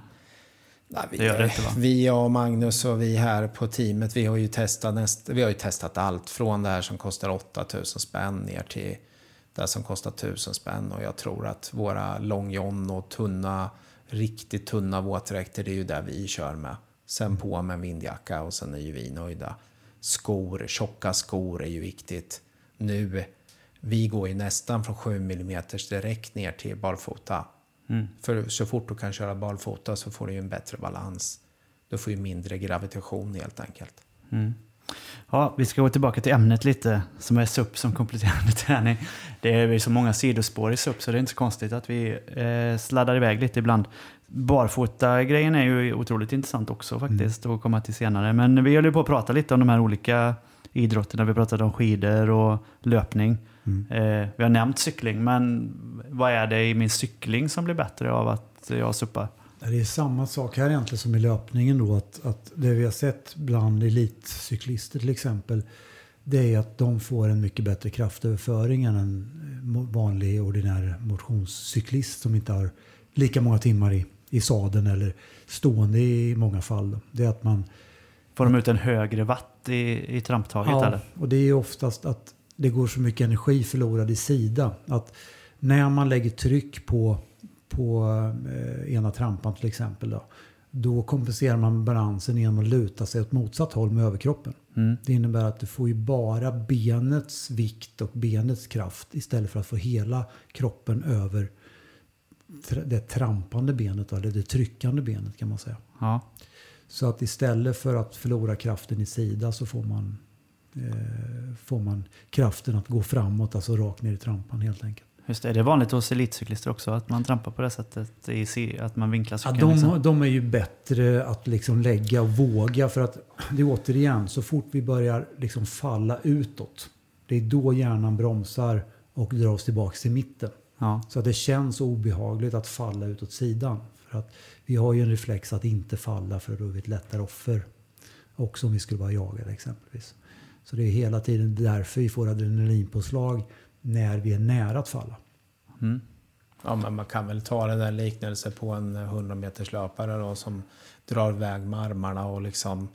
Nej, 0.93 1.05
vi, 1.11 1.17
det 1.17 1.25
gör 1.25 1.39
det 1.39 1.45
inte, 1.45 1.63
va? 1.63 1.71
vi, 1.77 2.07
jag 2.07 2.25
och 2.25 2.31
Magnus 2.31 2.85
och 2.85 3.03
vi 3.03 3.17
här 3.17 3.49
på 3.49 3.67
teamet, 3.67 4.17
vi 4.17 4.27
har 4.27 4.37
ju 4.37 4.49
testat, 4.49 4.95
näst, 4.95 5.29
vi 5.29 5.43
har 5.43 5.49
ju 5.49 5.55
testat 5.55 5.99
allt 5.99 6.31
från 6.31 6.63
det 6.63 6.69
här 6.69 6.83
som 6.83 6.99
kostar 6.99 7.29
8000 7.29 8.01
spänn 8.01 8.37
ner 8.37 8.63
till 8.63 8.97
det 9.55 9.67
som 9.67 9.83
kostar 9.83 10.11
1000 10.11 10.55
spänn. 10.55 10.93
Och 10.93 11.03
jag 11.03 11.17
tror 11.17 11.47
att 11.47 11.75
våra 11.75 12.19
Long 12.19 12.51
John 12.51 12.91
och 12.91 13.09
tunna, 13.09 13.71
riktigt 14.07 14.67
tunna 14.67 15.01
våtdräkter, 15.01 15.65
det 15.65 15.71
är 15.71 15.75
ju 15.75 15.85
det 15.85 16.05
vi 16.07 16.27
kör 16.27 16.55
med. 16.55 16.77
Sen 17.07 17.37
på 17.37 17.63
med 17.63 17.75
en 17.75 17.81
vindjacka 17.81 18.43
och 18.43 18.55
sen 18.55 18.75
är 18.75 18.79
ju 18.79 18.93
vi 18.93 19.11
nöjda. 19.11 19.57
Skor, 20.01 20.65
tjocka 20.69 21.13
skor 21.13 21.63
är 21.63 21.69
ju 21.69 21.81
viktigt. 21.81 22.41
Nu, 22.77 23.25
vi 23.81 24.09
går 24.09 24.29
ju 24.29 24.35
nästan 24.35 24.85
från 24.85 24.97
7 24.97 25.17
mm 25.17 25.63
direkt 25.91 26.35
ner 26.35 26.53
till 26.53 26.77
barfota. 26.77 27.45
Mm. 27.89 28.09
För 28.23 28.49
så 28.49 28.67
fort 28.67 28.89
du 28.89 28.95
kan 28.95 29.13
köra 29.13 29.35
barfota 29.35 29.97
så 29.97 30.11
får 30.11 30.27
du 30.27 30.33
ju 30.33 30.39
en 30.39 30.49
bättre 30.49 30.79
balans. 30.79 31.41
Du 31.89 31.99
får 31.99 32.13
ju 32.13 32.19
mindre 32.19 32.59
gravitation 32.59 33.35
helt 33.35 33.61
enkelt. 33.61 33.95
Mm. 34.33 34.55
Ja, 35.31 35.55
vi 35.59 35.67
ska 35.67 35.83
gå 35.83 35.89
tillbaka 35.89 36.21
till 36.21 36.33
ämnet 36.33 36.65
lite, 36.65 37.03
som 37.19 37.39
är 37.39 37.47
SUP 37.47 37.79
som 37.79 37.93
kompletterande 37.93 38.53
träning. 38.57 38.97
Det 39.41 39.55
är 39.55 39.79
så 39.79 39.91
många 39.91 40.13
sidospår 40.13 40.73
i 40.73 40.77
SUP 40.77 41.03
så 41.03 41.13
det 41.13 41.19
är 41.19 41.21
inte 41.21 41.31
så 41.31 41.37
konstigt 41.37 41.73
att 41.73 41.91
vi 41.91 42.19
eh, 42.27 42.79
sladdar 42.79 43.17
iväg 43.17 43.41
lite 43.41 43.59
ibland. 43.59 43.89
Barfota-grejen 44.27 45.55
är 45.55 45.65
ju 45.65 45.95
otroligt 45.95 46.33
intressant 46.33 46.71
också 46.71 46.99
faktiskt 46.99 47.45
mm. 47.45 47.57
att 47.57 47.63
komma 47.63 47.81
till 47.81 47.95
senare. 47.95 48.33
Men 48.33 48.65
vi 48.65 48.75
höll 48.75 48.85
ju 48.85 48.93
på 48.93 49.01
att 49.01 49.07
prata 49.07 49.33
lite 49.33 49.55
om 49.55 49.61
de 49.61 49.69
här 49.69 49.81
olika 49.81 50.35
idrotterna. 50.73 51.25
Vi 51.25 51.35
pratade 51.35 51.65
om 51.65 51.73
skidor 51.73 52.31
och 52.31 52.65
löpning. 52.81 53.39
Mm. 53.65 53.87
Eh, 53.91 54.29
vi 54.37 54.43
har 54.43 54.51
nämnt 54.51 54.79
cykling, 54.79 55.25
men 55.25 55.73
vad 56.09 56.33
är 56.33 56.47
det 56.47 56.65
i 56.65 56.75
min 56.75 56.91
cykling 56.91 57.49
som 57.49 57.65
blir 57.65 57.75
bättre 57.75 58.13
av 58.13 58.29
att 58.29 58.71
jag 58.71 58.95
suppar? 58.95 59.29
Det 59.61 59.81
är 59.81 59.85
samma 59.85 60.27
sak 60.27 60.57
här 60.57 60.71
egentligen 60.71 60.99
som 60.99 61.15
i 61.15 61.19
löpningen 61.19 61.79
då. 61.79 61.97
Att, 61.97 62.27
att 62.27 62.53
det 62.55 62.71
vi 62.71 62.85
har 62.85 62.91
sett 62.91 63.37
bland 63.37 63.83
elitcyklister 63.83 64.99
till 64.99 65.09
exempel. 65.09 65.63
Det 66.25 66.55
är 66.55 66.59
att 66.59 66.79
de 66.79 67.01
får 67.01 67.29
en 67.29 67.41
mycket 67.41 67.65
bättre 67.65 67.91
kraftöverföring 67.91 68.85
än 68.85 68.97
en 68.97 69.31
vanlig 69.93 70.43
ordinär 70.43 70.95
motionscyklist 71.01 72.21
som 72.21 72.35
inte 72.35 72.53
har 72.53 72.71
lika 73.15 73.41
många 73.41 73.59
timmar 73.59 73.93
i, 73.93 74.07
i 74.31 74.41
sadeln 74.41 74.87
eller 74.87 75.15
stående 75.47 75.99
i 75.99 76.37
många 76.37 76.63
fall. 76.63 76.99
Det 77.11 77.25
är 77.25 77.29
att 77.29 77.43
man... 77.43 77.65
Får 78.35 78.45
de 78.45 78.55
ut 78.55 78.69
en 78.69 78.77
högre 78.77 79.25
watt 79.25 79.69
i, 79.69 80.17
i 80.17 80.21
tramptaget? 80.21 80.73
Ja, 80.73 80.87
eller? 80.87 81.01
och 81.15 81.29
det 81.29 81.37
är 81.37 81.53
oftast 81.53 82.05
att 82.05 82.35
det 82.63 82.71
går 82.71 82.87
så 82.87 83.01
mycket 83.01 83.25
energi 83.25 83.65
förlorad 83.65 84.11
i 84.11 84.17
sida. 84.17 84.75
Att 84.87 85.15
när 85.59 85.91
man 85.91 86.09
lägger 86.09 86.31
tryck 86.31 86.87
på, 86.87 87.19
på 87.69 88.09
eh, 88.49 88.95
ena 88.95 89.11
trampan 89.11 89.55
till 89.55 89.67
exempel. 89.67 90.11
Då, 90.11 90.25
då 90.71 91.03
kompenserar 91.03 91.57
man 91.57 91.85
balansen 91.85 92.37
genom 92.37 92.59
att 92.59 92.69
luta 92.69 93.07
sig 93.07 93.21
åt 93.21 93.33
motsatt 93.33 93.73
håll 93.73 93.91
med 93.91 94.05
överkroppen. 94.05 94.55
Mm. 94.77 94.97
Det 95.07 95.13
innebär 95.13 95.45
att 95.45 95.61
du 95.61 95.67
får 95.67 95.89
ju 95.89 95.95
bara 95.95 96.53
benets 96.53 97.51
vikt 97.51 98.01
och 98.01 98.11
benets 98.13 98.67
kraft 98.67 99.09
istället 99.15 99.51
för 99.51 99.61
att 99.61 99.67
få 99.67 99.77
hela 99.77 100.25
kroppen 100.53 101.05
över 101.05 101.51
det 102.87 103.01
trampande 103.01 103.73
benet, 103.73 104.13
eller 104.13 104.31
det 104.31 104.43
tryckande 104.43 105.03
benet 105.03 105.37
kan 105.37 105.49
man 105.49 105.59
säga. 105.59 105.77
Ja. 106.01 106.21
Så 106.89 107.09
att 107.09 107.23
istället 107.23 107.77
för 107.77 107.95
att 107.95 108.17
förlora 108.17 108.57
kraften 108.57 109.01
i 109.01 109.07
sida 109.07 109.53
så 109.53 109.67
får 109.67 109.83
man 109.83 110.19
får 111.65 111.79
man 111.79 112.05
kraften 112.31 112.77
att 112.77 112.89
gå 112.89 113.03
framåt, 113.03 113.55
alltså 113.55 113.77
rakt 113.77 114.03
ner 114.03 114.13
i 114.13 114.17
trampan 114.17 114.61
helt 114.61 114.85
enkelt. 114.85 115.09
Just 115.27 115.43
det, 115.43 115.49
är 115.49 115.55
det 115.55 115.63
vanligt 115.63 115.91
hos 115.91 116.13
elitcyklister 116.13 116.71
också 116.71 116.91
att 116.91 117.09
man 117.09 117.25
trampar 117.25 117.51
på 117.51 117.63
det 117.63 117.71
sättet? 117.71 118.29
I, 118.29 118.79
att 118.79 118.97
man 118.97 119.11
vinklar 119.11 119.39
cykeln? 119.39 119.57
Ja, 119.57 119.67
de, 119.67 119.73
liksom? 119.73 120.03
de 120.03 120.23
är 120.23 120.27
ju 120.27 120.41
bättre 120.41 121.27
att 121.27 121.47
liksom 121.47 121.83
lägga 121.83 122.23
och 122.23 122.29
våga. 122.29 122.89
För 122.89 123.01
att 123.01 123.19
det 123.51 123.63
är 123.63 123.67
återigen, 123.67 124.29
så 124.29 124.43
fort 124.43 124.67
vi 124.71 124.83
börjar 124.83 125.29
liksom 125.39 125.67
falla 125.67 126.19
utåt. 126.23 126.91
Det 127.27 127.37
är 127.37 127.41
då 127.41 127.73
hjärnan 127.73 128.17
bromsar 128.17 128.85
och 129.15 129.35
drar 129.35 129.51
oss 129.51 129.65
tillbaka 129.65 129.97
till 129.97 130.11
mitten. 130.11 130.51
Ja. 130.79 131.03
Så 131.09 131.19
att 131.19 131.25
det 131.25 131.33
känns 131.33 131.81
obehagligt 131.81 132.55
att 132.55 132.67
falla 132.67 133.07
utåt 133.07 133.33
sidan. 133.33 133.81
För 134.09 134.19
att 134.19 134.33
vi 134.67 134.77
har 134.77 134.93
ju 134.93 135.03
en 135.03 135.11
reflex 135.11 135.53
att 135.53 135.65
inte 135.65 135.97
falla 135.97 136.41
för 136.41 136.57
då 136.57 136.65
är 136.65 136.69
vi 136.69 136.79
ett 136.79 136.89
lättare 136.89 137.23
offer. 137.23 137.63
Också 138.37 138.67
om 138.67 138.73
vi 138.73 138.79
skulle 138.79 139.01
vara 139.01 139.13
jagade 139.13 139.51
exempelvis. 139.53 140.15
Så 140.65 140.77
det 140.77 140.83
är 140.83 140.91
hela 140.91 141.21
tiden 141.21 141.55
därför 141.55 142.01
vi 142.01 142.09
får 142.09 142.29
adrenalinpåslag 142.29 143.45
när 143.81 144.19
vi 144.19 144.33
är 144.33 144.39
nära 144.39 144.79
att 144.79 144.89
falla. 144.89 145.17
Mm. 145.83 146.01
Ja, 146.65 146.77
men 146.77 146.95
man 146.95 147.07
kan 147.07 147.27
väl 147.27 147.43
ta 147.43 147.67
den 147.67 147.79
där 147.79 147.91
liknelsen 147.91 148.53
på 148.53 148.71
en 148.71 148.97
100 148.97 149.35
meters 149.35 149.73
löpare 149.73 150.17
då, 150.17 150.35
som 150.35 150.63
drar 151.09 151.33
iväg 151.33 151.63
med 151.63 151.81
armarna 151.81 152.27
och 152.27 152.43
liksom... 152.43 152.89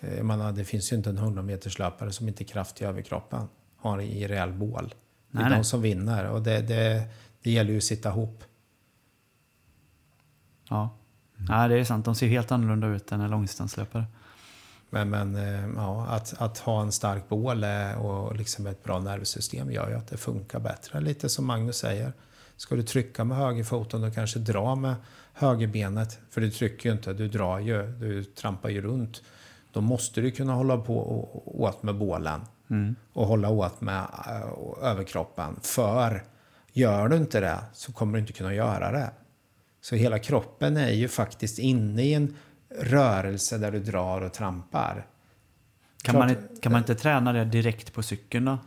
Eh, 0.00 0.16
jag 0.16 0.26
menar, 0.26 0.52
det 0.52 0.64
finns 0.64 0.92
ju 0.92 0.96
inte 0.96 1.10
en 1.10 1.18
100 1.18 1.42
meters 1.42 1.78
löpare 1.78 2.12
som 2.12 2.28
inte 2.28 2.42
är 2.42 2.46
kraftig 2.46 2.84
i 2.84 2.88
överkroppen. 2.88 3.48
Har 3.76 4.00
i 4.00 4.28
rejäl 4.28 4.52
bål. 4.52 4.94
Det 5.30 5.38
är 5.38 5.42
nej, 5.42 5.50
de 5.50 5.56
nej. 5.56 5.64
som 5.64 5.82
vinner 5.82 6.24
och 6.24 6.42
det, 6.42 6.60
det, 6.60 7.02
det 7.42 7.50
gäller 7.50 7.70
ju 7.70 7.76
att 7.76 7.84
sitta 7.84 8.08
ihop. 8.08 8.44
Ja. 10.68 10.96
Mm. 11.38 11.46
ja, 11.48 11.68
det 11.68 11.78
är 11.78 11.84
sant. 11.84 12.04
De 12.04 12.14
ser 12.14 12.26
helt 12.26 12.52
annorlunda 12.52 12.86
ut 12.86 13.12
än 13.12 13.20
en 13.20 13.30
långdistanslöpare. 13.30 14.04
Men, 15.04 15.10
men 15.10 15.36
eh, 15.36 15.68
ja, 15.76 16.06
att, 16.06 16.34
att 16.38 16.58
ha 16.58 16.82
en 16.82 16.92
stark 16.92 17.28
bål 17.28 17.64
och 17.98 18.36
liksom 18.36 18.66
ett 18.66 18.84
bra 18.84 18.98
nervsystem 18.98 19.72
gör 19.72 19.88
ju 19.88 19.94
att 19.94 20.08
det 20.08 20.16
funkar 20.16 20.60
bättre. 20.60 21.00
Lite 21.00 21.28
som 21.28 21.46
Magnus 21.46 21.76
säger. 21.76 22.12
Ska 22.56 22.76
du 22.76 22.82
trycka 22.82 23.24
med 23.24 23.36
högerfoten 23.36 24.04
och 24.04 24.14
kanske 24.14 24.38
dra 24.38 24.74
med 24.74 24.94
högerbenet, 25.32 26.18
för 26.30 26.40
du 26.40 26.50
trycker 26.50 26.88
ju 26.88 26.96
inte, 26.96 27.12
du 27.12 27.28
drar 27.28 27.58
ju, 27.58 27.86
du 27.86 28.24
trampar 28.24 28.68
ju 28.68 28.80
runt. 28.80 29.22
Då 29.72 29.80
måste 29.80 30.20
du 30.20 30.30
kunna 30.30 30.54
hålla 30.54 30.78
på 30.78 31.28
åt 31.44 31.82
med 31.82 31.96
bålen 31.96 32.40
mm. 32.70 32.96
och 33.12 33.26
hålla 33.26 33.50
åt 33.50 33.80
med 33.80 34.00
uh, 34.02 34.84
överkroppen. 34.84 35.56
För 35.62 36.24
gör 36.72 37.08
du 37.08 37.16
inte 37.16 37.40
det 37.40 37.58
så 37.72 37.92
kommer 37.92 38.12
du 38.12 38.20
inte 38.20 38.32
kunna 38.32 38.54
göra 38.54 38.92
det. 38.92 39.10
Så 39.80 39.96
hela 39.96 40.18
kroppen 40.18 40.76
är 40.76 40.92
ju 40.92 41.08
faktiskt 41.08 41.58
inne 41.58 42.02
i 42.02 42.14
en 42.14 42.36
rörelse 42.80 43.58
där 43.58 43.72
du 43.72 43.80
drar 43.80 44.20
och 44.20 44.32
trampar. 44.32 45.06
Kan, 46.02 46.14
Klart, 46.14 46.28
man, 46.28 46.36
kan 46.60 46.72
man 46.72 46.78
inte 46.78 46.94
träna 46.94 47.32
det 47.32 47.44
direkt 47.44 47.92
på 47.92 48.02
cykeln 48.02 48.44
då? 48.44 48.58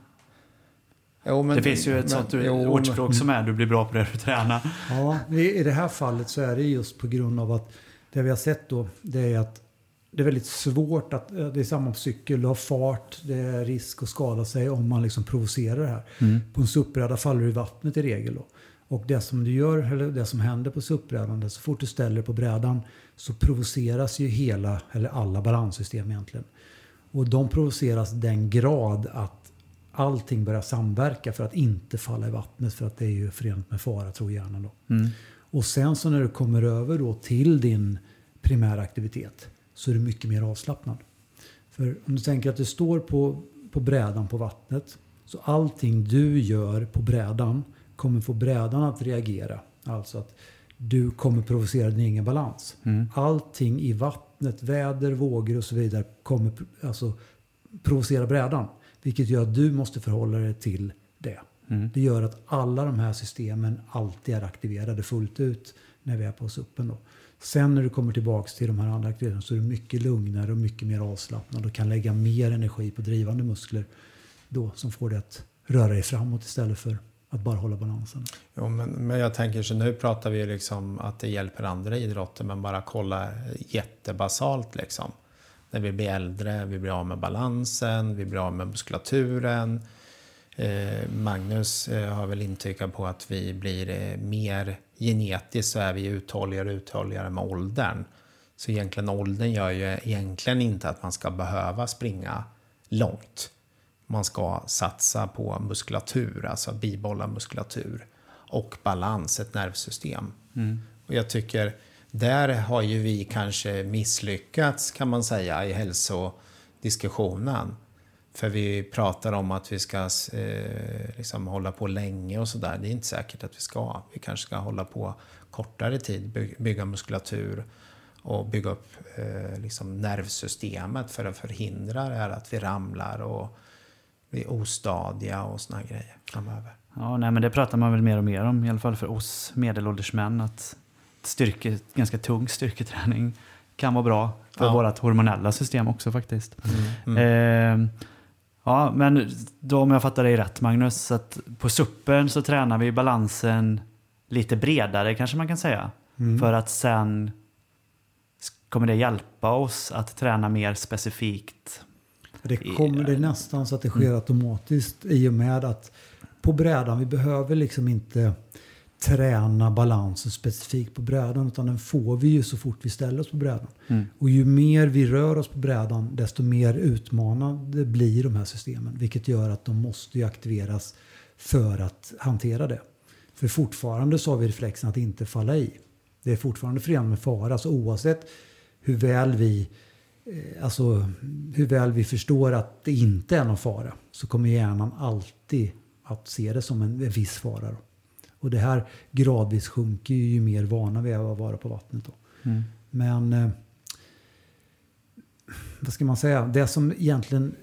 Jo, 1.26 1.44
men, 1.44 1.58
det 1.58 1.64
finns 1.64 1.88
ju 1.88 2.00
ett 2.00 2.06
men, 2.06 2.10
sånt 2.10 2.34
jo, 2.34 2.68
ordspråk 2.68 3.16
som 3.16 3.30
är 3.30 3.44
du 3.44 3.54
blir 3.54 3.66
bra 3.66 3.86
på 3.86 3.94
det 3.94 4.08
du 4.12 4.20
tränar. 4.20 4.62
Ja, 4.90 5.20
i 5.36 5.64
det 5.64 5.72
här 5.72 5.88
fallet 5.88 6.30
så 6.30 6.42
är 6.42 6.56
det 6.56 6.64
just 6.64 6.98
på 6.98 7.08
grund 7.08 7.40
av 7.40 7.52
att 7.52 7.72
det 8.14 8.22
vi 8.22 8.30
har 8.30 8.38
sett 8.38 8.70
då 8.70 8.88
det 9.02 9.34
är 9.34 9.40
att 9.40 9.62
det 10.12 10.22
är 10.22 10.26
väldigt 10.26 10.46
svårt 10.46 11.14
att, 11.14 11.28
det 11.28 11.60
är 11.60 11.64
samma 11.64 11.92
på 11.92 11.98
cykel, 11.98 12.42
du 12.42 12.48
har 12.48 12.56
fart, 12.56 13.22
det 13.24 13.36
är 13.36 13.66
risk 13.66 14.04
att 14.04 14.10
skada 14.10 14.46
sig 14.46 14.70
om 14.70 14.90
man 14.90 15.02
liksom 15.02 15.24
provocerar 15.24 15.82
det 15.82 15.88
här. 15.88 16.04
Mm. 16.20 16.40
På 16.54 16.62
en 16.62 16.68
SUP-bräda 16.68 17.18
faller 17.18 17.42
du 17.42 17.50
i 17.50 17.52
vattnet 17.52 17.98
i 17.98 18.02
regel 18.02 18.36
då. 18.36 18.46
Och 18.88 19.04
det 19.08 19.22
som 19.22 19.44
du 19.44 19.52
gör, 19.52 19.94
eller 19.94 20.08
det 20.08 20.26
som 20.26 20.40
händer 20.40 20.72
på 20.72 20.82
SUP-brädan, 20.82 21.50
så 21.50 21.62
fort 21.62 21.80
du 21.80 21.86
ställer 21.86 22.22
på 22.22 22.34
brädan 22.34 22.82
så 23.20 23.34
provoceras 23.34 24.20
ju 24.20 24.28
hela, 24.28 24.82
eller 24.92 25.10
alla 25.10 25.42
balanssystem 25.42 26.12
egentligen. 26.12 26.44
Och 27.12 27.30
de 27.30 27.50
provoceras 27.50 28.12
den 28.12 28.50
grad 28.50 29.08
att 29.14 29.52
allting 29.92 30.46
börjar 30.46 30.62
samverka 30.62 31.34
för 31.34 31.44
att 31.44 31.54
inte 31.54 31.98
falla 31.98 32.28
i 32.28 32.32
vattnet 32.32 32.74
för 32.74 32.88
att 32.88 32.98
det 32.98 33.06
är 33.06 33.10
ju 33.10 33.32
förenat 33.32 33.72
med 33.72 33.82
fara 33.82 34.12
tror 34.12 34.32
hjärnan 34.32 34.64
då. 34.64 34.96
Mm. 34.96 35.10
Och 35.52 35.66
sen 35.66 35.96
så 35.96 36.10
när 36.10 36.22
du 36.22 36.30
kommer 36.30 36.62
över 36.62 36.98
då 36.98 37.14
till 37.14 37.62
din 37.62 38.00
primära 38.42 38.82
aktivitet 38.82 39.50
så 39.74 39.92
är 39.92 39.96
du 39.96 40.02
mycket 40.02 40.30
mer 40.30 40.42
avslappnad. 40.42 40.98
För 41.70 41.96
om 42.06 42.16
du 42.16 42.22
tänker 42.22 42.50
att 42.50 42.58
du 42.58 42.66
står 42.66 43.00
på, 43.00 43.44
på 43.72 43.80
brädan 43.80 44.28
på 44.28 44.38
vattnet 44.38 44.98
så 45.26 45.40
allting 45.44 46.04
du 46.04 46.40
gör 46.40 46.86
på 46.86 47.02
brädan 47.02 47.64
kommer 47.96 48.22
få 48.22 48.34
brädan 48.34 48.84
att 48.84 49.02
reagera. 49.02 49.60
Alltså 49.84 50.18
att 50.18 50.36
du 50.82 51.12
kommer 51.12 51.42
provocera 51.42 51.90
din 51.90 52.00
egen 52.00 52.26
balans. 52.26 52.78
Mm. 52.84 53.10
Allting 53.14 53.82
i 53.82 53.94
vattnet, 53.94 54.64
väder, 54.64 55.12
vågor 55.12 55.58
och 55.58 55.64
så 55.64 55.76
vidare 55.76 56.04
kommer 56.24 56.52
alltså, 56.82 57.14
provocera 57.84 58.28
brädan. 58.28 58.68
Vilket 59.02 59.30
gör 59.30 59.42
att 59.42 59.56
du 59.56 59.72
måste 59.72 60.00
förhålla 60.00 60.38
dig 60.38 60.54
till 60.54 60.94
det. 61.18 61.40
Mm. 61.70 61.90
Det 61.94 62.02
gör 62.02 62.22
att 62.22 62.42
alla 62.46 62.86
de 62.86 63.00
här 63.00 63.14
systemen 63.14 63.82
alltid 63.90 64.36
är 64.36 64.42
aktiverade 64.42 65.04
fullt 65.04 65.40
ut 65.40 65.76
när 66.04 66.18
vi 66.18 66.26
är 66.26 66.32
på 66.32 66.50
suppen. 66.50 66.88
Då. 66.88 66.98
Sen 67.40 67.76
när 67.76 67.84
du 67.84 67.90
kommer 67.90 68.14
tillbaka 68.14 68.50
till 68.50 68.68
de 68.68 68.80
här 68.80 68.90
andra 68.90 69.10
aktiviteterna 69.10 69.42
så 69.42 69.54
är 69.54 69.60
du 69.60 69.64
mycket 69.64 70.02
lugnare 70.02 70.52
och 70.52 70.58
mycket 70.58 70.88
mer 70.88 71.00
avslappnad 71.00 71.66
och 71.66 71.74
kan 71.74 71.90
lägga 71.90 72.14
mer 72.14 72.52
energi 72.52 72.92
på 72.92 73.02
drivande 73.02 73.44
muskler 73.44 73.86
då 74.50 74.72
som 74.76 74.92
får 74.92 75.10
dig 75.10 75.20
att 75.20 75.44
röra 75.66 75.88
dig 75.88 76.04
framåt 76.04 76.44
istället 76.44 76.80
för 76.80 76.98
att 77.30 77.40
bara 77.40 77.56
hålla 77.56 77.76
balansen. 77.76 78.26
Jo, 78.56 78.70
men, 78.70 78.90
men 78.90 79.20
jag 79.20 79.34
tänker 79.34 79.64
så 79.64 79.74
nu 79.74 79.94
pratar 79.94 80.30
vi 80.30 80.46
liksom 80.46 81.00
att 81.00 81.20
det 81.20 81.28
hjälper 81.28 81.64
andra 81.64 81.98
idrotter 81.98 82.44
men 82.44 82.62
bara 82.62 82.82
kolla 82.82 83.30
jättebasalt 83.58 84.76
liksom. 84.76 85.12
När 85.72 85.80
vi 85.80 85.92
blir 85.92 86.10
äldre, 86.10 86.66
vi 86.66 86.80
blir 86.80 87.00
av 87.00 87.06
med 87.06 87.18
balansen, 87.18 88.16
vi 88.16 88.26
blir 88.26 88.40
av 88.40 88.54
med 88.54 88.68
muskulaturen. 88.68 89.82
Eh, 90.56 91.10
Magnus 91.10 91.88
eh, 91.88 92.14
har 92.14 92.28
väl 92.28 92.42
intygat 92.42 92.94
på 92.94 93.08
att 93.08 93.32
vi 93.32 93.54
blir 93.54 93.90
eh, 93.90 94.18
mer 94.18 94.80
genetiskt 95.00 95.72
så 95.72 95.80
är 95.80 95.94
vi 95.94 96.06
uthålligare 96.06 96.70
och 96.70 96.76
uthålligare 96.76 97.30
med 97.30 97.44
åldern. 97.44 98.06
Så 98.56 98.72
egentligen 98.72 99.10
åldern 99.10 99.52
gör 99.52 99.70
ju 99.70 99.86
egentligen 100.04 100.62
inte 100.62 100.90
att 100.90 101.04
man 101.04 101.12
ska 101.12 101.32
behöva 101.32 101.88
springa 101.88 102.44
långt. 102.90 103.52
Man 104.12 104.24
ska 104.24 104.64
satsa 104.68 105.28
på 105.28 105.60
muskulatur, 105.60 106.46
alltså 106.46 106.74
bibehålla 106.74 107.28
muskulatur 107.28 108.08
och 108.52 108.78
balans, 108.84 109.40
ett 109.40 109.54
nervsystem. 109.54 110.34
Och 111.08 111.14
jag 111.14 111.30
tycker, 111.30 111.76
där 112.12 112.50
har 112.50 112.82
ju 112.82 113.00
vi 113.00 113.26
kanske 113.26 113.84
misslyckats 113.84 114.92
kan 114.92 115.08
man 115.08 115.24
säga 115.24 115.66
i 115.66 115.74
hälsodiskussionen. 115.74 117.76
För 118.34 118.50
vi 118.50 118.84
pratar 118.84 119.34
om 119.34 119.52
att 119.52 119.72
vi 119.72 119.80
ska 119.80 120.10
eh, 120.34 121.18
liksom 121.18 121.48
hålla 121.48 121.72
på 121.72 121.88
länge 121.88 122.40
och 122.40 122.48
sådär. 122.48 122.78
Det 122.82 122.88
är 122.88 122.92
inte 122.92 123.08
säkert 123.08 123.44
att 123.44 123.56
vi 123.56 123.60
ska. 123.62 124.02
Vi 124.14 124.20
kanske 124.20 124.46
ska 124.46 124.56
hålla 124.56 124.86
på 124.86 125.16
kortare 125.52 126.00
tid, 126.00 126.30
by- 126.30 126.56
bygga 126.60 126.86
muskulatur 126.86 127.66
och 128.22 128.50
bygga 128.50 128.70
upp 128.70 128.88
eh, 129.16 129.60
liksom 129.60 130.02
nervsystemet 130.02 131.12
för 131.12 131.26
att 131.26 131.38
förhindra 131.38 132.10
det 132.10 132.16
här 132.16 132.30
att 132.30 132.54
vi 132.54 132.60
ramlar 132.60 133.20
och 133.20 133.58
blir 134.30 134.52
ostadiga 134.52 135.44
och 135.44 135.62
såna 135.62 135.84
grejer 135.84 136.16
framöver. 136.32 136.72
Ja, 136.96 137.18
nej, 137.18 137.32
men 137.32 137.42
det 137.42 137.50
pratar 137.50 137.78
man 137.78 137.92
väl 137.92 138.02
mer 138.02 138.18
och 138.18 138.24
mer 138.24 138.44
om, 138.44 138.66
i 138.66 138.70
alla 138.70 138.80
fall 138.80 138.96
för 138.96 139.12
oss 139.12 139.52
medelålders 139.56 140.14
män, 140.14 140.42
att 140.42 140.76
styrke, 141.24 141.80
ganska 141.94 142.18
tung 142.18 142.48
styrketräning 142.48 143.34
kan 143.76 143.94
vara 143.94 144.04
bra 144.04 144.32
för 144.58 144.66
Ja. 144.66 144.74
vårt 144.74 145.00
hormonella 145.00 145.52
system 145.52 145.88
också 145.88 146.12
faktiskt. 146.12 146.58
Mm. 147.08 147.18
Eh, 147.84 147.90
ja, 148.64 148.92
men 148.96 149.30
då 149.60 149.82
om 149.82 149.92
jag 149.92 150.02
fattar 150.02 150.24
dig 150.24 150.38
rätt 150.38 150.62
Magnus, 150.62 151.12
att 151.12 151.40
på 151.60 151.70
suppen 151.70 152.30
så 152.30 152.42
tränar 152.42 152.78
vi 152.78 152.92
balansen 152.92 153.82
lite 154.28 154.56
bredare 154.56 155.16
kanske 155.16 155.38
man 155.38 155.48
kan 155.48 155.58
säga. 155.58 155.92
För 156.40 156.54
att 156.54 156.70
sen 156.70 157.32
kommer 158.70 158.88
det 158.88 158.96
hjälpa 158.96 159.52
oss 159.52 159.92
att 159.92 160.18
träna 160.18 160.50
mer 160.50 160.74
specifikt. 160.74 161.86
Det 162.44 162.58
kommer 162.58 163.04
det 163.04 163.14
är 163.14 163.20
nästan 163.20 163.68
så 163.68 163.76
att 163.76 163.82
det 163.82 163.90
sker 163.90 164.14
automatiskt 164.14 165.06
i 165.06 165.30
och 165.30 165.34
med 165.34 165.66
att 165.66 165.92
på 166.42 166.54
brädan, 166.54 167.00
vi 167.00 167.06
behöver 167.06 167.56
liksom 167.56 167.88
inte 167.88 168.34
träna 169.02 169.72
balansen 169.72 170.32
specifikt 170.32 170.94
på 170.94 171.02
brädan 171.02 171.48
utan 171.48 171.66
den 171.66 171.80
får 171.80 172.18
vi 172.18 172.28
ju 172.28 172.44
så 172.44 172.58
fort 172.58 172.78
vi 172.82 172.90
ställer 172.90 173.20
oss 173.20 173.32
på 173.32 173.38
brädan. 173.38 173.68
Och 174.20 174.30
ju 174.30 174.46
mer 174.46 174.88
vi 174.88 175.06
rör 175.06 175.38
oss 175.38 175.48
på 175.48 175.60
brädan 175.60 176.16
desto 176.16 176.44
mer 176.44 176.74
utmanande 176.74 177.86
blir 177.86 178.24
de 178.24 178.36
här 178.36 178.46
systemen. 178.46 178.98
Vilket 178.98 179.28
gör 179.28 179.50
att 179.50 179.66
de 179.66 179.82
måste 179.82 180.18
ju 180.18 180.24
aktiveras 180.24 180.96
för 181.38 181.80
att 181.80 182.14
hantera 182.20 182.68
det. 182.68 182.82
För 183.36 183.48
fortfarande 183.48 184.20
så 184.20 184.32
har 184.32 184.38
vi 184.38 184.48
reflexen 184.48 184.90
att 184.90 184.98
inte 184.98 185.26
falla 185.26 185.58
i. 185.58 185.72
Det 186.24 186.32
är 186.32 186.38
fortfarande 186.38 186.82
förenat 186.82 187.10
med 187.10 187.20
fara. 187.20 187.58
Så 187.58 187.70
oavsett 187.70 188.30
hur 188.82 188.98
väl 188.98 189.36
vi 189.36 189.70
Alltså 190.62 191.10
hur 191.54 191.68
väl 191.68 191.92
vi 191.92 192.04
förstår 192.04 192.52
att 192.52 192.84
det 192.84 192.92
inte 192.92 193.38
är 193.38 193.44
någon 193.44 193.58
fara 193.58 193.94
så 194.12 194.28
kommer 194.28 194.50
hjärnan 194.50 194.92
alltid 195.00 195.72
att 196.04 196.28
se 196.28 196.54
det 196.54 196.62
som 196.62 196.82
en, 196.82 197.10
viss 197.10 197.38
fara. 197.38 197.72
Då. 197.72 197.78
Och 198.40 198.50
det 198.50 198.58
här 198.58 198.88
gradvis 199.12 199.68
sjunker 199.68 200.14
ju, 200.14 200.24
ju 200.24 200.42
mer 200.42 200.64
vana 200.64 201.02
vi 201.02 201.12
är 201.12 201.32
att 201.32 201.40
vara 201.40 201.58
på 201.58 201.70
vattnet. 201.70 202.06
Då. 202.06 202.12
Men 202.90 203.34
eh, 203.34 203.50
vad 205.80 205.94
ska 205.94 206.06
man 206.06 206.18
säga? 206.18 206.46
Det 206.46 206.68
som 206.68 206.92
egentligen, 206.92 207.56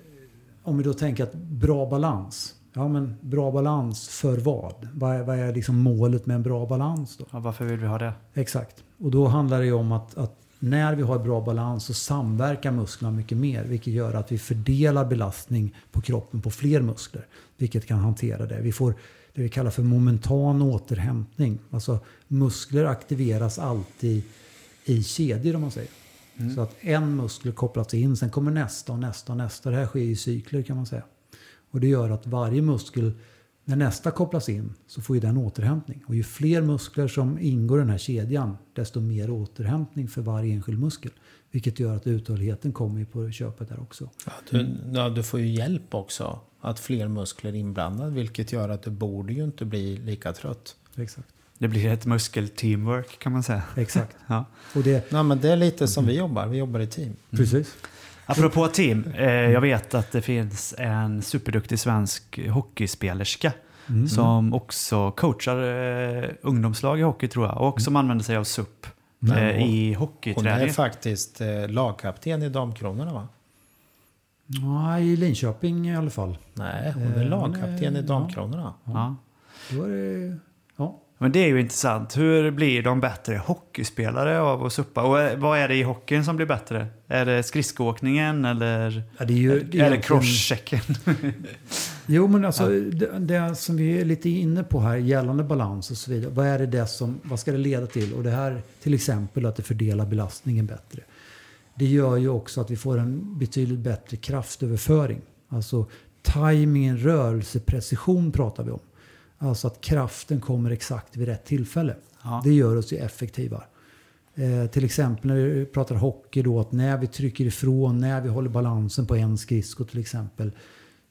om 0.63 0.79
vi 0.79 0.85
då 0.85 0.95
tänker 0.95 1.25
att 1.25 1.35
bra 1.35 1.91
balans. 1.91 2.55
Ja 2.73 2.89
men 2.89 3.17
bra 3.21 3.51
balans 3.53 4.09
för 4.09 4.39
vad? 4.39 4.89
Vad 4.95 5.17
är, 5.17 5.23
vad 5.23 5.39
är 5.39 5.55
liksom 5.55 5.77
målet 5.77 6.27
med 6.27 6.35
en 6.35 6.43
bra 6.43 6.67
balans 6.67 7.17
då? 7.17 7.25
Ja, 7.33 7.39
varför 7.41 7.65
vill 7.65 7.79
vi 7.79 7.87
ha 7.87 7.99
det? 7.99 8.13
Exakt. 8.35 8.85
Och 8.99 9.11
då 9.11 9.27
handlar 9.27 9.59
det 9.59 9.67
ju 9.67 9.73
om 9.73 9.93
att, 9.93 10.17
att 10.17 10.46
när 10.71 10.95
vi 10.95 11.03
har 11.03 11.19
bra 11.19 11.41
balans 11.41 11.85
så 11.85 11.95
samverkar 11.95 12.71
musklerna 12.71 13.17
mycket 13.17 13.39
mer. 13.39 13.65
Vilket 13.65 13.93
gör 13.93 14.15
att 14.15 14.33
vi 14.33 14.39
fördelar 14.39 15.05
belastning 15.05 15.75
på 15.93 16.01
kroppen 16.01 16.41
på 16.41 16.51
fler 16.51 16.81
muskler. 16.81 17.27
Vilket 17.57 17.87
kan 17.87 17.99
hantera 17.99 18.47
det. 18.47 18.61
Vi 18.61 18.73
får 18.73 18.95
det 19.35 19.43
vi 19.43 19.49
kallar 19.49 19.71
för 19.71 19.83
momentan 19.83 20.63
återhämtning. 20.63 21.59
Alltså 21.71 21.99
muskler 22.29 22.85
aktiveras 22.85 23.59
alltid 23.59 24.23
i 24.85 25.03
kedjor 25.03 25.55
om 25.55 25.61
man 25.61 25.71
säger. 25.71 25.91
Så 26.55 26.61
att 26.61 26.77
en 26.81 27.17
muskel 27.17 27.53
kopplas 27.53 27.95
in, 27.95 28.17
sen 28.17 28.31
kommer 28.31 28.51
nästa 28.51 28.93
och 28.93 28.99
nästa 28.99 29.33
och 29.33 29.39
nästa. 29.39 29.71
Det 29.71 29.77
här 29.77 29.87
sker 29.87 30.01
i 30.01 30.17
cykler 30.17 30.63
kan 30.63 30.77
man 30.77 30.87
säga. 30.87 31.03
Och 31.71 31.81
det 31.81 31.87
gör 31.87 32.11
att 32.11 32.27
varje 32.27 32.63
muskel, 32.63 33.13
när 33.69 33.77
nästa 33.77 34.11
kopplas 34.11 34.49
in, 34.49 34.75
så 34.87 35.03
får 35.03 35.17
ju 35.17 35.21
den 35.21 35.37
återhämtning. 35.37 36.05
Och 36.07 36.15
ju 36.15 36.23
fler 36.23 36.63
muskler 36.63 37.09
som 37.09 37.39
ingår 37.39 37.79
i 37.79 37.81
den 37.81 37.91
här 37.91 37.99
kedjan, 37.99 38.57
desto 38.73 39.01
mer 39.01 39.31
återhämtning 39.31 40.09
för 40.09 40.23
varje 40.23 40.55
enskild 40.55 40.79
muskel. 40.79 41.11
Vilket 41.51 41.81
gör 41.81 41.97
att 41.97 42.07
uthålligheten 42.07 42.73
kommer 42.73 43.05
på 43.05 43.31
köpet 43.31 43.69
där 43.69 43.81
också. 43.81 44.11
Ja, 44.27 44.33
du, 44.51 44.77
ja, 44.93 45.09
du 45.09 45.23
får 45.23 45.41
ju 45.41 45.47
hjälp 45.47 45.95
också. 45.95 46.41
Att 46.61 46.81
fler 46.81 47.09
muskler 47.09 47.51
är 47.51 47.57
inblandade. 47.57 48.11
Vilket 48.11 48.53
gör 48.53 48.69
att 48.69 48.83
du 48.83 48.91
borde 48.91 49.33
ju 49.33 49.45
inte 49.45 49.65
bli 49.65 49.97
lika 49.97 50.33
trött. 50.33 50.77
Exakt. 50.97 51.29
Det 51.59 51.69
blir 51.69 51.87
ett 51.87 52.07
muskelteamwork 52.07 53.19
kan 53.19 53.33
man 53.33 53.43
säga. 53.43 53.63
Exakt. 53.77 54.17
Ja. 54.27 54.45
Och 54.75 54.83
det, 54.83 55.13
Nej, 55.13 55.23
men 55.23 55.41
det 55.41 55.49
är 55.49 55.57
lite 55.57 55.89
som 55.89 56.07
vi 56.07 56.17
jobbar. 56.19 56.47
Vi 56.47 56.59
jobbar 56.59 56.81
i 56.81 56.87
team. 56.87 57.13
Precis. 57.31 57.75
Apropå 58.27 58.67
team, 58.67 59.05
eh, 59.17 59.25
jag 59.31 59.61
vet 59.61 59.95
att 59.95 60.13
det 60.13 60.23
finns 60.23 60.75
en 60.79 61.23
superduktig 61.23 61.79
svensk 61.79 62.39
hockeyspelerska 62.49 63.53
som 64.15 64.55
också 64.55 65.11
coachar 65.11 65.57
eh, 66.25 66.31
ungdomslag 66.43 66.99
i 66.99 67.03
hockey 67.03 67.29
tror 67.29 67.47
jag 67.47 67.61
och 67.61 67.81
som 67.83 67.97
använder 67.97 68.25
sig 68.25 68.37
av 68.37 68.45
SUP 68.45 68.87
eh, 69.37 69.49
i 69.49 69.93
Hon 69.95 69.95
är 69.95 69.95
hockeyträning. 69.99 70.73
faktiskt 70.73 71.41
eh, 71.41 71.69
lagkapten 71.69 72.43
i 72.43 72.49
Damkronorna 72.49 73.13
va? 73.13 73.29
Ja, 74.47 74.99
i 74.99 75.17
Linköping 75.17 75.89
i 75.89 75.97
alla 75.97 76.11
fall. 76.11 76.39
Nej, 76.55 76.93
hon 76.93 77.03
är 77.03 77.23
Eh, 77.23 77.29
lagkapten 77.29 77.75
hon 77.85 77.97
är- 77.97 77.99
i 77.99 78.03
Damkronorna. 78.03 78.75
Ja. 78.85 79.17
Då 79.71 79.83
är 79.83 79.89
det, 79.89 80.37
ja. 80.77 81.01
Men 81.19 81.33
det 81.33 81.39
är 81.39 81.47
ju 81.47 81.61
intressant. 81.61 82.17
Hur 82.17 82.51
blir 82.51 82.83
de 82.83 83.01
bättre 83.01 83.37
hockeyspelare 83.37 84.41
av 84.41 84.65
att 84.65 84.73
suppa? 84.73 85.03
Och 85.03 85.21
eh, 85.21 85.39
vad 85.39 85.59
är 85.59 85.69
det 85.69 85.75
i 85.75 85.83
hockeyn 85.83 86.25
som 86.25 86.37
blir 86.37 86.47
bättre? 86.47 86.87
Är 87.09 87.25
det 87.27 87.43
skridskoåkningen 87.43 88.45
eller 88.45 89.03
Ja, 89.19 89.25
det 89.25 89.33
är 89.33 89.37
ju, 89.37 89.51
är 89.51 89.55
det 89.55 89.77
egentligen- 89.77 90.03
crosschecken? 90.03 90.81
Jo, 92.09 92.27
men 92.29 92.45
alltså 92.45 92.69
det, 92.69 93.19
det 93.19 93.55
som 93.55 93.77
vi 93.77 94.01
är 94.01 94.05
lite 94.05 94.29
inne 94.31 94.65
på 94.65 94.81
här 94.81 94.97
gällande 94.97 95.45
balans 95.45 95.91
och 95.91 95.97
så 95.97 96.11
vidare. 96.11 96.31
Vad 96.35 96.47
är 96.47 96.59
det, 96.59 96.67
det 96.67 96.87
som, 96.87 97.21
vad 97.23 97.41
ska 97.41 97.53
det 97.53 97.59
leda 97.59 97.87
till? 97.87 98.13
Och 98.15 98.23
det 98.23 98.31
här 98.31 98.63
till 98.83 98.95
exempel 98.95 99.47
att 99.47 99.57
det 99.57 99.63
fördelar 99.63 100.07
belastningen 100.07 100.67
bättre. 100.67 101.03
Det 101.75 101.85
gör 101.87 102.17
ju 102.17 102.29
också 102.29 102.61
att 102.61 102.71
vi 102.71 102.77
får 102.77 102.99
en 102.99 103.39
betydligt 103.39 103.79
bättre 103.79 104.17
kraftöverföring. 104.17 105.21
Alltså 105.49 105.87
timingen, 106.23 106.99
rörelseprecision 106.99 108.33
pratar 108.33 108.65
vi 108.65 108.71
om. 108.71 108.81
Alltså 109.39 109.67
att 109.67 109.81
kraften 109.81 110.41
kommer 110.41 110.71
exakt 110.71 111.17
vid 111.17 111.29
rätt 111.29 111.45
tillfälle. 111.45 111.97
Ja. 112.23 112.41
Det 112.45 112.53
gör 112.53 112.77
oss 112.77 112.93
ju 112.93 112.97
effektivare. 112.97 113.65
Eh, 114.35 114.67
till 114.67 114.85
exempel 114.85 115.27
när 115.27 115.37
vi 115.37 115.65
pratar 115.65 115.95
hockey 115.95 116.43
då, 116.43 116.61
att 116.61 116.73
när 116.73 116.99
vi 116.99 117.07
trycker 117.07 117.45
ifrån, 117.45 117.99
när 117.99 118.21
vi 118.21 118.29
håller 118.29 118.51
balansen 118.51 119.07
på 119.07 119.17
en 119.17 119.39
skridsko 119.39 119.85
till 119.85 120.01
exempel, 120.01 120.53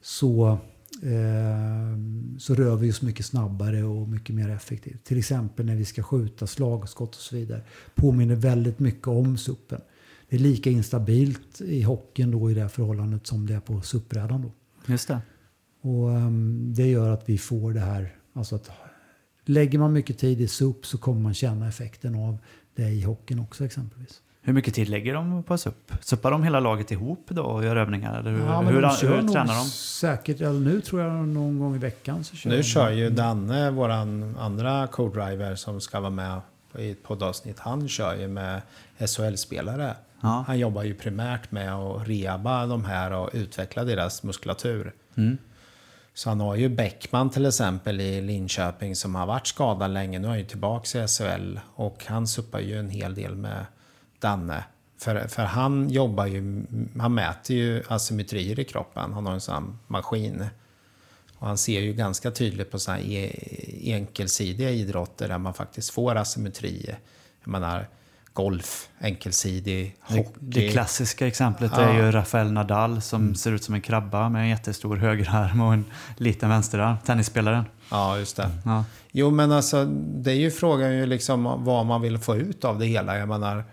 så 0.02 0.58
eh, 1.02 1.98
så 2.38 2.54
rör 2.54 2.76
vi 2.76 2.92
oss 2.92 3.02
mycket 3.02 3.26
snabbare 3.26 3.84
och 3.84 4.08
mycket 4.08 4.34
mer 4.34 4.50
effektivt. 4.50 5.04
Till 5.04 5.18
exempel 5.18 5.66
när 5.66 5.76
vi 5.76 5.84
ska 5.84 6.02
skjuta 6.02 6.46
slagskott 6.46 7.14
och 7.14 7.20
så 7.20 7.36
vidare. 7.36 7.62
Påminner 7.94 8.34
väldigt 8.34 8.78
mycket 8.78 9.06
om 9.08 9.36
suppen. 9.36 9.80
Det 10.28 10.36
är 10.36 10.40
lika 10.40 10.70
instabilt 10.70 11.60
i 11.60 11.82
hockeyn 11.82 12.30
då 12.30 12.50
i 12.50 12.54
det 12.54 12.60
här 12.60 12.68
förhållandet 12.68 13.26
som 13.26 13.46
det 13.46 13.54
är 13.54 13.60
på 13.60 13.80
suppbrädan 13.80 14.42
då. 14.42 14.50
Just 14.92 15.08
det. 15.08 15.20
Och 15.86 16.08
um, 16.08 16.74
det 16.74 16.86
gör 16.86 17.10
att 17.10 17.28
vi 17.28 17.38
får 17.38 17.72
det 17.72 17.80
här, 17.80 18.14
alltså 18.32 18.54
att 18.54 18.70
lägger 19.44 19.78
man 19.78 19.92
mycket 19.92 20.18
tid 20.18 20.40
i 20.40 20.48
SUP 20.48 20.86
så 20.86 20.98
kommer 20.98 21.20
man 21.20 21.34
känna 21.34 21.68
effekten 21.68 22.14
av 22.14 22.38
det 22.74 22.82
i 22.82 23.02
hockeyn 23.02 23.38
också 23.38 23.64
exempelvis. 23.64 24.20
Hur 24.42 24.52
mycket 24.52 24.74
tid 24.74 24.88
lägger 24.88 25.14
de 25.14 25.42
på 25.42 25.58
SUP? 25.58 25.92
Suppar 26.00 26.30
de 26.30 26.42
hela 26.42 26.60
laget 26.60 26.90
ihop 26.90 27.26
då 27.28 27.42
och 27.42 27.64
gör 27.64 27.76
övningar? 27.76 28.18
Eller 28.18 28.30
hur, 28.30 28.38
Ja, 28.38 28.62
men 28.62 28.74
hur, 28.74 28.82
de 28.82 28.88
hur, 28.88 28.96
kör 28.96 29.22
nog 29.22 29.32
tränar 29.32 29.54
de? 29.54 29.64
Säkert, 29.64 30.40
eller 30.40 30.60
nu 30.60 30.80
tror 30.80 31.02
jag 31.02 31.28
någon 31.28 31.58
gång 31.58 31.74
i 31.74 31.78
veckan 31.78 32.24
så 32.24 32.36
kör 32.36 32.50
Nu 32.50 32.56
de. 32.56 32.62
kör 32.62 32.90
ju 32.90 33.10
Danne, 33.10 33.70
våran 33.70 34.36
andra 34.38 34.86
co-driver 34.86 35.54
som 35.54 35.80
ska 35.80 36.00
vara 36.00 36.10
med 36.10 36.40
i 36.78 36.90
ett 36.90 37.02
poddavsnitt. 37.02 37.58
Han 37.58 37.88
kör 37.88 38.14
ju 38.14 38.28
med 38.28 38.62
SHL-spelare. 38.98 39.94
Ja. 40.20 40.44
Han 40.46 40.58
jobbar 40.58 40.82
ju 40.82 40.94
primärt 40.94 41.50
med 41.50 41.74
att 41.74 42.08
reaba 42.08 42.66
de 42.66 42.84
här 42.84 43.12
och 43.12 43.30
utveckla 43.32 43.84
deras 43.84 44.22
muskulatur. 44.22 44.92
Mm. 45.14 45.38
Så 46.16 46.28
han 46.28 46.40
har 46.40 46.56
ju 46.56 46.68
Bäckman 46.68 47.30
till 47.30 47.46
exempel 47.46 48.00
i 48.00 48.20
Linköping 48.20 48.96
som 48.96 49.14
har 49.14 49.26
varit 49.26 49.46
skadad 49.46 49.90
länge. 49.90 50.18
Nu 50.18 50.26
är 50.26 50.28
han 50.28 50.38
ju 50.38 50.44
tillbaka 50.44 51.04
i 51.04 51.08
SHL 51.08 51.58
och 51.74 52.04
han 52.06 52.26
suppar 52.26 52.60
ju 52.60 52.78
en 52.78 52.90
hel 52.90 53.14
del 53.14 53.34
med 53.34 53.66
Danne. 54.18 54.64
För, 54.98 55.28
för 55.28 55.42
han 55.42 55.90
jobbar 55.90 56.26
ju, 56.26 56.66
han 56.98 57.14
mäter 57.14 57.56
ju 57.56 57.82
asymmetrier 57.88 58.60
i 58.60 58.64
kroppen. 58.64 59.12
Han 59.12 59.26
har 59.26 59.32
en 59.32 59.40
sån 59.40 59.54
här 59.54 59.72
maskin. 59.86 60.46
Och 61.38 61.46
han 61.46 61.58
ser 61.58 61.80
ju 61.80 61.92
ganska 61.92 62.30
tydligt 62.30 62.70
på 62.70 62.78
sådana 62.78 63.02
här 63.02 63.10
e-, 63.10 63.92
enkelsidiga 63.92 64.70
idrotter 64.70 65.28
där 65.28 65.38
man 65.38 65.54
faktiskt 65.54 65.90
får 65.90 66.14
asymmetri. 66.14 66.96
Jag 67.44 67.50
menar 67.50 67.88
golf, 68.36 68.88
enkelsidig, 69.00 69.96
hockey. 70.00 70.30
det 70.40 70.68
klassiska 70.68 71.26
exemplet 71.26 71.72
Ja. 71.74 71.82
Mm. 71.82 71.96
är 71.96 72.04
ju 72.04 72.10
Rafael 72.12 72.52
Nadal 72.52 73.02
som 73.02 73.34
ser 73.34 73.52
ut 73.52 73.64
som 73.64 73.74
en 73.74 73.80
krabba 73.80 74.28
med 74.28 74.42
en 74.42 74.48
jättestor 74.48 74.96
högerarm 74.96 75.60
och 75.60 75.72
en 75.72 75.84
liten 76.16 76.48
vänsterarm. 76.48 76.96
Tennisspelaren. 77.06 77.64
Ja, 77.90 78.18
just 78.18 78.36
det. 78.36 78.50
Ja. 78.64 78.84
Jo, 79.12 79.30
men 79.30 79.52
alltså 79.52 79.84
det 79.84 80.30
är 80.32 80.36
ju 80.36 80.50
frågan 80.50 80.94
ju 80.96 81.06
liksom 81.06 81.64
vad 81.64 81.86
man 81.86 82.00
vill 82.02 82.18
få 82.18 82.36
ut 82.36 82.64
av 82.64 82.78
det 82.78 82.86
hela. 82.86 83.18
Jag 83.18 83.28
menar, 83.28 83.64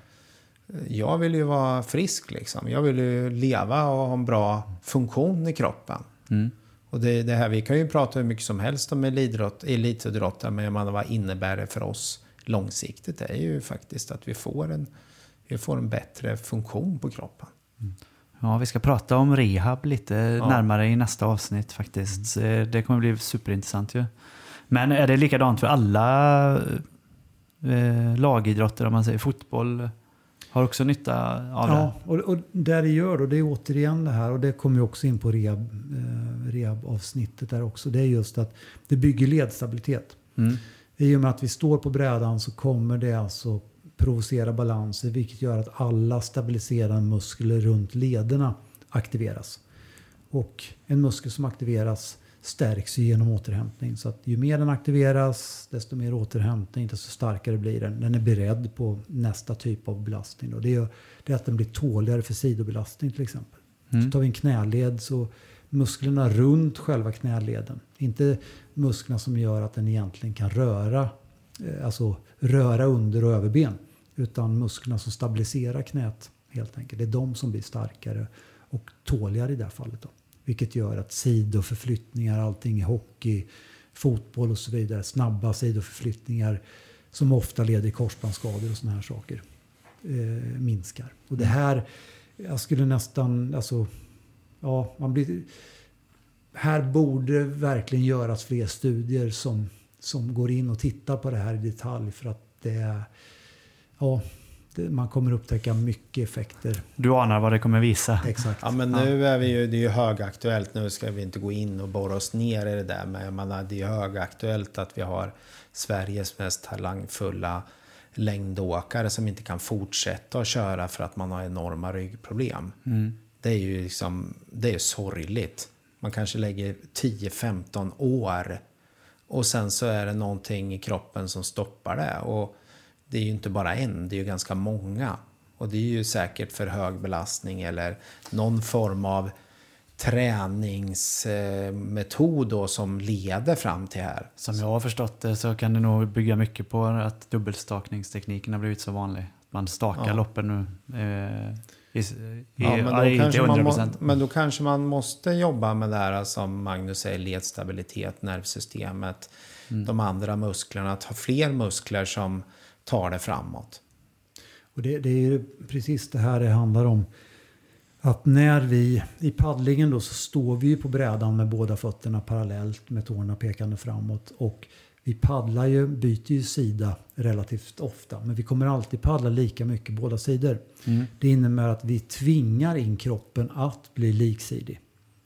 jag 0.88 1.18
vill 1.18 1.36
ju 1.36 1.43
vara 1.43 1.84
frisk 1.84 2.32
liksom. 2.32 2.70
Jag 2.70 2.82
vill 2.82 2.97
ju 2.97 3.30
leva 3.30 3.84
och 3.84 4.07
ha 4.07 4.14
en 4.14 4.26
bra 4.26 4.64
funktion 4.84 5.47
i 5.47 5.53
kroppen. 5.53 6.03
Mm. 6.30 6.51
Och 6.89 6.99
det, 6.99 7.24
det 7.24 7.36
här, 7.36 7.49
vi 7.49 7.61
kan 7.61 7.78
ju 7.78 7.88
prata 7.88 8.20
hur 8.20 8.26
mycket 8.26 8.45
som 8.45 8.59
helst 8.59 8.91
om 8.91 9.03
elitidrott, 9.03 9.64
elitidrottare, 9.64 10.51
men 10.51 10.66
jag 10.66 10.74
menar, 10.74 10.91
vad 10.91 11.11
innebär 11.11 11.57
det 11.57 11.68
för 11.68 11.84
oss 11.84 12.20
långsiktigt? 12.45 13.21
Är 13.21 13.35
ju 13.35 13.61
faktiskt 13.61 14.11
att 14.11 14.27
vi 14.27 14.33
får 14.33 14.71
en, 14.71 14.87
vi 15.47 15.57
får 15.57 15.77
en 15.77 15.89
bättre 15.89 16.37
funktion 16.37 16.99
på 16.99 17.09
kroppen. 17.09 17.47
Ja, 18.39 18.57
vi 18.57 18.65
ska 18.65 18.79
prata 18.79 19.17
om 19.17 19.35
rehab 19.35 19.85
lite 19.85 20.15
närmare 20.49 20.87
i 20.87 20.95
nästa 20.95 21.25
avsnitt 21.25 21.71
faktiskt. 21.71 22.37
Eh, 22.37 22.61
Det 22.61 22.83
kommer 22.85 22.99
bli 22.99 23.17
superintressant 23.17 23.95
ju. 23.95 24.03
Men 24.67 24.91
är 24.91 25.07
det 25.07 25.17
likadant 25.17 25.59
för 25.59 25.67
alla 25.67 26.57
eh, 27.63 28.17
lagidrotter 28.17 28.85
om 28.85 28.93
man 28.93 29.03
säger 29.03 29.17
fotboll? 29.17 29.89
Har 30.49 30.63
också 30.63 30.83
nytta 30.83 31.35
av 31.53 31.67
det? 31.69 31.73
Ja, 31.75 31.93
och, 32.05 32.19
och 32.19 32.37
där 32.51 32.81
det 32.81 32.89
gör 32.89 33.17
då, 33.17 33.25
det 33.25 33.37
är 33.37 33.43
återigen 33.43 34.05
det 34.05 34.11
här 34.11 34.31
och 34.31 34.39
det 34.39 34.51
kommer 34.51 34.75
ju 34.75 34.81
också 34.81 35.07
in 35.07 35.19
på 35.19 35.31
rehab, 35.31 35.69
eh, 35.97 36.51
rehab-avsnittet 36.51 37.49
där 37.49 37.63
också. 37.63 37.89
Det 37.89 37.99
är 37.99 38.05
just 38.05 38.37
att 38.37 38.55
det 38.87 38.95
bygger 38.95 39.27
ledstabilitet. 39.27 40.15
Mm. 40.37 40.57
I 41.04 41.16
och 41.16 41.22
med 41.22 41.30
att 41.30 41.43
vi 41.43 41.47
står 41.47 41.78
på 41.78 41.89
brädan 41.89 42.39
så 42.39 42.51
kommer 42.51 42.97
det 42.97 43.14
alltså 43.14 43.62
provocera 43.97 44.54
balanser 44.54 45.10
vilket 45.10 45.41
gör 45.41 45.58
att 45.58 45.82
alla 45.82 46.22
stabiliserande 46.22 47.01
muskler 47.01 47.60
runt 47.60 47.95
lederna 47.95 48.56
aktiveras. 48.89 49.60
Och 50.30 50.64
en 50.86 51.01
muskel 51.01 51.32
som 51.32 51.45
aktiveras 51.45 52.18
stärks 52.41 52.97
genom 52.97 53.30
återhämtning. 53.30 53.97
Så 53.97 54.10
att 54.10 54.22
ju 54.24 54.38
mer 54.38 54.58
den 54.58 54.70
aktiveras, 54.70 55.68
desto 55.72 55.95
mer 55.95 56.14
återhämtning, 56.14 56.88
desto 56.88 57.10
starkare 57.10 57.58
blir 57.58 57.82
den. 57.82 58.01
Den 58.01 58.16
är 58.16 58.20
beredd 58.20 58.76
på 58.76 58.99
nästa 59.08 59.56
typ 59.56 59.88
av 59.88 60.04
belastning. 60.04 60.51
Då. 60.51 60.60
Det, 60.60 60.76
är, 60.76 60.88
det 61.24 61.34
är 61.34 61.36
att 61.36 61.45
den 61.45 61.56
blir 61.56 61.68
tåligare 61.68 62.22
för 62.22 62.34
sidobelastning 62.34 63.12
till 63.12 63.22
exempel. 63.22 63.60
Så 63.89 64.12
tar 64.12 64.20
vi 64.20 64.28
en 64.28 64.34
knäled 64.34 65.01
så 65.01 65.28
musklerna 65.74 66.30
runt 66.30 66.78
själva 66.78 67.11
knäleden, 67.11 67.80
inte 67.97 68.38
musklerna 68.74 69.19
som 69.19 69.38
gör 69.38 69.61
att 69.61 69.74
den 69.74 69.88
egentligen 69.88 70.34
kan 70.34 70.49
röra, 70.49 71.09
eh, 71.65 71.86
alltså 71.86 72.15
röra 72.39 72.86
under 72.86 73.24
och 73.24 73.32
överben, 73.32 73.74
utan 74.15 74.59
musklerna 74.59 74.99
som 74.99 75.11
stabiliserar 75.11 75.82
knät 75.82 76.32
helt 76.49 76.78
enkelt. 76.78 76.97
Det 76.97 77.05
är 77.05 77.11
de 77.11 77.36
som 77.36 77.51
blir 77.51 77.61
starkare 77.61 78.28
och 78.69 78.91
tåligare 79.03 79.53
i 79.53 79.55
det 79.55 79.63
här 79.63 79.71
fallet. 79.71 80.01
Då. 80.01 80.09
Vilket 80.43 80.76
gör 80.76 80.97
att 80.97 81.11
sidoförflyttningar, 81.11 82.39
allting 82.39 82.78
i 82.78 82.82
hockey, 82.82 83.47
fotboll 83.93 84.51
och 84.51 84.57
så 84.57 84.71
vidare, 84.71 85.03
snabba 85.03 85.53
sidoförflyttningar 85.53 86.61
som 87.11 87.32
ofta 87.32 87.63
leder 87.63 87.82
till 87.82 87.93
korsbandsskador 87.93 88.71
och 88.71 88.78
sådana 88.78 88.95
här 88.95 89.01
saker 89.01 89.41
eh, 90.03 90.59
minskar. 90.59 91.13
Och 91.28 91.38
det 91.38 91.45
här, 91.45 91.84
jag 92.36 92.59
skulle 92.59 92.86
nästan, 92.86 93.55
alltså, 93.55 93.88
ja, 94.64 94.95
man 94.97 95.14
blir... 95.14 95.43
Här 96.53 96.82
borde 96.82 97.43
verkligen 97.43 98.05
göras 98.05 98.43
fler 98.43 98.66
studier 98.66 99.30
som, 99.30 99.70
som 99.99 100.34
går 100.34 100.51
in 100.51 100.70
och 100.70 100.80
tittar 100.80 101.18
på 101.18 101.30
det 101.32 101.38
här 101.38 101.53
i 101.53 101.57
detalj 101.57 102.11
för 102.11 102.30
att 102.30 102.41
det 102.61 102.74
är, 102.74 103.03
ja, 103.99 104.22
det, 104.76 104.89
man 104.89 105.07
kommer 105.07 105.32
upptäcka 105.32 105.74
mycket 105.74 106.30
effekter. 106.30 106.82
Du 106.95 107.16
anar 107.16 107.39
vad 107.39 107.51
det 107.51 107.59
kommer 107.59 107.80
visa. 107.80 108.20
Exakt. 108.28 108.59
Ja, 108.61 108.72
men 108.72 108.91
nu 108.91 109.26
är 109.28 109.38
vi 109.38 109.47
ju, 109.51 109.68
det 109.68 109.78
är 109.78 109.82
ju 109.82 109.89
högaktuellt. 109.89 110.74
Nu 110.74 110.89
ska 110.89 111.11
vi 111.11 111.22
inte 111.22 111.39
gå 111.39 111.51
in 111.51 111.82
och 111.82 111.89
borra 111.89 112.16
oss 112.16 112.34
ner 112.34 112.66
i 112.66 112.76
det 112.76 112.84
där. 112.84 113.05
Men 113.05 113.26
jag 113.26 113.34
menar, 113.34 113.64
det 113.64 113.76
är 113.76 113.80
ju 113.80 113.86
högaktuellt 113.86 114.78
att 114.78 114.97
vi 114.97 115.01
har 115.01 115.34
Sveriges 115.72 116.39
mest 116.39 116.64
talangfulla 116.64 117.64
längdåkare 118.14 119.09
som 119.09 119.28
inte 119.28 119.43
kan 119.43 119.59
fortsätta 119.59 120.39
att 120.39 120.47
köra 120.47 120.88
för 120.88 121.03
att 121.03 121.16
man 121.16 121.32
har 121.32 121.43
enorma 121.43 121.93
ryggproblem. 121.93 122.72
Det 123.43 123.49
är 123.49 123.57
ju 123.57 123.83
liksom, 123.83 124.33
det 124.51 124.73
är 124.73 124.77
sorgligt. 124.77 125.67
Man 125.99 126.11
kanske 126.11 126.37
lägger 126.37 126.75
10-15 126.93 127.91
år 127.97 128.59
och 129.27 129.45
sen 129.45 129.71
så 129.71 129.85
är 129.85 130.05
det 130.05 130.13
någonting 130.13 130.73
i 130.73 130.79
kroppen 130.79 131.29
som 131.29 131.43
stoppar 131.43 131.95
det. 131.95 132.19
Och 132.19 132.55
det 133.07 133.17
är 133.17 133.21
ju 133.21 133.29
inte 133.29 133.49
bara 133.49 133.75
en, 133.75 134.09
det 134.09 134.15
är 134.15 134.17
ju 134.17 134.23
ganska 134.25 134.55
många. 134.55 135.17
Och 135.57 135.69
det 135.69 135.77
är 135.77 135.81
ju 135.81 136.03
säkert 136.03 136.51
för 136.51 136.67
hög 136.67 136.99
belastning 136.99 137.61
eller 137.61 137.97
någon 138.29 138.61
form 138.61 139.05
av 139.05 139.31
träningsmetod 139.97 142.49
då 142.49 142.67
som 142.67 142.99
leder 142.99 143.55
fram 143.55 143.87
till 143.87 144.01
här. 144.01 144.29
Som 144.35 144.55
jag 144.55 144.67
har 144.67 144.79
förstått 144.79 145.21
det 145.21 145.35
så 145.35 145.55
kan 145.55 145.73
det 145.73 145.79
nog 145.79 146.07
bygga 146.07 146.35
mycket 146.35 146.69
på 146.69 146.85
att 146.85 147.31
dubbelstakningstekniken 147.31 148.53
har 148.53 148.59
blivit 148.59 148.81
så 148.81 148.91
vanlig. 148.91 149.25
Man 149.49 149.67
stakar 149.67 150.07
Ja. 150.07 150.13
loppen 150.13 150.47
nu. 150.47 150.65
Eh, 150.99 151.55
i, 151.93 151.99
i, 151.99 152.03
Ja, 152.55 152.77
men, 152.77 152.95
då 152.95 153.05
inte 153.05 153.23
kanske 153.23 153.41
man 153.41 153.49
100 153.49 153.63
må, 153.63 153.69
procent. 153.69 154.01
men 154.01 154.19
då 154.19 154.27
kanske 154.27 154.63
man 154.63 154.85
måste 154.85 155.31
jobba 155.31 155.73
med 155.73 155.89
det 155.89 155.95
här 155.95 156.23
som 156.23 156.63
Magnus 156.63 156.99
säger, 156.99 157.19
ledstabilitet, 157.19 158.21
nervsystemet, 158.21 159.29
de 159.67 159.99
andra 159.99 160.35
musklerna, 160.35 160.91
att 160.91 161.03
ha 161.03 161.15
fler 161.15 161.51
muskler 161.51 162.05
som 162.05 162.43
tar 162.83 163.09
det 163.09 163.19
framåt. 163.19 163.81
Och 164.75 164.81
det, 164.81 164.99
det 164.99 165.09
är 165.09 165.21
ju 165.21 165.43
precis 165.67 166.09
det 166.09 166.19
här 166.19 166.39
det 166.39 166.49
handlar 166.49 166.85
om. 166.85 167.05
Att 168.01 168.25
när 168.25 168.61
vi 168.61 169.03
i 169.19 169.31
paddlingen 169.31 169.89
då 169.89 169.99
så 169.99 170.13
står 170.13 170.57
vi 170.57 170.67
ju 170.67 170.77
på 170.77 170.87
brädan 170.87 171.37
med 171.37 171.49
båda 171.49 171.77
fötterna 171.77 172.21
parallellt 172.21 172.89
med 172.89 173.05
tårna 173.05 173.35
pekande 173.35 173.77
framåt. 173.77 174.31
Och 174.37 174.67
vi 175.04 175.14
paddlar 175.14 175.66
ju, 175.66 175.88
byter 175.88 176.32
ju 176.32 176.43
sida 176.43 176.95
relativt 177.16 177.80
ofta. 177.80 178.20
Men 178.20 178.36
vi 178.36 178.43
kommer 178.43 178.66
alltid 178.66 179.01
paddla 179.01 179.30
lika 179.30 179.66
mycket 179.66 179.95
båda 179.95 180.18
sidor. 180.18 180.58
Det 181.20 181.28
innebär 181.28 181.68
att 181.68 181.86
vi 181.86 181.99
tvingar 181.99 182.76
in 182.76 182.97
kroppen 182.97 183.51
att 183.56 183.93
bli 183.93 184.14
liksidig. 184.14 184.80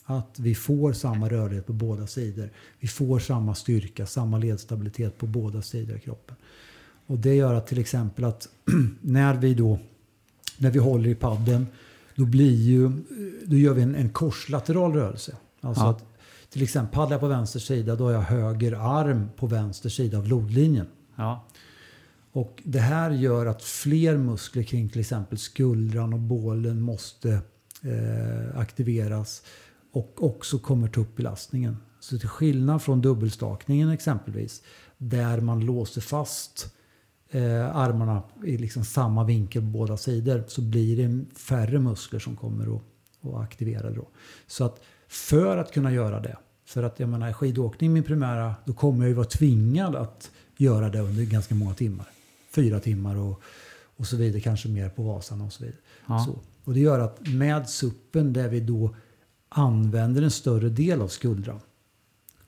Att 0.03 0.39
vi 0.39 0.55
får 0.55 0.93
samma 0.93 1.29
rörlighet 1.29 1.65
på 1.65 1.73
båda 1.73 2.07
sidor. 2.07 2.49
Vi 2.79 2.87
får 2.87 3.19
samma 3.19 3.55
styrka, 3.55 4.05
samma 4.05 4.37
ledstabilitet 4.37 5.17
på 5.17 5.27
båda 5.27 5.61
sidor 5.61 5.95
av 5.95 5.99
kroppen. 5.99 6.35
Och 7.05 7.17
det 7.17 7.35
gör 7.35 7.53
att 7.53 7.67
till 7.67 7.79
exempel 7.79 8.25
att 8.25 8.49
när 9.01 9.33
vi 9.33 9.53
då 9.53 9.79
när 10.57 10.71
vi 10.71 10.79
håller 10.79 11.09
i 11.09 11.15
padden 11.15 11.67
då 12.15 12.25
blir 12.25 12.55
ju, 12.55 12.91
då 13.45 13.55
gör 13.55 13.73
vi 13.73 13.81
en, 13.81 13.95
en 13.95 14.09
korslateral 14.09 14.93
rörelse. 14.93 15.35
Alltså 15.61 15.83
Ja. 15.83 15.89
att 15.89 16.06
till 16.57 16.63
exempel 16.63 16.95
paddlar 16.95 17.13
jag 17.13 17.21
på 17.21 17.27
vänster 17.27 17.59
sida 17.59 17.95
då 17.95 18.05
har 18.05 18.11
jag 18.11 18.21
höger 18.21 18.71
arm 18.71 19.29
på 19.35 19.47
vänster 19.47 19.89
sida 19.89 20.17
av 20.17 20.27
lodlinjen. 20.27 20.87
Ja. 21.15 21.47
Och 22.31 22.61
det 22.65 22.79
här 22.79 23.11
gör 23.11 23.45
att 23.45 23.63
fler 23.63 24.17
muskler 24.17 24.63
kring 24.63 24.89
till 24.89 24.99
exempel 24.99 25.37
skuldran 25.37 26.13
och 26.13 26.19
bålen 26.19 26.81
måste 26.81 27.29
eh, 27.83 28.59
aktiveras. 28.59 29.43
och 29.91 30.23
också 30.23 30.59
kommer 30.59 30.87
ta 30.87 31.01
upp 31.01 31.15
belastningen. 31.15 31.77
Så 31.99 32.19
till 32.19 32.29
skillnad 32.29 32.81
från 32.81 33.01
dubbelstakningen 33.01 33.89
exempelvis, 33.89 34.63
där 34.97 35.41
man 35.41 35.65
låser 35.65 36.01
fast 36.01 36.75
eh, 37.29 37.75
armarna 37.75 38.23
i 38.45 38.57
liksom 38.57 38.85
samma 38.85 39.23
vinkel 39.23 39.61
på 39.61 39.67
båda 39.67 39.97
sidor, 39.97 40.43
så 40.47 40.61
blir 40.61 41.07
det 41.07 41.37
färre 41.39 41.79
muskler 41.79 42.19
som 42.19 42.35
kommer 42.35 42.75
att, 42.75 42.83
att 43.21 43.43
aktivera. 43.43 43.91
Då. 43.91 44.07
Så 44.47 44.63
att 44.65 44.81
för 45.07 45.57
att 45.57 45.71
kunna 45.71 45.91
göra 45.91 46.19
det, 46.19 46.37
för 46.67 46.83
att 46.83 46.99
jag 46.99 47.09
menar 47.09 47.33
skidåkning 47.33 47.93
min 47.93 48.03
primära, 48.03 48.55
då 48.65 48.73
kommer 48.73 49.03
jag 49.03 49.09
ju 49.09 49.13
vara 49.13 49.27
tvingad 49.27 49.95
att 49.95 50.31
göra 50.57 50.89
det 50.89 50.99
under 50.99 51.23
ganska 51.23 51.55
många 51.55 51.73
timmar. 51.73 52.07
Fyra 52.51 52.79
timmar 52.79 53.15
och, 53.15 53.41
och 53.97 54.07
så 54.07 54.17
vidare, 54.17 54.41
kanske 54.41 54.69
mer 54.69 54.89
på 54.89 55.03
Vasan 55.03 55.41
och 55.41 55.53
så 55.53 55.63
vidare. 55.63 55.79
Ja. 56.07 56.25
Så. 56.25 56.39
Och 56.63 56.73
det 56.73 56.79
gör 56.79 56.99
att 56.99 57.27
med 57.27 57.69
suppen 57.69 58.33
där 58.33 58.47
vi 58.47 58.59
då 58.59 58.95
använder 59.49 60.21
en 60.21 60.31
större 60.31 60.69
del 60.69 61.01
av 61.01 61.07
skuldran 61.07 61.59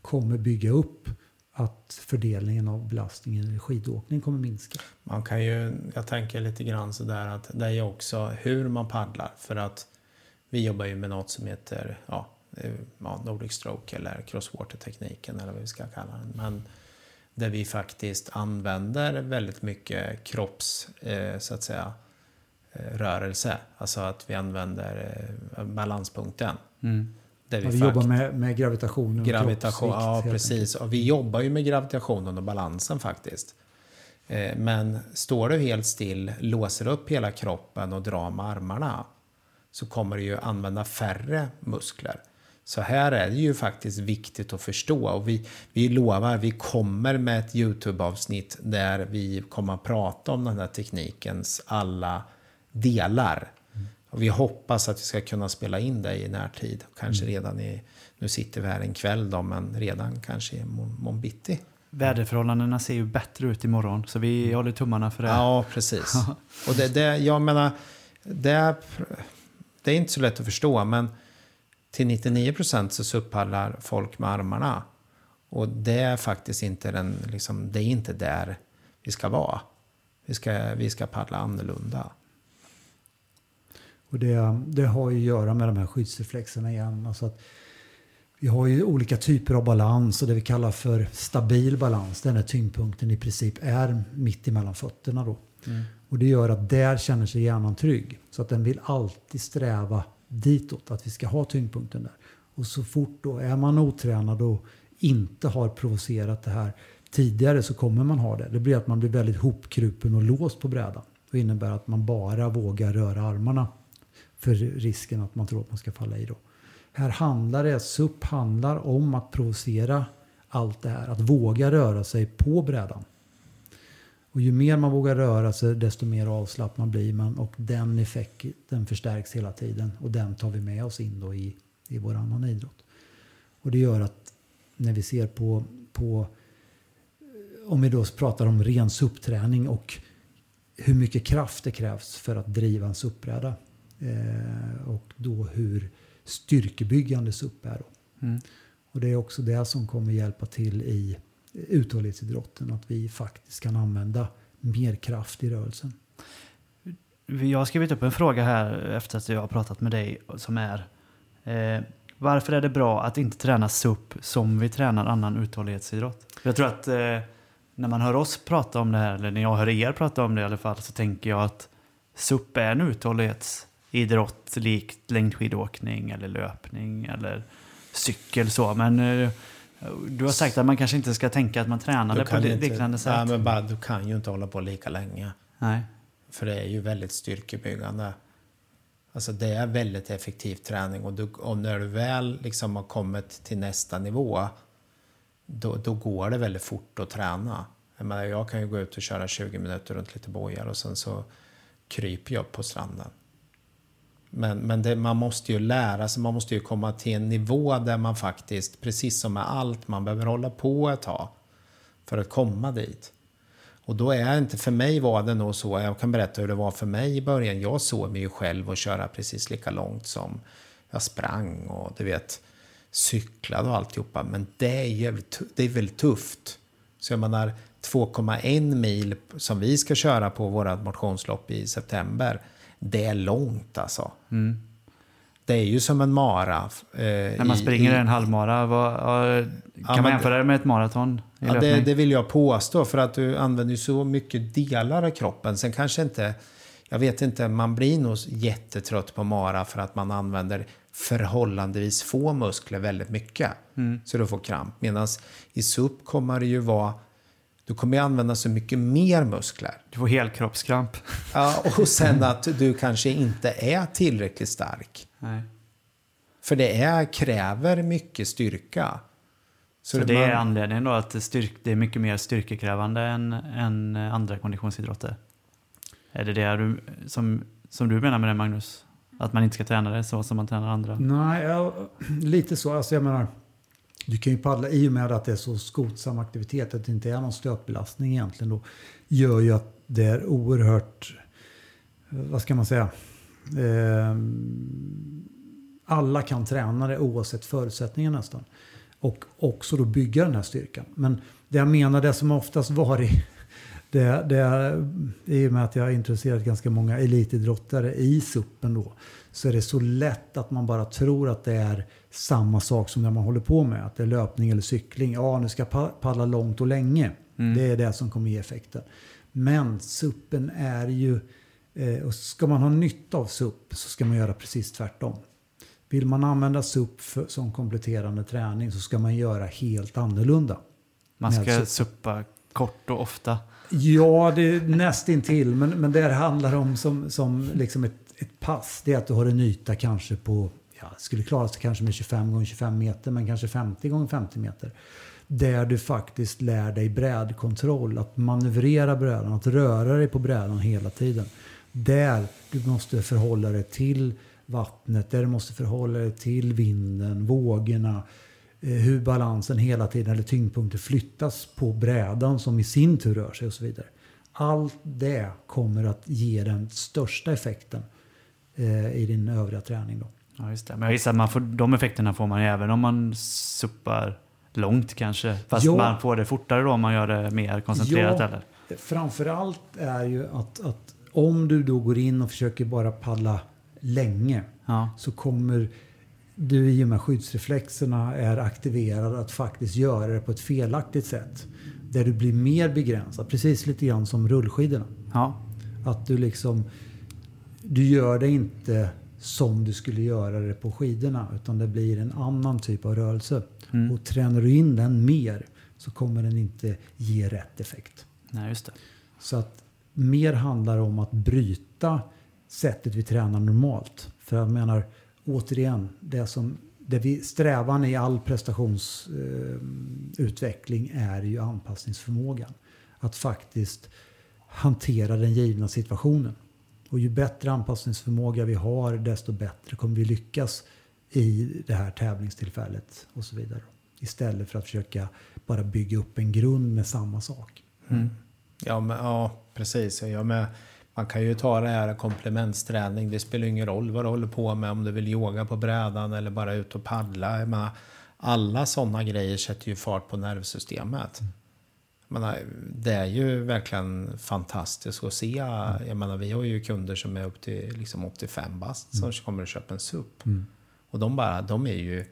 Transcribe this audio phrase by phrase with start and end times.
[0.02, 1.10] kommer bygga upp
[1.52, 4.80] att fördelningen av belastningen i skidåkning kommer minska.
[5.04, 9.32] Man kan ju, jag tänker lite grann sådär att det är också hur man paddlar.
[9.38, 9.88] För att
[10.50, 12.30] vi jobbar ju med något som heter ja,
[12.98, 16.32] ja, Nordic Stroke eller Crosswater-tekniken eller vad vi ska kalla den.
[16.36, 16.64] Men
[17.36, 21.94] där vi faktiskt använder väldigt mycket kropps, eh, så att säga,
[22.72, 23.58] eh, rörelse.
[23.78, 25.16] Alltså att vi använder
[25.58, 26.56] eh, balanspunkten.
[26.84, 27.16] Mm.
[27.48, 30.76] Där vi fakt- jobbar med, med gravitationen och Gravitation, kroppsvikt, ja precis.
[30.76, 33.56] Och vi jobbar ju med gravitationen och balansen faktiskt.
[34.28, 39.06] Eh, Men står du helt still, låser upp hela kroppen och drar med armarna
[39.72, 42.22] så kommer du ju använda färre muskler.
[42.70, 47.18] Så här är det ju faktiskt viktigt att förstå och vi, vi lovar, vi kommer
[47.18, 52.24] med ett YouTube-avsnitt där vi kommer att prata om den här teknikens alla
[52.72, 53.52] delar.
[54.10, 56.84] Och vi hoppas att vi ska kunna spela in det i närtid.
[57.00, 57.82] Kanske redan i,
[58.20, 61.60] nu sitter vi här en kväll då, men redan kanske i morgon bitti.
[61.90, 65.30] Väderförhållandena ser ju bättre ut imorgon, så vi håller tummarna för det.
[65.30, 66.14] Ja, precis.
[66.68, 67.72] Och det, det, jag menar,
[68.24, 68.76] det, är-
[69.84, 71.08] det är inte så lätt att förstå, men
[71.92, 74.84] till 99 procent så suppallar folk med armarna.
[75.50, 78.58] Och det är faktiskt inte, den, liksom, det är inte där
[79.04, 79.62] vi ska vara.
[80.26, 82.12] Vi ska, vi ska paddla annorlunda.
[84.10, 87.06] Och det, det har ju att göra med de här skyddsreflexerna igen.
[87.08, 87.40] Alltså att
[88.40, 92.22] vi har ju olika typer av balans och det vi kallar för stabil balans.
[92.22, 95.26] Den här tyngdpunkten i princip är mitt emellan fötterna.
[95.26, 95.38] Då.
[96.10, 98.20] Och det gör att där känner sig hjärnan trygg.
[98.32, 102.14] Så att den vill alltid sträva ditåt, att vi ska ha tyngdpunkten där.
[102.56, 104.66] Och så fort då är man otränad och
[105.00, 106.74] inte har provocerat det här
[107.12, 108.50] tidigare så kommer man ha det.
[108.50, 111.02] Det blir att man blir väldigt hopkrupen och låst på brädan.
[111.32, 113.68] Det innebär att man bara vågar röra armarna
[114.38, 116.26] för risken att man tror att man ska falla i.
[116.26, 116.36] Då.
[116.94, 120.06] Här handlar det, SUP handlar om att provocera
[120.50, 121.08] allt det här.
[121.08, 123.04] Att våga röra sig på brädan.
[124.32, 128.86] Och ju mer man vågar röra sig desto mer avslappnad blir man och den effekten
[128.86, 131.56] förstärks hela tiden och den tar vi med oss in då i,
[131.88, 132.84] i vår annan idrott.
[133.62, 134.34] Och det gör att
[134.78, 135.64] när vi ser på,
[135.94, 136.28] på
[137.68, 140.00] om vi då pratar om ren SUP-träning och
[140.78, 143.54] hur mycket kraft det krävs för att driva en SUP-bräda
[144.00, 145.92] eh, och då hur
[146.24, 147.78] styrkebyggande SUP är.
[147.80, 147.86] Då.
[148.28, 148.40] Mm.
[148.92, 151.18] Och det är också det som kommer hjälpa till i
[151.54, 152.74] uthållighetsidrotten.
[152.74, 154.28] Att vi faktiskt kan använda
[154.60, 155.94] mer kraft i rörelsen.
[157.26, 160.58] Jag har skrivit upp en fråga här efter att jag har pratat med dig som
[160.58, 160.88] är
[161.44, 161.84] eh,
[162.22, 166.40] Varför är det bra att inte träna SUP som vi tränar annan uthållighetsidrott?
[166.44, 167.20] Jag tror att eh,
[167.76, 170.36] när man hör oss prata om det här, eller när jag hör er prata om
[170.36, 171.70] det i alla fall, så tänker jag att
[172.16, 177.44] SUP är en uthållighetsidrott likt längdskidåkning eller löpning eller
[177.92, 178.74] cykel så.
[178.74, 179.30] Men eh,
[180.10, 182.56] du har sagt att man kanske inte ska tänka att man tränar det på inte-
[182.56, 183.14] liknande sätt.
[183.16, 185.32] Nej, men bara, du kan ju inte hålla på lika länge.
[185.58, 185.82] Nej.
[186.32, 188.14] För det är ju väldigt styrkebyggande.
[189.12, 193.30] Alltså det är väldigt effektiv träning och, du, och när du väl liksom har kommit
[193.44, 194.48] till nästa nivå
[195.46, 197.66] då, då går det väldigt fort att träna.
[197.98, 200.78] Jag, menar, jag kan ju gå ut och köra 20 minuter runt lite bojar och
[200.78, 201.24] sen så
[201.88, 203.08] kryper jag på stranden.
[204.30, 207.80] Men, men det, man måste ju lära sig, man måste ju komma till en nivå
[207.80, 211.30] där man faktiskt, precis som med allt, man behöver hålla på ett tag
[212.06, 213.14] för att komma dit.
[213.86, 216.56] Och då är inte, för mig var det nog så, jag kan berätta hur det
[216.56, 217.62] var för mig i början.
[217.62, 220.42] Jag såg mig ju själv och köra precis lika långt som
[220.90, 222.42] jag sprang och du vet,
[222.92, 224.24] cyklade och alltihopa.
[224.24, 226.60] Men det är, jävligt, det är väl tufft.
[227.00, 232.42] Så jag menar, 2,1 mil som vi ska köra på vårat motionslopp i september,
[232.80, 234.12] det är långt alltså.
[235.46, 236.58] Det är ju som en mara.
[236.94, 239.44] Eh, När man i- springer i- en halvmara, vad, ja,
[239.86, 241.22] kan men- man jämföra det med ett maraton?
[241.40, 245.58] Ja, det, det vill jag påstå för att du använder så mycket delar av kroppen.
[245.58, 246.34] Sen kanske inte,
[246.90, 252.34] jag vet inte, man blir nog jättetrött på mara för att man använder förhållandevis få
[252.34, 253.52] muskler väldigt mycket.
[254.06, 254.74] Så du får kramp.
[254.80, 255.08] Medan
[255.54, 256.94] i SUP kommer det ju vara,
[257.70, 259.74] du kommer ju använda så mycket mer muskler.
[259.90, 260.98] Du får helkroppskramp.
[261.34, 265.08] Ja, och sen att du kanske inte är tillräckligt stark.
[265.20, 265.42] Nej.
[266.44, 269.00] För det är, kräver mycket styrka.
[269.82, 270.24] Så, så det man...
[270.24, 275.16] är anledningen då att styrk, det är mycket mer styrkekrävande än, än andra konditionsidrotter?
[276.12, 278.86] Är det det du, som, som du menar med det Magnus?
[279.20, 280.96] Att man inte ska träna det så som man tränar andra?
[281.00, 281.74] Nej, ja,
[282.22, 282.74] lite så.
[282.74, 283.28] Alltså jag menar,
[284.06, 286.92] du kan ju paddla i och med att det är så skotsam aktivitet, att det
[286.92, 288.50] inte är någon stötbelastning egentligen.
[288.50, 288.62] Då,
[289.08, 291.18] gör ju att det är oerhört,
[292.10, 292.90] vad ska man säga,
[293.58, 294.18] eh,
[295.86, 298.44] alla kan träna det oavsett förutsättningar nästan.
[299.00, 300.86] Och också då bygga den här styrkan.
[300.96, 303.12] Men det jag menar, det som oftast varit
[303.92, 304.74] det, det,
[305.26, 308.94] I och med att jag har intresserat ganska många elitidrottare i suppen då,
[309.32, 313.02] så är det så lätt att man bara tror att det är samma sak som
[313.02, 313.86] när man håller på med.
[313.86, 315.14] Att det är löpning eller cykling.
[315.14, 317.12] Ja, nu ska jag paddla långt och länge.
[317.40, 317.58] Mm.
[317.58, 318.82] Det är det som kommer ge effekten.
[319.32, 321.20] Men suppen är ju,
[321.74, 325.16] eh, och ska man ha nytta av SUP så ska man göra precis tvärtom.
[325.90, 330.58] Vill man använda SUP för, som kompletterande träning så ska man göra helt annorlunda.
[331.18, 333.38] Man ska suppa kort och ofta.
[333.70, 335.56] Ja, det är nästintill.
[335.56, 338.82] Men, men det handlar om som, som liksom ett, ett pass.
[338.86, 340.50] Det är att du har en yta kanske på,
[340.82, 344.40] ja, skulle klara sig kanske med 25 gånger 25 meter, men kanske 50 gånger 50
[344.40, 344.72] meter.
[345.28, 350.90] Där du faktiskt lär dig brädkontroll, att manövrera brädan, att röra dig på brädan hela
[350.90, 351.26] tiden.
[351.72, 354.14] Där du måste förhålla dig till
[354.46, 358.04] vattnet, där du måste förhålla dig till vinden, vågorna,
[358.62, 363.32] eh, hur balansen hela tiden, eller tyngdpunkten flyttas på brädan som i sin tur rör
[363.32, 363.88] sig och så vidare.
[364.32, 367.84] Allt det kommer att ge den största effekten
[368.56, 370.00] eh, i din övriga träning.
[370.00, 370.08] Då.
[370.40, 370.74] Ja, just det.
[370.74, 374.20] Men jag gissar att man får, de effekterna får man även om man suppar
[374.54, 375.38] långt kanske.
[375.48, 375.76] Fast ja.
[375.76, 378.42] man får det fortare då om man gör det mer koncentrerat ja, eller?
[378.78, 383.40] Framförallt är ju att, att om du då går in och försöker bara paddla
[383.80, 384.90] länge ja.
[384.98, 385.70] så kommer
[386.36, 391.48] du i och med skyddsreflexerna är aktiverad att faktiskt göra det på ett felaktigt sätt.
[391.90, 394.86] Där du blir mer begränsad, precis lite grann som rullskidorna.
[395.14, 395.42] Ja.
[395.86, 396.64] Att du liksom,
[397.62, 402.12] du gör det inte som du skulle göra det på skidorna utan det blir en
[402.12, 403.44] annan typ av rörelse.
[403.74, 403.92] Mm.
[403.92, 405.46] Och tränar du in den mer
[405.78, 408.06] så kommer den inte ge rätt effekt.
[408.32, 408.72] Nej, just det.
[409.20, 409.64] Så att
[409.94, 412.02] mer handlar om att bryta
[412.48, 414.14] sättet vi tränar normalt.
[414.20, 414.84] För jag menar,
[415.26, 422.54] återigen, det som det vi, strävan i all prestationsutveckling eh, är ju anpassningsförmågan.
[423.00, 423.90] Att faktiskt
[424.48, 426.36] hantera den givna situationen.
[426.90, 430.64] Och ju bättre anpassningsförmåga vi har, desto bättre kommer vi lyckas
[431.10, 433.62] i det här tävlingstillfället och så vidare.
[434.00, 435.10] Istället för att försöka
[435.46, 437.64] bara bygga upp en grund med samma sak.
[437.90, 438.10] Mm.
[438.66, 440.02] Ja, men, ja, precis.
[440.02, 440.46] Jag med
[441.00, 443.12] man kan ju ta det här komplementsträning.
[443.12, 444.72] Det spelar ingen roll vad du håller på med.
[444.72, 447.72] Om du vill yoga på brädan eller bara ut och paddla.
[448.18, 451.22] Alla sådana grejer sätter ju fart på nervsystemet.
[451.22, 451.34] Mm.
[452.12, 452.40] Menar,
[452.76, 455.32] det är ju verkligen fantastiskt att se.
[455.88, 459.14] Jag menar, vi har ju kunder som är upp till liksom 85 bast som mm.
[459.26, 460.26] kommer och köper en SUP.
[460.26, 460.46] Mm.
[460.90, 462.06] Och de, bara, de är ju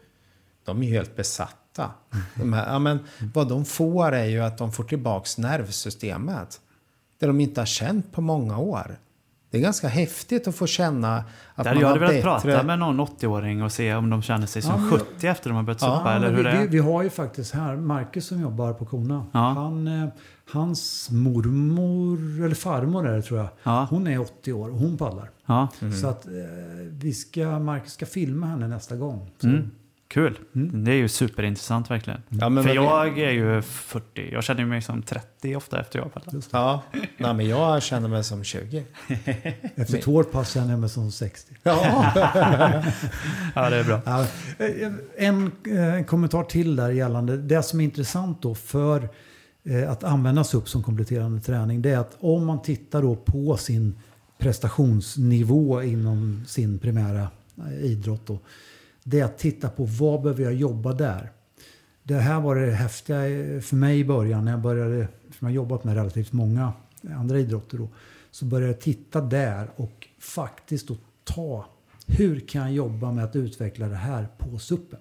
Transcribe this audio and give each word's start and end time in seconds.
de 0.64 0.84
är 0.84 0.88
helt 0.88 1.16
besatta. 1.16 1.92
Mm. 2.14 2.26
De 2.36 2.54
här, 2.54 2.74
ja, 2.74 2.80
men, 2.80 3.00
vad 3.34 3.50
de 3.50 3.66
får 3.66 4.12
är 4.12 4.26
ju 4.26 4.40
att 4.40 4.58
de 4.58 4.72
får 4.72 4.84
tillbaks 4.84 5.38
nervsystemet 5.38 6.62
det 7.20 7.28
de 7.28 7.40
inte 7.40 7.62
har 7.62 7.66
känt 7.66 8.12
på 8.12 8.22
många 8.22 8.58
år. 8.58 9.00
Det 9.58 9.62
är 9.62 9.64
ganska 9.64 9.88
häftigt 9.88 10.48
att 10.48 10.56
få 10.56 10.68
känna 10.68 11.24
att 11.56 11.64
Där 11.64 11.74
man 11.74 11.82
jag 11.82 11.88
hade 11.88 12.00
velat 12.00 12.16
bättre... 12.16 12.52
prata 12.52 12.64
med 12.64 12.80
någon 12.80 13.02
80-åring 13.02 13.64
och 13.64 13.72
se 13.72 13.96
om 13.96 14.10
de 14.10 14.22
känner 14.22 14.48
sig 14.48 14.62
som 14.62 14.90
ja, 14.92 14.98
70 14.98 15.28
efter 15.28 15.50
de 15.50 15.56
har 15.56 15.64
börjat 15.64 15.82
ja, 15.82 16.12
eller 16.12 16.30
hur 16.30 16.38
vi, 16.38 16.44
det 16.44 16.50
är. 16.50 16.68
Vi, 16.68 16.80
har 16.80 17.04
ju 17.04 17.10
faktiskt 17.10 17.54
här 17.54 17.76
Marcus 17.76 18.28
som 18.28 18.42
jobbar 18.42 18.74
på 18.74 18.86
Kona. 18.86 19.26
Ja. 19.32 19.40
Han, 19.40 19.88
eh, 19.88 20.10
hans 20.52 21.10
mormor, 21.12 22.46
eller 22.46 22.56
farmor 22.56 23.08
är 23.08 23.16
det 23.16 23.22
tror 23.22 23.40
jag. 23.40 23.50
Ja. 23.64 23.88
Hon 23.90 24.08
är 24.08 24.22
80 24.22 24.54
år 24.54 24.70
och 24.70 24.78
hon 24.78 24.98
paddlar. 24.98 25.30
Ja. 25.46 25.68
Mm. 25.82 25.94
Så 25.94 26.08
att 26.08 26.26
eh, 26.26 26.32
vi 26.90 27.14
ska, 27.14 27.60
Marcus 27.60 27.94
ska 27.94 28.06
filma 28.06 28.48
henne 28.48 28.68
nästa 28.68 28.96
gång. 28.96 29.32
Mm. 29.44 29.72
Kul. 30.08 30.40
Mm. 30.56 30.84
Det 30.84 30.92
är 30.92 30.96
ju 30.96 31.08
superintressant 31.08 31.92
verkligen. 31.92 32.22
Ja, 32.30 32.64
För 32.64 32.76
jag 32.76 33.20
är 33.20 33.32
ju 33.32 33.62
40. 33.62 34.30
Jag 34.32 34.44
känner 34.44 34.66
mig 34.66 34.82
som 34.82 35.02
30 35.02 35.56
ofta 35.56 35.80
efter 35.80 36.00
jag 36.00 36.14
paddlar. 36.14 36.44
Ja, 36.52 36.84
Nej, 37.18 37.34
men 37.34 37.48
jag 37.48 37.84
känner 37.84 38.10
mig 38.10 38.24
som 38.24 38.44
20. 38.44 38.84
Efter 39.76 39.98
ett 39.98 40.06
hårt 40.06 40.32
pass 40.32 40.54
känner 40.54 40.72
jag 40.72 40.80
mig 40.80 40.90
som 40.90 41.12
60. 41.12 41.56
Ja, 41.64 42.12
ja 43.56 43.70
det 43.70 43.76
är 43.76 43.84
bra. 43.84 44.02
Ja, 44.06 44.28
en, 45.18 45.52
en 45.66 46.04
kommentar 46.04 46.44
till 46.44 46.76
där 46.76 46.90
gällande 46.90 47.38
det 47.38 47.64
som 47.64 47.80
är 47.80 47.84
intressant 47.84 48.42
då 48.42 48.56
för 48.56 49.10
eh, 49.64 49.92
att 49.92 50.04
använda 50.04 50.44
SUP 50.44 50.70
som 50.70 50.84
kompletterande 50.84 51.42
träning. 51.42 51.82
Det 51.82 51.90
är 51.90 51.98
att 51.98 52.18
om 52.20 52.46
man 52.46 52.62
tittar 52.62 53.02
då 53.02 53.16
på 53.16 53.58
sin 53.58 54.00
prestationsnivå 54.38 55.84
inom 55.84 56.44
sin 56.48 56.80
primära 56.80 57.28
eh, 57.58 57.86
idrott. 57.86 58.26
Då, 58.26 58.40
det 59.10 59.20
är 59.20 59.26
att 59.26 59.38
titta 59.38 59.70
på 59.70 59.86
vad 59.86 60.22
behöver 60.22 60.44
jag 60.44 60.54
jobba 60.54 60.94
där. 60.94 61.32
Det 62.04 62.16
här 62.16 62.42
var 62.42 62.56
det 62.56 62.72
häftiga 62.72 63.20
för 63.62 63.76
mig 63.76 64.00
i 64.00 64.06
början 64.06 64.46
när 64.46 64.52
jag 64.52 64.62
började, 64.62 65.08
för 65.30 65.38
jag 65.40 65.48
har 65.48 65.56
jobbat 65.56 65.84
med 65.84 65.96
relativt 65.96 66.34
många 66.34 66.74
andra 67.16 67.40
idrotter 67.40 67.78
då, 67.78 67.90
så 68.32 68.46
började 68.46 68.72
jag 68.74 68.82
titta 68.82 69.22
där 69.22 69.70
och 69.76 70.08
faktiskt 70.20 70.88
då 70.88 70.98
ta, 71.24 71.66
hur 72.08 72.40
kan 72.40 72.62
jag 72.62 72.72
jobba 72.72 73.12
med 73.12 73.24
att 73.24 73.36
utveckla 73.36 73.88
det 73.88 73.96
här 73.96 74.28
på 74.38 74.60
suppen? 74.60 75.00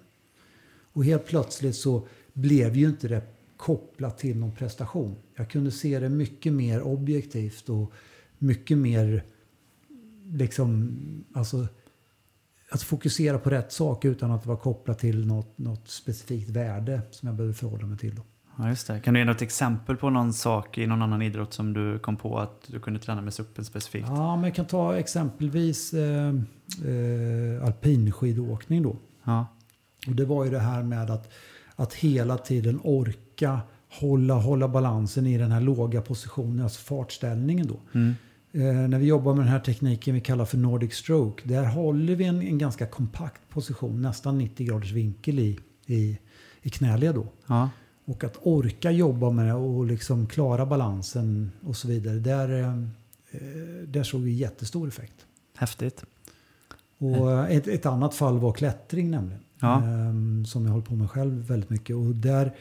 Och 0.93 1.05
helt 1.05 1.25
plötsligt 1.25 1.75
så 1.75 2.07
blev 2.33 2.75
ju 2.77 2.87
inte 2.87 3.07
det 3.07 3.21
kopplat 3.57 4.17
till 4.17 4.37
någon 4.37 4.55
prestation. 4.55 5.15
Jag 5.35 5.49
kunde 5.49 5.71
se 5.71 5.99
det 5.99 6.09
mycket 6.09 6.53
mer 6.53 6.81
objektivt 6.81 7.69
och 7.69 7.91
mycket 8.37 8.77
mer 8.77 9.23
liksom, 10.25 10.95
alltså 11.33 11.67
att 12.71 12.81
fokusera 12.81 13.39
på 13.39 13.49
rätt 13.49 13.71
sak 13.71 14.05
utan 14.05 14.31
att 14.31 14.45
vara 14.45 14.57
kopplat 14.57 14.99
till 14.99 15.27
något, 15.27 15.57
något 15.57 15.89
specifikt 15.89 16.49
värde 16.49 17.01
som 17.11 17.27
jag 17.27 17.35
behöver 17.35 17.53
förhålla 17.53 17.85
mig 17.85 17.97
till. 17.97 18.15
Då. 18.15 18.21
Ja, 18.57 18.69
just 18.69 18.87
det. 18.87 18.99
Kan 18.99 19.13
du 19.13 19.19
ge 19.19 19.25
något 19.25 19.41
exempel 19.41 19.97
på 19.97 20.09
någon 20.09 20.33
sak 20.33 20.77
i 20.77 20.87
någon 20.87 21.01
annan 21.01 21.21
idrott 21.21 21.53
som 21.53 21.73
du 21.73 21.99
kom 21.99 22.15
på 22.15 22.39
att 22.39 22.61
du 22.67 22.79
kunde 22.79 22.99
träna 22.99 23.21
med 23.21 23.33
suppen 23.33 23.65
specifikt? 23.65 24.07
Ja, 24.07 24.35
men 24.35 24.43
jag 24.43 24.55
kan 24.55 24.65
ta 24.65 24.97
exempelvis 24.97 25.93
eh, 25.93 26.27
eh, 26.85 27.65
alpinskidåkning 27.65 28.83
då. 28.83 28.95
Ja. 29.23 29.47
Och 30.07 30.15
det 30.15 30.25
var 30.25 30.45
ju 30.45 30.51
det 30.51 30.59
här 30.59 30.83
med 30.83 31.11
att, 31.11 31.31
att 31.75 31.93
hela 31.93 32.37
tiden 32.37 32.79
orka 32.83 33.59
hålla, 33.99 34.33
hålla 34.33 34.67
balansen 34.67 35.27
i 35.27 35.37
den 35.37 35.51
här 35.51 35.61
låga 35.61 36.01
positionen, 36.01 36.63
alltså 36.63 36.81
fartställningen 36.81 37.67
då. 37.67 37.79
Mm. 37.93 38.15
Eh, 38.57 38.73
när 38.73 38.99
vi 38.99 39.05
jobbar 39.05 39.33
med 39.33 39.45
den 39.45 39.51
här 39.51 39.59
tekniken 39.59 40.15
vi 40.15 40.21
kallar 40.21 40.45
för 40.45 40.57
Nordic 40.57 40.93
stroke, 40.93 41.47
där 41.47 41.65
håller 41.65 42.15
vi 42.15 42.25
en, 42.25 42.41
en 42.41 42.57
ganska 42.57 42.87
kompakt 42.87 43.41
position, 43.49 44.01
nästan 44.01 44.37
90 44.37 44.67
graders 44.67 44.91
vinkel 44.91 45.39
i, 45.39 45.59
i, 45.85 46.19
i 46.61 46.69
knäled 46.69 47.15
då. 47.15 47.27
Ja. 47.47 47.69
Och 48.05 48.23
att 48.23 48.37
orka 48.41 48.91
jobba 48.91 49.31
med 49.31 49.45
det 49.45 49.53
och 49.53 49.85
liksom 49.85 50.27
klara 50.27 50.65
balansen 50.65 51.51
och 51.63 51.75
så 51.75 51.87
vidare, 51.87 52.15
där, 52.15 52.59
eh, 53.31 53.39
där 53.87 54.03
såg 54.03 54.21
vi 54.21 54.31
jättestor 54.31 54.87
effekt. 54.87 55.25
Häftigt. 55.55 56.03
Och 56.97 57.49
ett, 57.49 57.67
ett 57.67 57.85
annat 57.85 58.15
fall 58.15 58.39
var 58.39 58.53
klättring 58.53 59.11
nämligen. 59.11 59.41
Ja. 59.59 59.83
Ehm, 59.83 60.45
som 60.45 60.65
jag 60.65 60.71
håller 60.71 60.85
på 60.85 60.95
med 60.95 61.11
själv 61.11 61.47
väldigt 61.47 61.69
mycket. 61.69 61.95
Och 61.95 62.15
där 62.15 62.55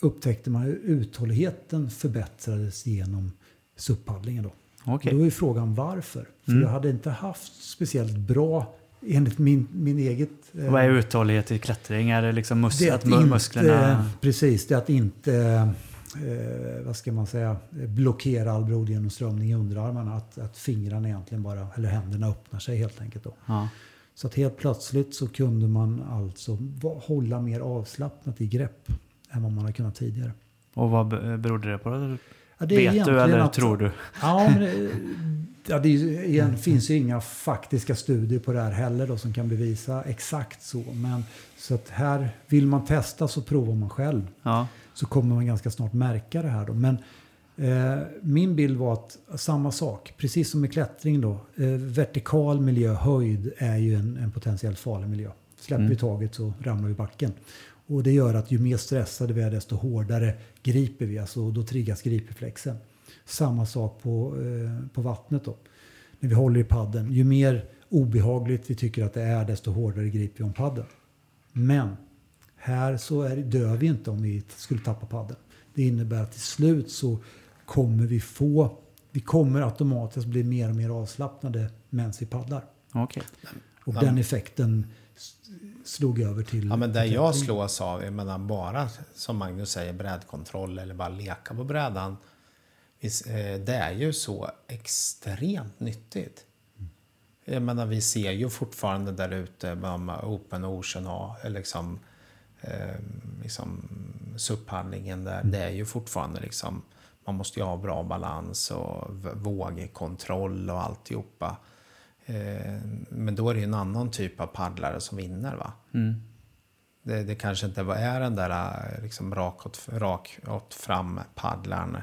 upptäckte 0.00 0.50
man 0.50 0.62
hur 0.62 0.80
uthålligheten 0.84 1.90
förbättrades 1.90 2.86
genom 2.86 3.32
SUP-paddlingen. 3.76 4.44
Då. 4.44 4.52
Okej. 4.84 5.12
Då 5.14 5.26
är 5.26 5.30
frågan 5.30 5.74
varför. 5.74 6.26
För 6.44 6.52
Mm. 6.52 6.62
jag 6.64 6.70
hade 6.70 6.90
inte 6.90 7.10
haft 7.10 7.64
speciellt 7.64 8.16
bra, 8.16 8.74
enligt 9.06 9.38
min, 9.38 9.68
min 9.72 9.98
eget... 9.98 10.30
eh, 10.58 10.70
Vad 10.72 10.82
är 10.82 10.90
uthållighet 10.90 11.50
i 11.52 11.58
klättring? 11.58 12.10
Är 12.10 12.22
det 12.22 12.32
liksom 12.32 12.60
mus- 12.64 12.78
det 12.78 12.90
att 12.90 12.94
att 12.94 13.04
inte, 13.06 13.24
musklerna... 13.26 14.06
Precis, 14.20 14.66
det 14.66 14.74
är 14.74 14.78
att 14.78 14.90
inte, 14.90 15.34
eh, 16.16 16.84
vad 16.86 16.96
ska 16.96 17.12
man 17.12 17.26
säga, 17.26 17.56
blockera 17.70 18.52
all 18.52 18.64
blodgenomströmning 18.64 19.50
i 19.50 19.54
underarmarna. 19.54 20.14
Att, 20.14 20.38
att 20.38 20.58
fingrarna 20.58 21.08
egentligen 21.08 21.42
bara, 21.42 21.66
eller 21.76 21.88
händerna 21.88 22.26
öppnar 22.28 22.60
sig 22.60 22.76
helt 22.76 23.00
enkelt. 23.00 23.24
Då. 23.24 23.34
Ja. 23.46 23.68
Så 24.14 24.26
att 24.26 24.34
helt 24.34 24.56
plötsligt 24.56 25.14
så 25.14 25.28
kunde 25.28 25.68
man 25.68 26.02
alltså 26.10 26.58
hålla 27.06 27.40
mer 27.40 27.60
avslappnat 27.60 28.40
i 28.40 28.46
grepp 28.46 28.88
än 29.30 29.42
vad 29.42 29.52
man 29.52 29.64
har 29.64 29.72
kunnat 29.72 29.94
tidigare. 29.94 30.32
Och 30.74 30.90
vad 30.90 31.08
be- 31.08 31.38
berodde 31.38 31.70
det 31.72 31.78
på? 31.78 32.16
Ja, 32.62 32.66
det 32.66 32.86
är 32.86 32.92
Vet 32.92 33.04
du 33.04 33.20
eller 33.20 33.38
att- 33.38 33.52
tror 33.52 33.76
du? 33.76 33.90
Ja, 34.22 34.50
men 34.50 34.60
det, 34.60 34.90
ja, 35.66 35.78
det 35.78 35.88
är 35.88 36.24
igen, 36.24 36.56
finns 36.58 36.90
ju 36.90 36.96
inga 36.96 37.20
faktiska 37.20 37.94
studier 37.94 38.38
på 38.40 38.52
det 38.52 38.60
här 38.60 38.70
heller 38.70 39.06
då, 39.06 39.16
som 39.16 39.32
kan 39.32 39.48
bevisa 39.48 40.02
exakt 40.02 40.62
så. 40.62 40.82
Men 40.92 41.24
så 41.58 41.74
att 41.74 41.88
här 41.88 42.28
vill 42.46 42.66
man 42.66 42.84
testa 42.84 43.28
så 43.28 43.42
provar 43.42 43.74
man 43.74 43.90
själv. 43.90 44.22
Ja. 44.42 44.66
Så 44.94 45.06
kommer 45.06 45.34
man 45.34 45.46
ganska 45.46 45.70
snart 45.70 45.92
märka 45.92 46.42
det 46.42 46.48
här 46.48 46.66
då. 46.66 46.74
Men 46.74 46.98
eh, 47.56 47.98
min 48.20 48.56
bild 48.56 48.76
var 48.78 48.92
att 48.92 49.18
samma 49.40 49.70
sak, 49.72 50.14
precis 50.18 50.50
som 50.50 50.60
med 50.60 50.72
klättring 50.72 51.20
då. 51.20 51.30
Eh, 51.56 51.64
vertikal 51.68 52.60
miljö, 52.60 52.92
höjd 52.94 53.52
är 53.58 53.76
ju 53.76 53.94
en, 53.94 54.16
en 54.16 54.30
potentiellt 54.30 54.78
farlig 54.78 55.08
miljö. 55.08 55.30
Släpper 55.60 55.84
vi 55.84 55.96
taget 55.96 56.34
så 56.34 56.52
ramlar 56.60 56.86
vi 56.86 56.92
i 56.92 56.96
backen. 56.96 57.32
Och 57.92 58.02
det 58.02 58.12
gör 58.12 58.34
att 58.34 58.50
ju 58.50 58.58
mer 58.58 58.76
stressade 58.76 59.32
vi 59.32 59.42
är 59.42 59.50
desto 59.50 59.76
hårdare 59.76 60.34
griper 60.62 61.06
vi. 61.06 61.18
Alltså 61.18 61.50
då 61.50 61.62
triggas 61.62 62.02
gripreflexen. 62.02 62.76
Samma 63.24 63.66
sak 63.66 64.02
på, 64.02 64.36
eh, 64.40 64.88
på 64.88 65.02
vattnet 65.02 65.44
då. 65.44 65.56
När 66.20 66.28
vi 66.28 66.34
håller 66.34 66.60
i 66.60 66.64
padden. 66.64 67.12
Ju 67.12 67.24
mer 67.24 67.64
obehagligt 67.88 68.70
vi 68.70 68.74
tycker 68.74 69.04
att 69.04 69.14
det 69.14 69.22
är 69.22 69.44
desto 69.44 69.70
hårdare 69.70 70.08
griper 70.08 70.38
vi 70.38 70.44
om 70.44 70.52
padden. 70.52 70.84
Men 71.52 71.96
här 72.56 72.96
så 72.96 73.22
är, 73.22 73.36
dör 73.36 73.76
vi 73.76 73.86
inte 73.86 74.10
om 74.10 74.22
vi 74.22 74.42
skulle 74.56 74.80
tappa 74.80 75.06
padden. 75.06 75.36
Det 75.74 75.82
innebär 75.82 76.22
att 76.22 76.32
till 76.32 76.40
slut 76.40 76.90
så 76.90 77.18
kommer 77.66 78.06
vi 78.06 78.20
få, 78.20 78.78
vi 79.10 79.20
kommer 79.20 79.60
automatiskt 79.60 80.26
bli 80.26 80.44
mer 80.44 80.68
och 80.68 80.76
mer 80.76 80.90
avslappnade 80.90 81.70
medan 81.90 82.12
vi 82.20 82.26
paddlar. 82.26 82.64
Okej. 82.92 83.22
Och 83.84 83.94
den 83.94 84.18
effekten 84.18 84.86
slog 85.84 86.20
över 86.20 86.42
till... 86.42 86.68
Ja, 86.68 86.76
men 86.76 86.92
där 86.92 87.02
till 87.02 87.12
jag 87.12 87.34
slås 87.34 87.80
av, 87.80 88.02
jag 88.02 88.12
menar 88.12 88.38
bara 88.38 88.88
som 89.14 89.36
Magnus 89.36 89.70
säger, 89.70 89.92
brädkontroll 89.92 90.78
eller 90.78 90.94
bara 90.94 91.08
leka 91.08 91.54
på 91.54 91.64
brädan. 91.64 92.16
Eh, 93.00 93.60
Det 93.60 93.74
är 93.74 93.92
ju 93.92 94.12
så 94.12 94.50
extremt 94.68 95.80
nyttigt. 95.80 96.46
Jag 97.44 97.62
menar, 97.62 97.86
vi 97.86 98.00
ser 98.00 98.30
ju 98.30 98.50
fortfarande 98.50 99.12
där 99.12 99.30
ute 99.30 99.74
med 99.74 100.24
Open 100.24 100.64
Ocean 100.64 101.06
och 101.06 101.50
liksom, 101.50 101.98
eh, 102.60 102.94
liksom 103.42 103.88
SUP-handlingen 104.36 105.24
där. 105.24 105.42
Det 105.44 105.58
är 105.58 105.70
ju 105.70 105.84
fortfarande 105.84 106.40
liksom, 106.40 106.82
man 107.24 107.34
måste 107.34 107.60
ju 107.60 107.66
ha 107.66 107.76
bra 107.76 108.02
balans 108.02 108.70
och 108.70 109.14
vågkontroll 109.34 110.70
och 110.70 110.82
alltihopa. 110.82 111.56
Eh, 112.32 112.80
Men 113.08 113.34
då 113.34 113.50
är 113.50 113.54
det 113.54 113.60
ju 113.60 113.64
en 113.64 113.74
annan 113.74 114.10
typ 114.10 114.40
av 114.40 114.46
paddlare 114.46 115.00
som 115.00 115.18
vinner 115.18 115.56
va? 115.56 115.72
Mm. 115.94 116.22
Det, 117.02 117.22
det 117.22 117.34
kanske 117.34 117.66
inte 117.66 117.80
är 117.80 118.20
den 118.20 118.36
där 118.36 118.50
eh, 118.50 119.02
liksom 119.02 119.34
rakåt, 119.34 119.88
rakåt 119.92 120.74
fram 120.74 121.20
paddlaren, 121.34 121.96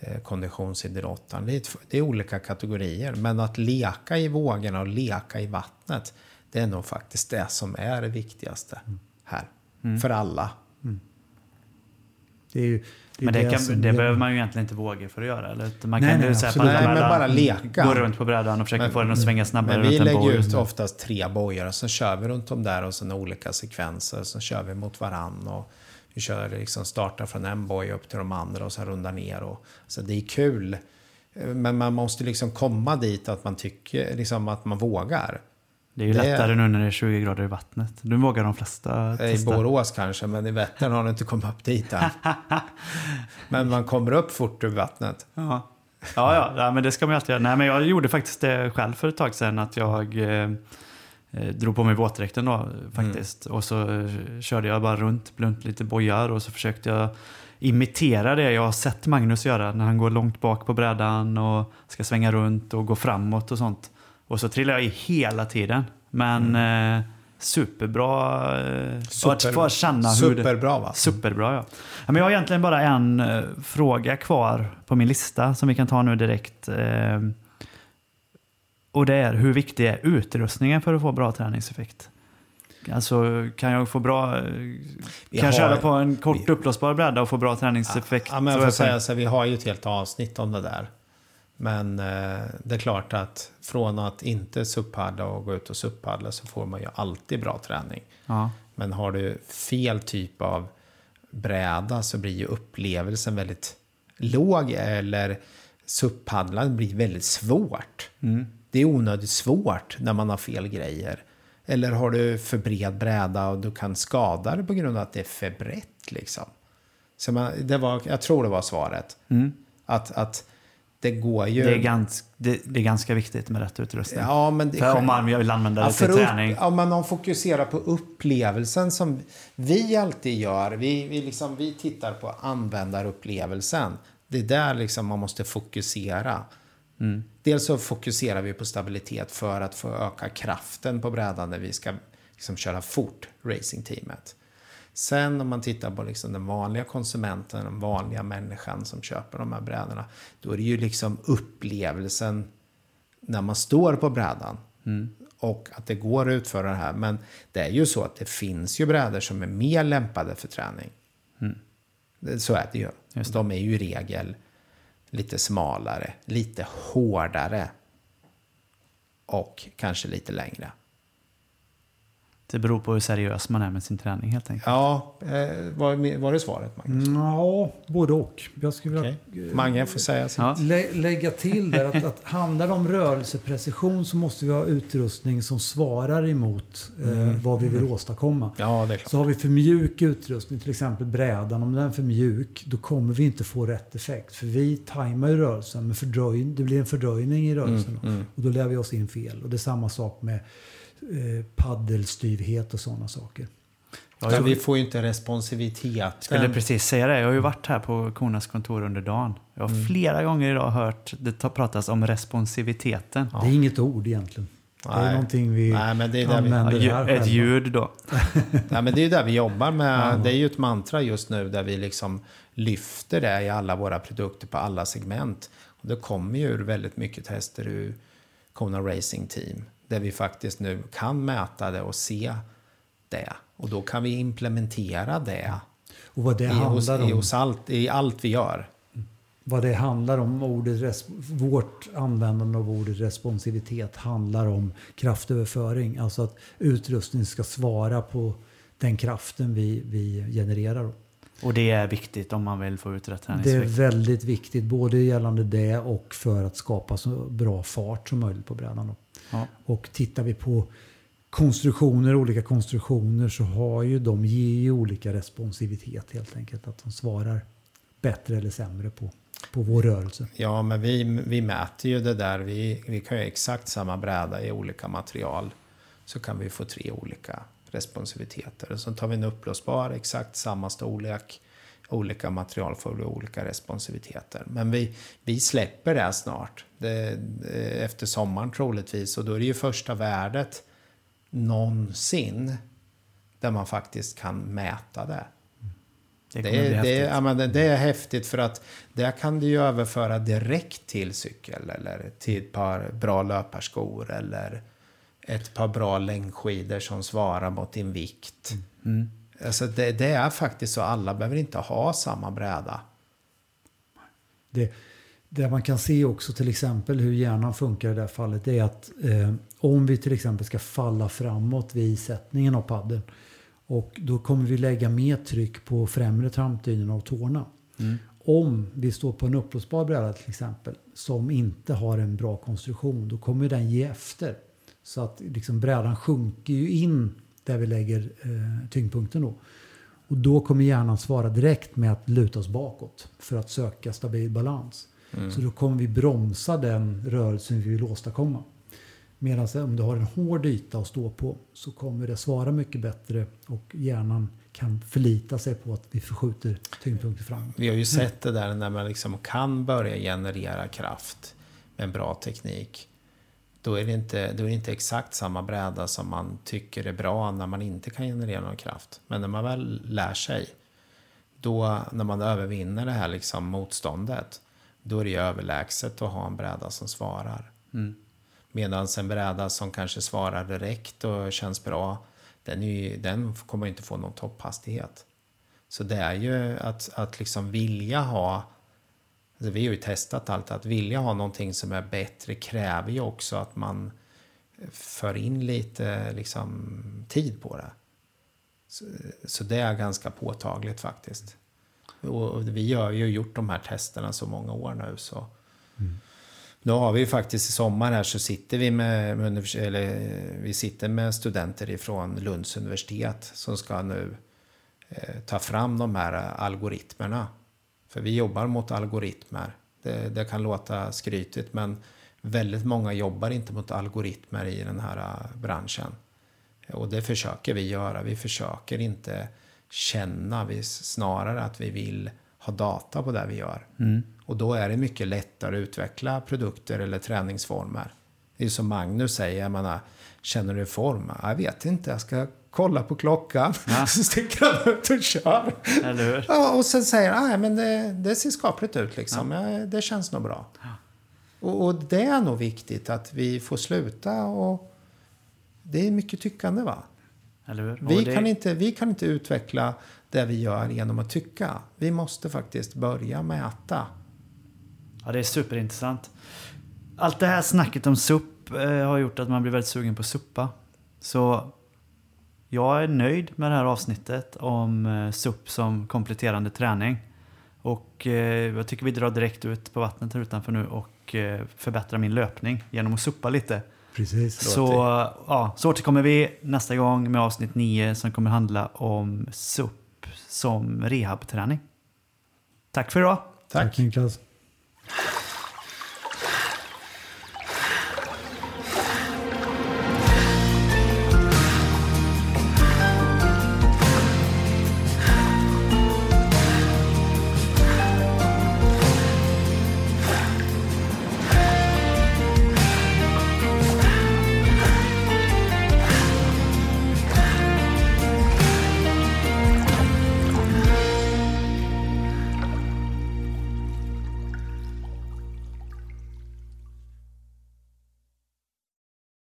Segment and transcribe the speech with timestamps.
[0.00, 1.46] eh, konditionsidrottaren.
[1.46, 3.14] Det är, det är olika kategorier.
[3.14, 6.14] Men att leka i vågorna och leka i vattnet,
[6.50, 8.80] det är nog faktiskt det som är det viktigaste
[9.24, 9.48] här.
[10.00, 10.50] För alla.
[12.52, 12.84] Det är ju,
[13.18, 15.50] det Men det, kan, det gör- behöver man ju egentligen inte våga för att göra.
[15.52, 15.70] Eller?
[15.86, 17.84] Man Nej, kan nej, ju säga Nej, men bara leka.
[17.84, 20.18] Gå runt på brädan och försöka Men- få den att svänga snabbare Men vi lägger
[20.20, 20.36] boj.
[20.36, 24.22] ut oftast tre bojar och så kör vi runt dem där och sen olika sekvenser.
[24.22, 25.72] Så kör vi mot varann och
[26.14, 29.42] vi kör liksom startar från en boj upp till de andra och sen rundar ner.
[29.42, 30.76] Och, så det är kul.
[31.46, 35.40] Men man måste liksom komma dit att man tycker liksom att man vågar.
[35.94, 37.92] Det är ju det- lättare nu när det är 20 grader i vattnet.
[38.00, 39.56] Nu vågar de flesta I testa.
[39.56, 42.10] Borås kanske, men i Vättern har det inte kommit upp dit än.
[43.48, 45.26] men man kommer upp fort ur vattnet.
[45.34, 45.70] Ja.
[46.16, 47.42] Ja, ja, ja, men det ska man ju alltid göra.
[47.42, 49.58] Nej, men jag gjorde faktiskt det själv för ett tag sedan.
[49.58, 50.50] Att jag eh,
[51.30, 53.46] eh, drog på mig våtdräkten då faktiskt.
[53.46, 57.08] Och så eh, körde jag bara runt, runt lite bojar och så försökte jag
[57.58, 61.72] imitera det jag har sett Magnus göra när han går långt bak på brädan och
[61.88, 63.90] ska svänga runt och gå framåt och sånt.
[64.28, 65.84] Och så trillar jag i hela tiden.
[66.10, 66.56] Men
[66.96, 67.02] eh,
[67.38, 68.42] superbra.
[68.60, 70.92] Eh, Super- att få känna hur Superbra va?
[70.94, 71.64] Superbra ja.
[72.06, 75.74] ja men jag har egentligen bara en eh, fråga kvar på min lista som vi
[75.74, 76.68] kan ta nu direkt.
[76.68, 77.20] Eh,
[78.92, 82.10] och det är hur viktig är utrustningen för att få bra träningseffekt?
[82.92, 83.24] Alltså
[83.56, 84.36] kan jag få bra...
[84.38, 84.42] eh,
[85.30, 88.28] Vi kan jag köra på en kort uppblåsbar bräda och få bra träningseffekt?
[88.32, 90.86] Ja, men jag får säga så vi har ju ett helt avsnitt om det där.
[91.56, 96.32] Men eh, det är klart att från att inte suppaddla och gå ut och suppaddla
[96.32, 98.02] så får man ju alltid bra träning.
[98.26, 98.50] Ja.
[98.74, 100.66] Men har du fel typ av
[101.30, 103.76] bräda så blir ju upplevelsen väldigt
[104.16, 105.40] låg eller
[105.86, 108.10] suppaddlan blir väldigt svårt.
[108.70, 111.22] Det är onödigt svårt när man har fel grejer.
[111.66, 115.12] Eller har du för bred bräda och du kan skada dig på grund av att
[115.12, 116.44] det är för brett liksom.
[117.16, 119.16] Så man, det var, jag tror det var svaret.
[119.86, 120.44] Att, att
[121.04, 121.64] det går ju...
[121.64, 124.20] Det, är ganska, det, det är ganska viktigt med rätt utrustning.
[124.20, 126.56] Ja, men det, För om man vill använda det till upp- träning.
[126.60, 129.20] Ja, men de fokuserar på upplevelsen som
[129.54, 130.72] vi alltid gör.
[130.72, 133.92] Vi, vi, liksom, vi tittar på användarupplevelsen.
[134.28, 136.44] Det är där liksom man måste fokusera.
[137.00, 137.24] Mm.
[137.42, 141.72] Dels så fokuserar vi på stabilitet för att få öka kraften på brädan när vi
[141.72, 141.92] ska
[142.32, 144.34] liksom köra fort, racingteamet.
[144.94, 149.52] Sen om man tittar på liksom den vanliga konsumenten, den vanliga människan som köper de
[149.52, 150.04] här brädorna.
[150.40, 152.52] Då är det ju liksom upplevelsen
[153.20, 154.58] när man står på brädan.
[155.38, 156.92] Och att det går att utföra det här.
[156.92, 157.18] Men
[157.52, 160.90] det är ju så att det finns ju brädor som är mer lämpade för träning.
[162.20, 162.88] Det- Så är det ju.
[163.32, 164.36] De är ju i regel
[165.10, 167.70] lite smalare, lite hårdare.
[169.26, 170.72] Och kanske lite längre.
[172.54, 174.66] Det beror på hur seriös man är med sin träning helt enkelt.
[174.66, 175.28] Ja, eh,
[175.76, 177.08] var, var det svaret Magnus?
[177.08, 178.42] Ja, både och.
[178.60, 179.54] Jag skulle vilja Okej.
[179.54, 180.38] Mange får säga sitt.
[180.38, 180.56] Ja.
[180.58, 185.42] lä lägga till där att, att handlar det om rörelseprecision så måste vi ha utrustning
[185.42, 188.50] som svarar emot eh, vad vi vill åstadkomma.
[188.56, 189.10] Ja, det är klart.
[189.10, 192.76] Så har vi för mjuk utrustning, till exempel brädan, om den är för mjuk, då
[192.76, 194.34] kommer vi inte få rätt effekt.
[194.34, 198.00] För vi tajmar ju rörelsen, men fördröj, det blir en fördröjning i rörelsen.
[198.02, 199.42] Mm, Och då lär vi oss in fel.
[199.42, 200.38] Och det är samma sak med
[201.10, 203.46] eh, paddelstyvhet och sådana saker.
[204.20, 206.14] Ja, vi får ju inte responsivitet.
[206.20, 207.18] skulle precis säga det.
[207.20, 209.34] Jag har ju varit här på Konas kontor under dagen.
[209.54, 213.26] Jag har flera gånger idag hört det ta- pratas om responsiviteten.
[213.42, 214.48] Det är inget ord egentligen.
[214.82, 215.12] Det är Nej.
[215.12, 217.92] någonting vi Nej, men det är där vi- Ja, använder ju- här ett ljud då.
[218.68, 220.20] Nej, men det är ju där vi jobbar med.
[220.20, 222.20] Det är ju ett mantra just nu där vi liksom
[222.54, 225.50] lyfter det i alla våra produkter på alla segment.
[225.66, 227.94] Och det kommer ju ur väldigt mycket tester ur
[228.52, 229.64] Kona Racing Team.
[229.88, 232.34] Där vi faktiskt nu kan mäta det och se
[233.08, 233.32] det.
[233.56, 235.54] Och då kan vi implementera det
[236.04, 237.18] Och vad det i, hos, handlar i, om.
[237.18, 238.70] hos allt, i allt vi gör.
[239.44, 245.98] Vad det handlar om, ordet vårt användande av ordet responsivitet handlar om kraftöverföring.
[245.98, 248.34] Alltså att utrustningen ska svara på
[248.78, 250.92] den kraften vi, vi genererar.
[251.42, 253.78] Och det är viktigt om man vill få ut rätt Det är träningseffekt.
[253.78, 258.54] väldigt viktigt, både gällande det och för att skapa så bra fart som möjligt på
[258.54, 258.96] brädan.
[259.30, 259.46] Ja.
[259.64, 260.66] Och tittar vi på
[261.30, 266.68] konstruktioner, olika konstruktioner så har ju de ger ju olika responsivitet helt enkelt.
[266.68, 267.40] Att de svarar
[268.00, 269.10] bättre eller sämre på,
[269.52, 270.26] på vår rörelse.
[270.36, 272.38] Ja, men vi, vi mäter ju det där.
[272.38, 275.54] Vi, vi kan ju exakt samma bräda i olika material.
[276.04, 278.72] Så kan vi få tre olika responsiviteter.
[278.72, 281.40] Och så tar vi en uppblåsbar, exakt samma storlek.
[281.88, 284.42] Olika material får olika responsiviteter.
[284.46, 286.64] Men vi, vi släpper det snart.
[286.78, 289.18] Det, det, efter sommaren troligtvis.
[289.18, 290.62] Och då är det ju första värdet
[291.30, 292.56] någonsin.
[293.40, 295.24] Där man faktiskt kan mäta det.
[296.32, 298.62] Det Det är, det, är, ja, men det, det är häftigt för att
[298.92, 304.62] där kan du ju överföra direkt till cykel eller till ett par bra löparskor eller
[305.20, 308.52] ett par bra längdskidor som svarar mot din vikt.
[308.84, 309.10] Mm.
[309.44, 312.80] Alltså det, det är faktiskt så, alla behöver inte ha samma bräda.
[314.50, 314.72] Det,
[315.28, 318.62] det man kan se också till exempel hur hjärnan funkar i det här fallet är
[318.62, 323.02] att eh, om vi till exempel ska falla framåt vid sättningen av paddeln
[323.66, 327.44] och då kommer vi lägga mer tryck på främre trampdynorna och tårna.
[328.24, 333.08] Om vi står på en uppblåsbar bräda till exempel som inte har en bra konstruktion
[333.08, 334.36] då kommer den ge efter.
[334.82, 337.14] Så att liksom brädan sjunker ju in
[337.44, 339.34] där vi lägger eh, tyngdpunkten då.
[340.08, 344.30] Och då kommer hjärnan svara direkt med att luta oss bakåt för att söka stabil
[344.30, 344.88] balans.
[345.30, 348.44] Så då kommer vi bromsa den rörelsen vi vill åstadkomma.
[349.18, 352.80] Medan om du har en hård yta att stå på så kommer det svara mycket
[352.80, 357.54] bättre och hjärnan kan förlita sig på att vi förskjuter tyngdpunkten framåt.
[357.56, 361.34] Vi har ju sett det där när man liksom kan börja generera kraft
[361.76, 362.88] med en bra teknik.
[363.64, 366.92] Då är, det inte, då är det inte exakt samma bräda som man tycker är
[366.92, 369.00] bra när man inte kan generera någon kraft.
[369.06, 370.48] Men när man väl lär sig,
[371.36, 374.40] då när man övervinner det här liksom motståndet,
[374.82, 377.52] då är det ju överlägset att ha en bräda som svarar.
[378.52, 382.04] Medan en bräda som kanske svarar direkt och känns bra,
[382.42, 385.04] den, ju, den kommer inte få någon topphastighet.
[385.68, 388.42] Så det är ju att, att liksom vilja ha,
[389.44, 393.00] alltså vi har ju testat allt, att vilja ha någonting som är bättre kräver ju
[393.00, 393.92] också att man
[394.70, 397.70] för in lite liksom, tid på det.
[398.68, 398.84] Så,
[399.24, 401.36] så det är ganska påtagligt faktiskt.
[402.00, 405.26] Och vi har ju gjort de här testerna så många år nu så.
[406.62, 410.08] Nu har vi ju faktiskt i sommar här så sitter vi med, med eller,
[410.42, 414.16] vi sitter med studenter ifrån Lunds universitet som ska nu
[414.88, 417.28] eh, ta fram de här algoritmerna.
[417.94, 419.56] För vi jobbar mot algoritmer.
[419.82, 421.76] Det, det kan låta skrytigt men
[422.20, 425.94] väldigt många jobbar inte mot algoritmer i den här eh, branschen.
[426.72, 428.02] Och det försöker vi göra.
[428.02, 429.28] Vi försöker inte
[429.70, 433.66] känna, vi snarare att vi vill ha data på det vi gör.
[434.26, 437.94] Och då är det mycket lättare att utveckla produkter eller träningsformer.
[438.36, 439.80] Det är som Magnus säger, jag menar,
[440.22, 441.12] känner du form?
[441.22, 443.54] Jag vet inte, jag ska kolla på klockan.
[443.66, 443.86] Ja.
[443.88, 445.54] så sticker han ut och kör.
[445.84, 446.24] Eller hur?
[446.28, 449.30] Ja, och sen säger han, nej men det, det ser skapligt ut liksom.
[449.30, 449.40] Ja.
[449.66, 450.46] det känns nog bra.
[451.40, 454.74] Och, och det är nog viktigt att vi får sluta och
[455.62, 456.82] det är mycket tyckande va.
[457.46, 457.78] Eller hur?
[457.88, 459.74] Vi, det- kan inte, vi kan inte utveckla
[460.10, 461.58] det vi gör genom att tycka.
[461.76, 463.86] Vi måste faktiskt börja mäta.
[465.04, 466.10] Ja, det är superintressant.
[466.96, 470.02] Allt det här snacket om SUP eh, har gjort att man blir väldigt sugen på
[470.02, 470.48] suppa.
[471.00, 471.52] Så
[472.48, 476.96] jag är nöjd med det här avsnittet om eh, SUP som kompletterande träning.
[477.62, 480.88] Och eh, jag tycker vi drar direkt ut på vattnet här utanför nu och
[481.56, 483.62] förbättrar min löpning genom att suppa lite.
[483.96, 484.52] Precis.
[484.52, 484.72] Så,
[485.26, 490.84] ja, så återkommer vi nästa gång med avsnitt 9 som kommer handla om SUP som
[490.84, 491.58] rehabträning.
[492.70, 493.18] Tack för idag!
[493.48, 493.62] Tack.
[493.62, 494.18] Tack Niklas.